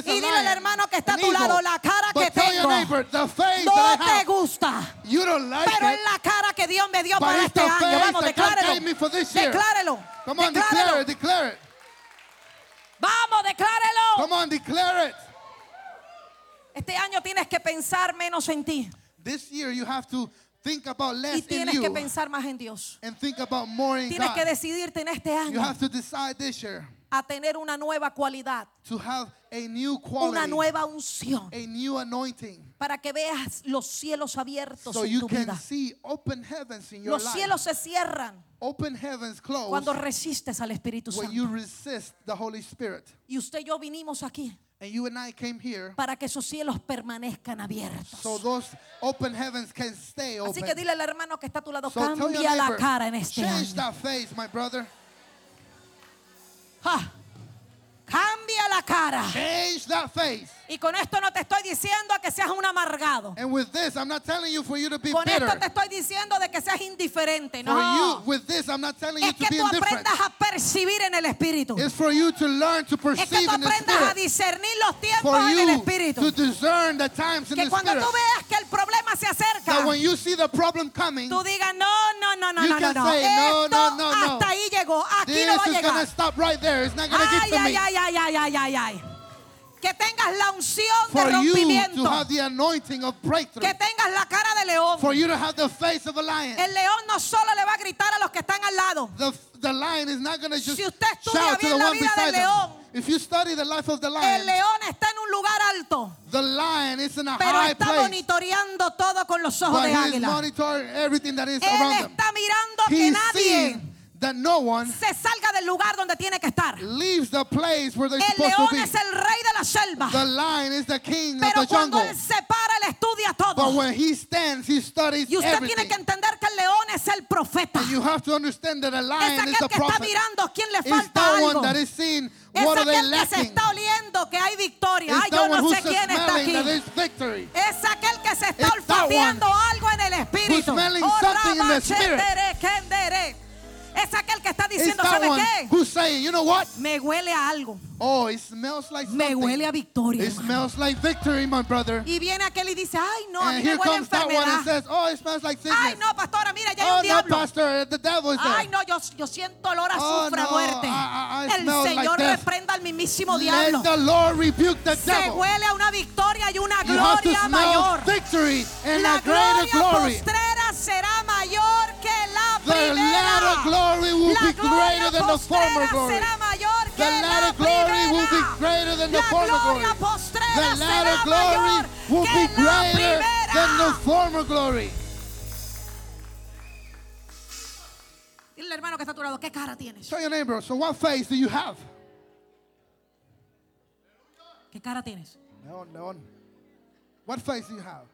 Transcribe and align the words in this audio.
Y 0.05 0.11
dile 0.11 0.27
al 0.29 0.47
hermano 0.47 0.87
que 0.87 0.97
está 0.97 1.13
a 1.13 1.17
tu 1.17 1.31
lado, 1.31 1.61
la 1.61 1.77
cara 1.77 2.07
que 2.13 2.31
tengo 2.31 2.67
no 2.67 3.97
te 3.99 4.25
gusta. 4.25 4.95
Pero 5.03 5.89
es 5.89 5.99
la 6.03 6.19
cara 6.19 6.53
que 6.55 6.67
Dios 6.67 6.89
me 6.91 7.03
dio 7.03 7.19
para 7.19 7.45
este 7.45 7.61
año. 7.61 7.99
Vamos, 7.99 8.23
declárelo. 8.23 8.73
Declárelo. 9.35 9.99
Vamos, 12.99 13.43
declárelo. 13.43 14.01
Come 14.15 14.33
on, 14.33 14.49
declare 14.49 15.09
it. 15.09 15.15
Este 16.73 16.95
año 16.95 17.21
tienes 17.21 17.47
que 17.47 17.59
pensar 17.59 18.15
menos 18.15 18.49
en 18.49 18.63
ti 18.63 18.89
This 19.23 19.51
year 19.51 19.71
you 19.71 19.85
have 19.85 20.07
to 20.09 20.29
think 20.63 20.85
about 20.87 21.15
y 21.15 21.19
less 21.21 21.35
in 21.39 21.47
tienes 21.47 21.79
que 21.79 21.83
you 21.87 21.93
pensar 21.93 22.29
más 22.29 22.45
en 22.45 22.57
Dios. 22.57 22.99
and 23.01 23.17
think 23.17 23.39
about 23.39 23.67
more 23.67 23.99
in 24.01 24.09
Tienes 24.09 24.31
que 24.33 24.43
God. 24.43 24.49
decidirte 24.49 25.01
en 25.01 25.07
este 25.09 25.29
You 25.29 25.37
año 25.59 25.61
have 25.61 25.77
to 25.79 25.89
decide 25.89 26.35
this 26.37 26.61
year 26.61 26.87
a 27.11 27.21
tener 27.21 27.57
una 27.57 27.77
nueva 27.77 28.09
cualidad, 28.11 28.67
to 28.87 28.97
have 28.97 29.31
a 29.51 29.67
new 29.67 29.91
una 29.91 29.99
quality, 30.01 30.49
nueva 30.49 30.85
unción, 30.85 31.47
a 31.53 31.67
new 31.67 31.97
anointing, 31.99 32.73
para 32.79 32.97
que 32.97 33.13
veas 33.13 33.61
los 33.65 33.85
cielos 33.85 34.35
abiertos 34.35 34.93
so 34.93 35.03
en 35.03 35.11
you 35.11 35.19
tu 35.19 35.27
can 35.27 35.45
vida. 35.45 35.55
see 35.55 35.93
open 36.03 36.43
heavens 36.43 36.91
in 36.91 37.03
your 37.03 37.13
Los 37.13 37.23
life. 37.25 37.37
cielos 37.37 37.61
se 37.61 37.75
cierran 37.75 38.33
Open 38.59 38.95
heavens 38.95 39.39
close 39.41 39.69
cuando 39.69 39.93
resistes 39.93 40.59
al 40.61 40.71
Espíritu 40.71 41.11
when 41.15 41.29
you 41.31 41.43
Santo. 41.43 41.53
resist 41.53 42.13
the 42.25 42.33
Holy 42.33 42.59
Spirit. 42.61 43.03
Y 43.27 43.37
usted 43.37 43.59
y 43.59 43.65
yo 43.65 43.77
vinimos 43.77 44.23
aquí 44.23 44.57
And 44.83 44.91
you 44.91 45.05
and 45.05 45.17
I 45.17 45.31
came 45.31 45.59
here 45.61 45.93
para 45.95 46.17
que 46.17 46.25
esos 46.25 46.45
cielos 46.45 46.77
permanezcan 46.77 47.61
abiertos. 47.61 48.19
so 48.21 48.37
those 48.37 48.67
open 49.01 49.33
heavens 49.33 49.71
can 49.71 49.95
stay 49.95 50.35
Así 50.39 50.49
open. 50.59 50.63
que 50.65 50.75
dile 50.75 50.91
al 50.91 50.99
hermano 50.99 51.37
que 51.39 51.47
está 51.47 51.59
a 51.59 51.63
tu 51.63 51.71
lado, 51.71 51.89
So 51.89 52.01
cambia 52.01 52.41
la 52.53 52.67
neighbor, 52.67 52.77
cara 52.77 53.07
en 53.07 53.15
este 53.15 53.35
change 53.41 53.69
año. 53.69 53.75
that 53.75 53.93
face, 53.95 54.27
my 54.35 54.45
brother. 54.47 54.85
Ja. 56.83 57.13
Cambia 58.63 58.75
la 58.75 58.81
cara. 58.81 59.23
Change 59.31 59.85
that 59.87 60.09
face. 60.13 60.47
Y 60.69 60.77
con 60.77 60.95
esto 60.95 61.19
no 61.21 61.31
te 61.31 61.41
estoy 61.41 61.61
diciendo 61.61 62.15
que 62.21 62.31
seas 62.31 62.49
un 62.49 62.65
amargado. 62.65 63.35
And 63.37 63.51
with 63.51 63.67
this, 63.71 63.95
I'm 63.95 64.07
not 64.07 64.23
telling 64.23 64.51
you 64.51 64.63
for 64.63 64.77
you 64.77 64.89
to 64.89 64.97
be 64.97 65.11
Con 65.11 65.23
bitter. 65.25 65.43
esto 65.47 65.59
te 65.59 65.65
estoy 65.67 65.87
diciendo 65.89 66.39
de 66.39 66.49
que 66.49 66.61
seas 66.61 66.79
indiferente. 66.81 67.63
For 67.63 67.73
No. 67.73 68.21
you, 68.23 68.23
with 68.25 68.47
this, 68.47 68.69
I'm 68.69 68.81
not 68.81 68.97
telling 68.97 69.21
you 69.23 69.29
Es 69.29 69.35
to 69.35 69.43
que 69.45 69.49
be 69.49 69.57
tú 69.57 69.67
aprendas 69.67 70.19
a 70.19 70.29
percibir 70.29 71.01
en 71.01 71.13
el 71.15 71.25
Espíritu. 71.25 71.77
It's 71.77 71.93
for 71.93 72.11
you 72.11 72.31
to 72.31 72.47
learn 72.47 72.85
to 72.85 72.95
Es 72.95 73.29
que 73.29 73.45
tú 73.45 73.51
aprendas 73.51 74.01
a 74.09 74.13
discernir 74.13 74.71
los 74.87 74.99
tiempos 75.01 75.21
For 75.31 75.41
en 75.41 75.59
el 75.59 75.69
Espíritu. 75.69 76.21
to 76.21 76.31
discern 76.31 76.97
the 76.97 77.09
times 77.09 77.51
in 77.51 77.57
Que 77.57 77.65
the 77.65 77.69
cuando 77.69 77.91
Spirit. 77.91 78.05
tú 78.07 78.11
veas 78.13 78.47
que 78.47 78.55
el 78.55 78.65
problema 78.65 79.15
se 79.17 79.27
acerca, 79.27 79.65
That 79.65 79.85
when 79.85 79.99
you 80.01 80.15
see 80.15 80.35
the 80.35 80.47
problem 80.47 80.89
coming, 80.89 81.29
tú 81.29 81.43
digas, 81.43 81.73
no, 81.75 81.85
no, 82.21 82.35
no, 82.35 82.51
no, 82.51 82.63
You 82.63 82.69
no, 82.69 82.79
no, 82.79 82.79
can 82.79 82.93
no. 82.95 83.05
say, 83.11 83.21
no, 83.21 83.63
Esto 83.65 83.69
no, 83.69 83.89
no, 83.97 84.15
no. 84.15 84.33
hasta 84.33 84.47
ahí 84.49 84.69
llegó. 84.83 85.03
Aquí 85.21 85.33
this 85.33 85.47
no 85.47 85.57
va 85.57 85.63
a 85.63 85.69
llegar. 85.69 86.07
stop 86.07 86.37
right 86.37 86.59
there. 86.61 86.83
It's 86.85 86.95
not 86.95 87.09
Ay, 87.11 87.39
ay, 87.43 87.51
me. 87.51 87.57
ay, 87.77 87.95
ay, 87.95 88.15
ay, 88.17 88.35
ay, 88.35 88.55
ay, 88.55 88.75
ay. 88.75 89.01
Que 89.81 89.93
tengas 89.95 90.37
la 90.37 90.51
unción 90.51 91.09
For 91.11 91.25
de 91.25 91.43
you 91.43 91.53
to 91.53 91.59
rompimiento. 91.59 92.09
have 92.09 92.27
the 92.29 92.39
anointing 92.39 93.03
of 93.03 93.15
breakthrough. 93.21 93.61
Que 93.67 93.73
tengas 93.73 94.13
la 94.13 94.25
cara 94.27 94.55
de 94.61 94.65
león. 94.71 94.97
For 94.99 95.13
you 95.13 95.27
to 95.27 95.35
have 95.35 95.55
the 95.57 95.67
face 95.67 96.05
of 96.07 96.15
a 96.15 96.21
lion. 96.21 96.57
El 96.57 96.73
león 96.73 97.03
no 97.07 97.19
solo 97.19 97.53
le 97.53 97.65
va 97.65 97.73
a 97.73 97.77
gritar 97.77 98.13
a 98.13 98.19
los 98.19 98.31
que 98.31 98.39
están 98.39 98.63
al 98.63 98.75
lado. 98.77 99.09
The, 99.17 99.33
the 99.59 99.73
lion 99.73 100.07
is 100.07 100.21
not 100.21 100.39
going 100.39 100.51
to 100.51 100.57
just 100.57 100.77
Si 100.77 100.85
usted 100.85 101.05
estudia 101.11 101.33
shout 101.49 101.59
to 101.59 101.67
the 101.67 101.75
la 101.75 101.85
one 101.89 101.99
vida 101.99 102.11
del 102.15 102.25
beside 102.31 102.31
león, 102.31 102.69
If 102.93 103.09
you 103.09 103.17
study 103.19 103.55
the 103.55 103.65
life 103.65 103.89
of 103.89 103.99
the 103.99 104.07
El 104.07 104.13
lion, 104.13 104.45
león 104.45 104.79
está 104.87 105.07
en 105.09 105.17
un 105.17 105.31
lugar 105.31 105.59
alto, 105.75 106.15
the 106.31 106.41
lion 106.41 106.99
is 107.01 107.17
in 107.17 107.27
a 107.27 107.37
pero 107.37 107.51
high 107.57 107.71
está 107.71 107.85
place. 107.87 108.01
monitoreando 108.03 108.91
todo 108.91 109.25
con 109.25 109.41
los 109.43 109.61
ojos 109.63 109.81
But 109.81 109.83
de 109.87 109.91
he 109.91 109.95
águila. 109.95 110.27
monitoring 110.27 110.87
everything 110.95 111.35
that 111.35 111.49
is 111.49 111.61
Él 111.61 111.67
around 111.81 112.11
está 112.11 112.31
mirando 112.31 112.83
que 112.87 112.95
He's 112.95 113.11
nadie 113.11 113.81
that 114.23 114.35
no 114.35 114.59
one 114.59 114.87
se 114.91 115.13
salga 115.13 115.51
del 115.53 115.65
lugar 115.65 115.95
donde 115.95 116.15
tiene 116.15 116.39
que 116.39 116.47
estar. 116.47 116.81
leaves 116.81 117.29
the 117.29 117.45
place 117.45 117.95
where 117.95 118.09
they're 118.09 118.19
El 118.19 118.35
supposed 118.35 118.55
to 118.55 118.61
león 118.63 118.69
be. 118.71 118.81
es 118.81 118.95
el 118.95 119.11
rey 119.11 119.39
de 119.43 119.53
la 119.57 119.63
selva. 119.63 120.09
The 120.11 120.25
lion 120.25 120.73
is 120.73 120.85
the 120.87 120.99
king 120.99 121.39
Pero 121.39 121.61
of 121.61 121.67
the 121.67 121.75
cuando 121.75 121.97
jungle. 121.99 122.09
él 122.11 122.17
se 122.17 122.41
para, 122.47 122.73
él 122.81 122.89
estudia 122.89 123.35
But 123.37 123.55
todo. 123.55 123.71
when 123.77 123.93
he 123.93 124.15
stands, 124.15 124.67
he 124.67 124.81
studies 124.81 125.29
Y 125.29 125.37
usted 125.37 125.59
tiene 125.59 125.87
que 125.87 125.93
entender 125.95 126.37
que 126.39 126.47
el 126.47 126.55
león 126.55 126.87
es 126.95 127.07
el 127.07 127.25
profeta. 127.25 127.79
And 127.79 127.89
you 127.89 128.01
have 128.01 128.21
to 128.23 128.33
understand 128.35 128.83
that 128.83 128.93
a 128.93 128.99
Es 128.99 129.05
lion 129.05 129.47
is 129.49 129.57
the 129.59 129.67
que 129.67 129.75
está 129.75 129.87
prophet. 129.87 130.01
mirando 130.07 130.51
quién 130.53 130.71
le 130.71 130.79
It's 130.79 130.89
falta 130.89 131.11
that 131.13 131.33
algo. 131.35 131.59
one 131.59 131.61
that 131.67 131.75
is 131.75 131.89
Es 132.53 132.63
what 132.65 132.77
aquel 132.77 133.09
que 133.11 133.25
se 133.35 133.41
está 133.41 133.69
oliendo 133.69 134.29
que 134.29 134.37
hay 134.37 134.55
victoria. 134.55 135.19
Ay, 135.23 135.29
yo 135.31 135.37
that 135.37 135.49
one 135.49 135.61
no 135.61 135.69
sé 135.69 135.81
quién 135.81 136.09
está 136.11 136.35
aquí. 136.35 136.55
Es 137.53 137.83
aquel 137.85 138.21
que 138.21 138.35
se 138.35 138.49
está 138.49 138.69
olfateando 138.73 139.47
algo 139.71 139.89
en 139.91 140.01
el 140.01 140.13
espíritu. 140.13 140.71
smelling 140.71 141.03
Oh, 141.03 141.09
Es 143.95 144.13
aquel 144.13 144.41
que 144.41 144.49
está 144.49 144.67
diciendo, 144.67 145.03
¿sabe 145.03 145.27
qué? 145.35 145.67
who's 145.69 145.89
saying, 145.89 146.23
you 146.23 146.31
know 146.31 146.43
what? 146.43 146.67
Me 146.77 146.99
huele 146.99 147.31
a 147.31 147.49
algo. 147.49 147.77
Oh, 148.05 148.27
it 148.27 148.39
smells 148.41 148.91
like 148.91 149.07
Me 149.09 149.29
something. 149.29 149.41
huele 149.41 149.65
a 149.65 149.71
victoria. 149.71 150.23
It 150.25 150.33
smells 150.33 150.77
like 150.77 150.97
victory, 150.97 151.45
my 151.45 151.61
brother. 151.61 152.03
Y 152.05 152.19
viene 152.19 152.43
aquel 152.43 152.67
y 152.67 152.73
dice, 152.75 152.97
ay, 152.97 153.27
no, 153.31 153.39
a 153.39 153.45
mí 153.45 153.55
And 153.55 153.57
me 153.57 153.61
here 153.63 153.77
huele 153.77 153.91
a 153.93 153.95
comes 153.95 154.09
that 154.09 154.25
one 154.27 154.35
and 154.35 154.43
enfermedad. 154.43 154.63
says, 154.65 154.83
oh, 154.89 155.07
it 155.09 155.19
smells 155.19 155.41
like 155.43 155.57
sickness. 155.59 155.79
Ay, 155.79 155.95
no, 155.97 156.11
pastora, 156.13 156.51
mira, 156.53 156.73
ya 156.75 156.83
hay 156.83 156.91
oh, 156.91 156.95
un 156.95 156.97
no, 156.97 157.03
diablo. 157.03 157.37
pastor, 157.37 157.85
the 157.85 157.97
devil 157.97 158.31
is 158.31 158.39
there. 158.43 158.55
Ay, 158.57 158.67
no, 158.67 158.79
yo, 158.85 158.97
yo 159.17 159.25
siento 159.25 159.69
olor 159.69 159.89
a 159.89 159.95
Oh, 159.97 160.21
azufre, 160.27 160.41
a 160.41 160.43
no, 160.43 160.51
muerte. 160.51 160.87
I- 160.87 160.89
I- 160.89 161.45
I 161.45 161.45
El 161.55 161.61
smell 161.61 161.83
like 161.83 161.95
Señor 162.01 162.17
death. 162.17 162.39
reprenda 162.39 162.73
al 162.73 162.81
mismísimo 162.81 163.37
Let 163.37 163.41
diablo. 163.71 163.81
the 163.83 163.97
Lord 163.97 164.37
rebuke 164.37 164.83
the 164.83 164.95
Se 164.97 165.11
devil. 165.11 165.31
huele 165.39 165.65
a 165.65 165.73
una 165.73 165.89
victoria 165.91 166.51
y 166.51 166.57
una 166.59 166.83
You 166.83 166.97
have 166.99 167.21
to 167.21 167.29
gloria 167.29 167.39
smell 167.47 167.51
mayor. 167.51 168.01
victory 168.05 168.65
and 168.83 169.01
La 169.03 169.15
a 169.15 169.21
greater 169.21 169.65
gloria 169.71 169.71
glory. 169.71 170.13
postrera 170.19 170.73
será 170.75 171.23
mayor 171.25 171.87
que 172.01 172.11
la 172.33 172.59
The 172.65 172.93
latter 172.93 172.93
primera. 172.93 173.63
glory 173.63 174.13
will 174.13 174.33
La 174.33 174.41
be 174.41 174.53
gloria 174.53 174.99
greater 174.99 175.11
than 175.11 175.27
the 175.27 175.37
former 175.39 175.87
postrera 175.87 175.87
glory. 175.91 176.13
será 176.15 176.37
The 176.95 177.03
latter 177.03 177.57
glory 177.57 178.11
will 178.11 178.27
be 178.29 178.41
greater 178.57 178.95
than 178.95 179.11
the 179.11 179.21
former 179.23 179.57
glory. 179.63 179.85
The 180.55 180.75
latter 180.79 181.17
glory 181.23 181.89
will 182.09 182.25
be 182.25 182.47
greater 182.55 183.21
than 183.53 183.77
the 183.77 183.93
former 184.03 184.43
glory. 184.43 184.89
Dile 188.55 188.75
hermano 188.75 188.97
que 188.97 189.03
está 189.03 189.11
a 189.11 189.15
tu 189.15 189.23
lado, 189.23 189.39
¿qué 189.39 189.51
cara 189.51 189.75
tienes? 189.75 190.07
Tell 190.07 190.21
your 190.21 190.29
neighbor, 190.29 190.61
so 190.61 190.75
what 190.75 190.95
face 190.95 191.27
do 191.27 191.35
you 191.35 191.47
have? 191.49 191.77
¿Qué 194.71 194.81
cara 194.81 195.01
tienes? 195.03 195.37
Leon, 195.65 195.87
Leon. 195.93 196.21
What 197.25 197.41
face 197.41 197.67
do 197.67 197.75
you 197.75 197.81
have? 197.81 198.07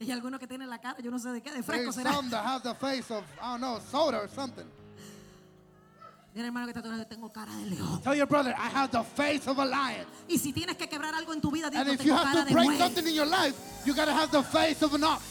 Hay 0.00 0.10
algunos 0.10 0.38
que 0.40 0.46
tienen 0.46 0.68
la 0.68 0.78
cara, 0.78 0.96
yo 1.02 1.10
no 1.10 1.18
sé 1.18 1.30
de 1.32 1.42
qué, 1.42 1.50
de 1.52 1.62
fresco 1.62 1.92
There's 1.92 1.96
será. 1.96 2.12
some 2.14 2.30
that 2.30 2.42
have 2.44 2.62
the 2.62 2.74
face 2.74 3.10
of, 3.10 3.24
I 3.42 3.52
don't 3.52 3.60
know, 3.60 3.78
soda 3.90 4.18
or 4.18 4.28
something. 4.28 4.66
Dile 6.34 6.46
hermano 6.46 6.66
que 6.66 6.78
está 6.78 6.88
lado, 6.88 7.04
tengo 7.06 7.32
cara 7.32 7.52
de 7.56 7.66
león. 7.70 8.00
Tell 8.02 8.14
your 8.14 8.26
brother, 8.28 8.54
I 8.56 8.68
have 8.72 8.90
the 8.92 9.02
face 9.02 9.48
of 9.48 9.58
a 9.58 9.64
lion. 9.64 10.06
Y 10.28 10.38
si 10.38 10.52
tienes 10.52 10.76
que 10.76 10.88
quebrar 10.88 11.12
algo 11.14 11.32
en 11.32 11.40
tu 11.40 11.50
vida, 11.50 11.66
And 11.66 11.74
digo, 11.88 11.92
if 11.94 12.04
you 12.04 12.14
have 12.14 12.46
to 12.46 12.52
break 12.54 12.78
something 12.78 13.06
in 13.06 13.14
your 13.14 13.26
life, 13.26 13.54
you 13.84 13.94
gotta 13.94 14.12
have 14.14 14.30
the 14.30 14.42
face 14.42 14.80
of 14.82 14.94
an 14.94 15.02
ox. 15.02 15.22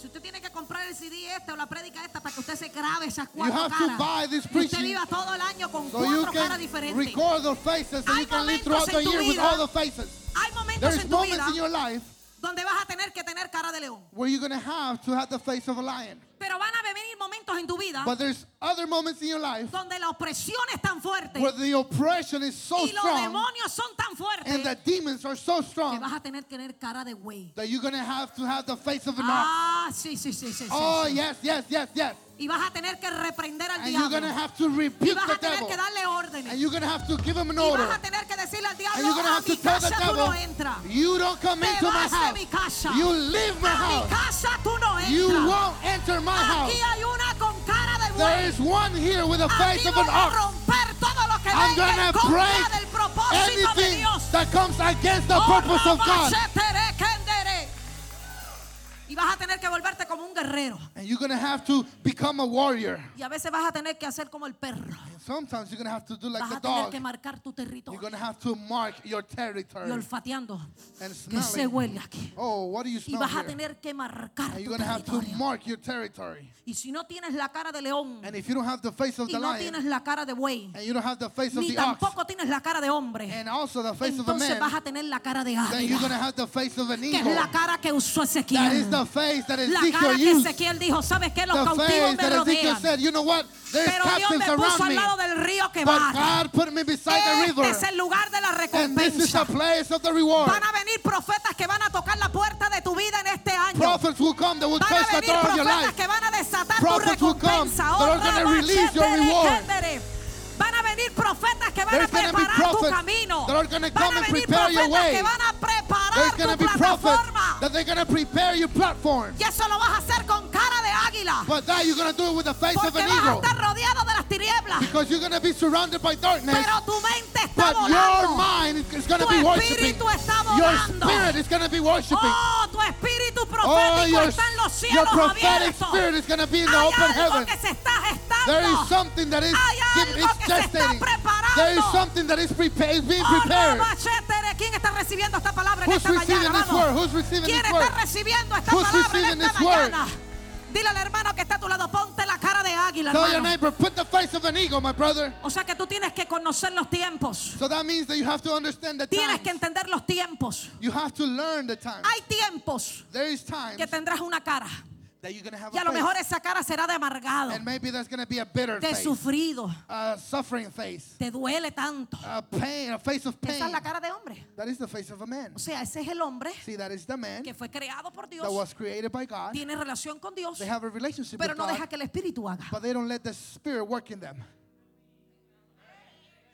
Si 0.00 0.06
usted 0.08 0.20
tiene 0.20 0.40
que 0.40 0.50
comprar 0.50 0.84
el 0.88 0.94
CD 0.96 1.32
este 1.34 1.52
o 1.52 1.56
la 1.56 1.66
prédica 1.66 2.04
esta 2.04 2.20
para 2.20 2.34
que 2.34 2.40
usted 2.40 2.56
se 2.56 2.68
grabe 2.68 3.06
esas 3.06 3.26
You 3.28 3.38
cuatro 3.38 3.54
have 3.62 3.72
to 3.72 3.86
caras. 3.86 3.98
buy 3.98 4.26
this 4.28 4.44
y 4.52 4.58
usted 4.58 4.80
viva 4.82 5.06
todo 5.06 5.34
el 5.34 5.40
año 5.40 5.70
con 5.70 5.90
So 5.90 6.04
you 6.04 6.22
cuatro 6.22 6.32
caras 6.32 6.58
diferentes. 6.58 7.06
record 7.06 7.42
the 7.42 7.54
faces 7.56 8.04
so 8.04 8.12
Hay 8.12 8.22
you 8.22 8.26
can 8.28 8.46
live 8.46 8.62
throughout 8.62 8.86
the 8.86 9.02
year 9.02 9.20
with 9.22 9.38
all 9.38 9.58
the 9.58 9.68
faces. 9.68 10.08
Hay 10.34 10.52
momentos 10.54 10.80
There's 10.80 11.02
en 11.04 11.08
tu 11.08 11.16
moments 11.16 11.36
vida 11.36 11.48
in 11.50 11.54
your 11.54 11.68
life 11.70 12.02
donde 12.40 12.62
vas 12.64 12.82
a 12.82 12.86
tener 12.86 13.12
que 13.12 13.22
tener 13.24 13.48
cara 13.50 13.72
de 13.72 13.80
león. 13.80 14.00
where 14.12 14.28
you're 14.28 14.40
gonna 14.40 14.58
have 14.60 15.00
to 15.02 15.12
have 15.12 15.28
the 15.30 15.38
face 15.38 15.66
of 15.68 15.78
a 15.78 15.82
lion. 15.82 16.20
Pero 16.38 16.58
van 16.58 16.74
a 16.74 16.82
venir 16.82 17.16
momentos 17.18 17.56
en 17.58 17.66
tu 17.66 17.76
vida 17.78 18.02
But 18.04 18.18
there's 18.18 18.46
other 18.60 18.86
moments 18.86 19.22
in 19.22 19.28
your 19.28 19.40
life 19.40 19.70
donde 19.70 19.98
la 19.98 20.10
opresión 20.10 20.60
es 20.74 20.80
tan 20.80 21.00
fuerte 21.00 21.40
where 21.40 21.52
the 21.52 21.72
oppression 21.72 22.42
is 22.42 22.54
so 22.54 22.76
y 22.76 22.92
los 22.92 23.00
strong 23.02 23.22
demonios 23.22 23.70
son 23.72 23.86
tan 23.96 24.16
fuertes 24.16 24.52
and 24.52 24.64
the 24.64 24.76
demons 24.84 25.24
are 25.24 25.36
so 25.36 25.60
que 25.60 25.68
strong 25.68 26.00
vas 26.00 26.12
a 26.12 26.20
tener 26.20 26.42
que 26.42 26.56
tener 26.56 26.72
cara 26.78 27.04
de 27.04 27.14
güey. 27.14 27.52
that 27.54 27.68
you're 27.68 27.82
gonna 27.82 28.02
have 28.02 28.34
to 28.34 28.42
have 28.46 28.66
the 28.66 28.76
face 28.76 29.06
of 29.06 29.18
an 29.18 29.24
ox. 29.24 29.30
Ah, 29.32 29.88
sí, 29.92 30.16
sí, 30.16 30.32
sí, 30.32 30.52
sí. 30.52 30.64
sí, 30.64 30.68
Oh, 30.70 31.04
sí. 31.06 31.14
yes, 31.16 31.36
yes, 31.42 31.64
yes, 31.68 31.88
yes. 31.94 32.14
Y 32.38 32.48
vas 32.48 32.66
a 32.68 32.70
tener 32.70 33.00
que 33.00 33.08
reprender 33.10 33.70
al 33.70 33.80
And 33.80 33.88
you're 33.92 34.08
diablo. 34.10 34.20
gonna 34.20 34.34
have 34.34 34.54
to 34.58 34.68
Y 34.68 34.90
vas 35.14 35.30
a 35.30 35.38
tener 35.38 35.66
que 35.66 35.74
darle 35.76 36.06
órdenes. 36.06 36.52
And 36.52 36.60
you're 36.60 36.70
gonna 36.70 36.86
have 36.86 37.06
to 37.06 37.16
give 37.24 37.34
him 37.34 37.48
an 37.50 37.56
Y 37.56 37.62
order. 37.62 37.86
vas 37.86 37.96
a 37.96 38.02
tener 38.02 38.26
que 38.26 38.36
decirle 38.36 38.66
al 38.66 38.72
And 38.72 38.78
diablo, 38.78 39.02
you're 39.02 39.14
gonna 39.16 39.34
have 39.34 39.48
mi 39.48 39.56
to 39.56 39.62
tell 39.62 39.80
the 39.80 39.88
casa 39.88 40.04
devil, 40.06 40.26
no 40.26 40.90
you 40.90 41.18
don't 41.18 41.40
come 41.40 41.60
Te 41.62 41.68
into 41.72 41.86
my 41.90 42.08
house. 42.08 42.34
mi 42.34 42.46
casa. 42.46 42.92
You 42.94 43.08
leave 43.10 43.56
my 43.62 43.68
A 43.72 43.78
mi 43.88 43.94
house. 43.94 44.08
casa 44.10 44.58
tú 44.62 44.78
no 44.78 44.98
You 45.08 45.30
entras. 45.30 45.46
won't 45.48 45.76
enter 45.84 46.20
my 46.20 46.36
house. 46.36 46.70
Aquí 46.70 46.78
hay 46.80 47.04
una 47.04 47.34
con 47.38 47.54
cara 47.64 47.98
de 48.04 48.12
There 48.18 48.48
is 48.48 48.60
one 48.60 48.92
here 48.94 49.24
with 49.24 49.38
the 49.40 49.48
face 49.48 49.86
of 49.86 49.96
an 49.96 50.08
ox. 50.10 50.36
I'm 51.48 51.74
gonna 51.76 52.12
break 52.12 52.64
anything 53.32 54.04
that 54.32 54.50
comes 54.52 54.76
against 54.80 55.28
the 55.28 55.40
purpose 55.40 55.86
of 55.86 55.98
God. 56.04 56.32
Y 59.16 59.18
vas 59.18 59.32
a 59.32 59.38
tener 59.38 59.58
que 59.58 59.66
volverte 59.66 60.06
como 60.06 60.24
un 60.26 60.34
guerrero. 60.34 60.78
And 60.94 61.06
you're 61.06 61.18
gonna 61.18 61.38
have 61.38 61.64
to 61.64 61.86
become 62.04 62.38
a 62.42 62.44
warrior. 62.44 63.00
Y 63.16 63.22
a 63.22 63.28
veces 63.28 63.50
vas 63.50 63.64
a 63.66 63.72
tener 63.72 63.96
que 63.96 64.04
hacer 64.04 64.28
como 64.28 64.44
el 64.46 64.54
perro. 64.54 64.84
And 64.84 65.18
sometimes 65.24 65.70
you're 65.70 65.82
gonna 65.82 65.90
have 65.90 66.04
to 66.04 66.16
do 66.16 66.28
like 66.28 66.40
Vas 66.42 66.50
the 66.50 66.56
a 66.56 66.60
tener 66.60 66.90
que 66.90 67.00
marcar 67.00 67.40
tu 67.40 67.48
You're 67.48 67.64
territorio. 67.64 67.98
gonna 67.98 68.18
have 68.18 68.38
to 68.40 68.54
mark 68.54 68.94
your 69.04 69.22
Y 69.22 69.34
territory 69.34 69.90
olfateando. 69.90 70.60
and 71.00 71.14
Que 71.30 71.40
se 71.40 71.66
huele 71.66 71.98
aquí. 71.98 72.34
Oh, 72.36 72.66
what 72.66 72.84
do 72.84 72.90
you 72.90 72.98
Y 72.98 73.02
smell 73.04 73.20
vas 73.20 73.36
a 73.36 73.44
tener 73.44 73.80
que 73.80 73.94
marcar 73.94 74.50
And 74.50 74.56
tu 74.56 74.60
you're 74.64 74.76
gonna 74.76 74.92
have 74.92 75.04
to 75.04 75.22
mark 75.38 75.64
your 75.64 75.78
territory. 75.80 76.52
Y 76.66 76.74
si 76.74 76.92
no 76.92 77.04
tienes 77.04 77.32
la 77.32 77.48
cara 77.48 77.70
de 77.72 77.80
león 77.80 78.20
And 78.24 78.34
if 78.34 78.46
you 78.48 78.54
don't 78.54 78.66
have 78.66 78.82
the 78.82 78.92
face 78.92 79.18
of 79.20 79.28
y 79.28 79.32
the 79.32 79.38
no 79.38 79.52
lion, 79.52 79.60
tienes 79.60 79.84
la 79.84 80.02
cara 80.02 80.26
de 80.26 80.34
buey, 80.34 80.70
and 80.74 80.84
you 80.84 80.92
don't 80.92 81.04
have 81.04 81.18
the 81.18 81.30
face 81.30 81.56
of 81.56 81.62
ni 81.62 81.70
the 81.70 81.78
ox, 81.78 82.00
tampoco 82.00 82.26
tienes 82.26 82.48
la 82.48 82.60
cara 82.60 82.80
de 82.80 82.90
hombre, 82.90 83.32
and 83.32 83.48
also 83.48 83.82
the 83.82 83.94
face 83.94 84.18
of 84.18 84.28
a 84.28 84.32
entonces 84.32 84.50
man, 84.50 84.60
vas 84.60 84.74
a 84.74 84.80
tener 84.82 85.04
la 85.04 85.20
cara 85.20 85.42
de 85.44 85.54
then 85.54 85.86
you're 85.88 85.96
águila, 86.00 86.18
have 86.20 86.34
the 86.34 86.46
face 86.46 86.76
of 86.78 86.90
an 86.90 87.00
que 87.00 87.16
es 87.16 87.24
la 87.24 87.48
cara 87.50 87.78
que 87.78 87.92
usó 87.92 88.24
Ezequiel. 88.24 89.05
The 89.06 89.20
face 89.20 89.44
that 89.46 89.58
La 89.58 89.80
cara 89.90 90.14
used. 90.14 90.46
Ezequiel 90.46 90.78
dijo, 90.78 91.02
¿sabes 91.02 91.32
qué? 91.32 91.46
Los 91.46 91.56
cautivos 91.56 92.16
me 92.16 92.30
rodean. 92.30 92.80
said, 92.80 93.00
you 93.00 93.10
know 93.10 93.22
what? 93.22 93.44
Pero 93.72 94.04
Dios 94.16 94.30
me 94.30 94.46
puso 94.46 94.52
around 94.52 94.80
al 94.82 94.88
me. 94.88 94.94
lado 94.94 95.16
del 95.16 95.36
río 95.44 95.70
que 95.72 95.84
But 95.84 95.98
va. 96.00 96.12
God 96.12 96.52
put 96.52 96.72
me 96.72 96.82
beside 96.84 97.20
the 97.22 97.30
Este 97.32 97.46
river. 97.46 97.64
es 97.70 97.82
el 97.82 97.96
lugar 97.98 98.30
de 98.30 98.40
la 98.40 98.48
And 98.72 98.96
this 98.96 99.14
is 99.16 99.32
recompensa. 99.34 99.46
the 99.46 99.52
place 99.52 99.90
of 99.90 100.02
the 100.02 100.12
reward. 100.12 100.48
Van 100.50 100.62
a 100.62 100.72
venir 100.72 101.00
profetas 101.02 101.54
que 101.56 101.66
van 101.66 101.82
a 101.82 101.90
tocar 101.90 102.16
la 102.18 102.28
puerta 102.30 102.68
de 102.70 102.80
tu 102.82 102.94
vida 102.94 103.18
en 103.20 103.26
este 103.34 103.50
año. 103.52 103.78
Prophets 103.78 104.20
will 104.20 104.34
come 104.34 104.60
that 104.60 104.68
will 104.68 104.78
Van 104.78 104.88
touch 104.88 105.20
the 105.20 105.26
door 105.26 105.36
of 105.36 105.56
your 105.56 105.64
profetas 105.66 105.82
life. 105.86 105.96
que 105.96 106.06
van 106.06 106.24
a 106.24 106.30
desatar 106.30 106.76
tu 106.78 106.84
Prophets 106.86 107.22
will 107.22 107.34
come 107.34 107.68
recompensa. 107.68 107.98
that 107.98 108.08
are 108.08 108.18
gonna 108.18 108.50
release 108.52 108.94
your 108.94 109.04
Rabba, 109.04 109.22
reward. 109.22 110.15
A 110.96 110.98
venir 110.98 111.12
profetas 111.12 111.72
que 111.74 111.84
van 111.84 111.94
a 111.94 111.98
There's 111.98 112.10
gonna 112.10 112.32
be 112.32 112.44
preparar 112.44 112.70
tu 112.72 112.88
camino. 112.88 113.44
that 113.46 113.56
are 113.56 113.64
gonna 113.68 113.90
Van 113.90 114.02
come 114.02 114.16
a 114.16 114.18
and 114.20 114.26
prepare 114.32 114.70
your 114.72 114.88
way. 114.88 115.10
que 115.12 115.22
van 115.22 115.40
a 115.42 115.52
preparar 115.52 116.14
There's 116.16 116.30
tu 116.32 116.36
going 116.38 116.50
to 116.50 116.56
be 116.56 116.64
plataforma. 116.64 117.60
that 117.60 117.72
they're 117.72 117.84
going 117.84 117.98
to 117.98 118.06
prepare 118.06 118.54
your 118.56 118.68
platform. 118.68 119.34
Y 119.38 119.44
eso 119.44 119.68
lo 119.68 119.78
vas 119.78 119.90
a 119.90 119.96
hacer 119.98 120.24
con 120.26 120.48
cara 120.48 120.80
de 120.80 120.88
águila. 120.88 121.44
But 121.46 121.66
that 121.66 121.84
you're 121.84 121.96
going 121.96 122.10
to 122.10 122.16
do 122.16 122.30
it 122.30 122.34
with 122.36 122.46
the 122.46 122.54
face 122.54 122.76
of 122.76 122.96
an 122.96 123.04
vas 123.06 123.12
a 123.12 123.14
eagle. 123.14 123.42
estar 123.42 123.56
rodeado 123.60 124.00
de 124.08 124.14
las 124.16 124.24
tinieblas. 124.28 124.80
Because 124.80 125.10
you're 125.10 125.20
going 125.20 125.32
to 125.32 125.40
be 125.40 125.52
surrounded 125.52 126.00
by 126.00 126.14
darkness. 126.14 126.56
Pero 126.56 126.80
tu 126.86 126.96
mente 127.04 127.44
está 127.44 127.72
But 127.76 127.90
your 127.90 128.36
mind 128.36 128.78
is 128.96 129.06
going 129.06 129.20
to 129.20 129.26
Tu 129.26 129.36
be 129.36 129.42
worshiping. 129.44 129.94
está 130.00 130.56
Your 130.56 130.72
volando. 130.72 131.06
spirit 131.06 131.36
is 131.36 131.48
going 131.48 131.62
to 131.62 131.68
be 131.68 131.80
worshiping. 131.80 132.32
Oh, 132.32 132.68
tu 132.72 132.78
espíritu 132.80 133.44
Oh, 133.68 134.04
your, 134.06 134.28
está 134.28 134.42
en 134.48 134.56
los 134.56 134.82
your 134.82 134.90
cielos 135.04 135.08
prophetic 135.12 135.74
abiertos. 135.76 135.88
spirit 135.88 136.14
is 136.14 136.26
going 136.26 136.40
to 136.40 136.46
be 136.46 136.60
in 136.60 136.70
the 136.70 136.78
Hay 136.78 136.86
open 136.88 137.12
heaven. 137.12 137.44
que 137.46 137.56
se 137.58 137.68
está 137.68 137.90
gestando. 138.08 138.25
There 138.46 138.62
is 138.62 138.88
something 138.88 139.30
that 139.30 139.42
is 139.42 139.52
Hay 139.54 139.78
algo 139.80 140.24
it's 140.24 140.38
que 140.38 140.46
se 140.46 140.60
está 140.60 140.78
gestating. 140.78 140.98
preparando. 141.00 141.54
There 141.56 141.78
is 141.78 141.84
something 141.92 142.26
that 142.28 142.38
is, 142.38 142.52
prepa- 142.52 142.92
is 142.94 143.00
being 143.02 143.24
prepared. 143.24 143.80
¿Quién 144.56 144.72
está 144.74 144.90
recibiendo 144.92 145.36
esta 145.36 145.52
palabra 145.52 145.84
en 145.84 145.90
Who's 145.90 145.96
esta 145.98 146.12
receiving 146.12 146.48
mañana? 146.50 146.64
this 146.64 146.72
word? 146.72 146.92
Who's 146.96 147.12
receiving 147.12 147.44
¿Quién 147.44 147.62
this 147.62 147.70
está 147.70 147.74
word? 147.74 147.94
recibiendo 148.00 148.56
esta 148.56 148.72
Who's 148.74 148.84
palabra 148.84 148.98
en 149.06 149.12
receiving 149.12 149.42
esta 149.42 149.58
this 149.58 149.66
word? 149.66 149.90
mañana? 149.92 150.06
Dile 150.72 150.88
al 150.88 150.96
hermano 150.96 151.34
que 151.34 151.42
está 151.42 151.54
a 151.56 151.58
tu 151.60 151.68
lado, 151.68 151.88
ponte 151.90 152.26
la 152.26 152.38
cara 152.38 152.62
de 152.62 152.72
águila, 152.74 153.12
Tell 153.12 153.20
your 153.20 153.28
hermano. 153.36 153.48
neighbor, 153.48 153.70
put 153.72 153.94
the 153.94 154.04
face 154.04 154.34
of 154.34 154.44
an 154.44 154.56
eagle, 154.56 154.80
my 154.80 154.92
brother. 154.92 155.32
O 155.42 155.48
sea 155.50 155.64
que 155.64 155.74
tú 155.74 155.86
tienes 155.86 156.12
que 156.12 156.26
conocer 156.26 156.72
los 156.72 156.88
tiempos. 156.90 157.36
So 157.58 157.68
that 157.68 157.84
means 157.84 158.06
that 158.08 158.16
you 158.16 158.24
have 158.24 158.42
to 158.42 158.52
understand 158.54 158.98
the 159.00 159.06
Tienes 159.06 159.38
que 159.40 159.44
times. 159.50 159.62
entender 159.62 159.88
los 159.88 160.02
tiempos. 160.06 160.68
You 160.80 160.90
have 160.90 161.12
to 161.14 161.24
learn 161.26 161.66
the 161.66 161.76
times. 161.76 162.04
Hay 162.06 162.22
tiempos 162.28 163.04
There 163.12 163.30
is 163.32 163.42
times 163.44 163.76
que 163.76 163.86
tendrás 163.86 164.20
una 164.20 164.40
cara. 164.42 164.66
That 165.22 165.32
you're 165.32 165.42
have 165.56 165.72
Y 165.72 165.78
a 165.78 165.82
a 165.82 165.84
lo 165.84 165.90
face. 165.92 165.94
mejor 166.02 166.16
esa 166.16 166.40
cara 166.40 166.62
será 166.62 166.86
de 166.86 166.92
amargado, 166.94 167.52
And 167.52 167.64
maybe 167.64 167.90
there's 167.90 168.06
to 168.08 168.26
be 168.26 168.38
a 168.38 168.44
bitter 168.44 168.78
de 168.80 168.88
face, 168.88 169.02
sufrido. 169.04 169.74
a 169.88 170.16
suffering 170.18 170.70
face, 170.70 171.14
Te 171.18 171.30
duele 171.30 171.70
tanto. 171.72 172.16
a 172.24 172.42
pain, 172.42 172.92
a 172.92 172.98
face 172.98 173.26
of 173.26 173.40
pain. 173.40 173.56
Esa 173.56 173.66
es 173.66 173.72
la 173.72 173.80
cara 173.80 174.00
de 174.00 174.10
hombre. 174.10 174.46
That 174.56 174.68
is 174.68 174.78
the 174.78 174.86
face 174.88 175.10
of 175.10 175.20
a 175.22 175.26
man. 175.26 175.52
O 175.54 175.58
sea, 175.58 175.80
ese 175.82 175.96
es 176.00 176.08
el 176.08 176.20
hombre 176.22 176.52
See, 176.64 176.76
that 176.76 176.90
is 176.92 177.06
the 177.06 177.16
man 177.16 177.42
que 177.42 177.54
fue 177.54 177.68
creado 177.68 178.12
por 178.12 178.26
Dios, 178.28 178.42
that 178.46 178.52
was 178.52 178.74
created 178.74 179.10
by 179.10 179.24
God. 179.26 179.52
tiene 179.52 179.74
relación 179.74 180.20
con 180.20 180.34
Dios, 180.34 180.58
They 180.58 180.68
have 180.68 180.84
a 180.84 180.90
relationship 180.90 181.38
pero 181.38 181.52
with 181.54 181.58
no 181.58 181.64
God, 181.66 181.72
deja 181.72 181.86
que 181.86 181.96
el 181.96 182.02
espíritu 182.02 182.48
haga. 182.50 182.66
but 182.70 182.82
they 182.82 182.92
don't 182.92 183.08
let 183.08 183.22
the 183.22 183.32
spirit 183.32 183.84
work 183.84 184.10
in 184.10 184.20
them. 184.20 184.36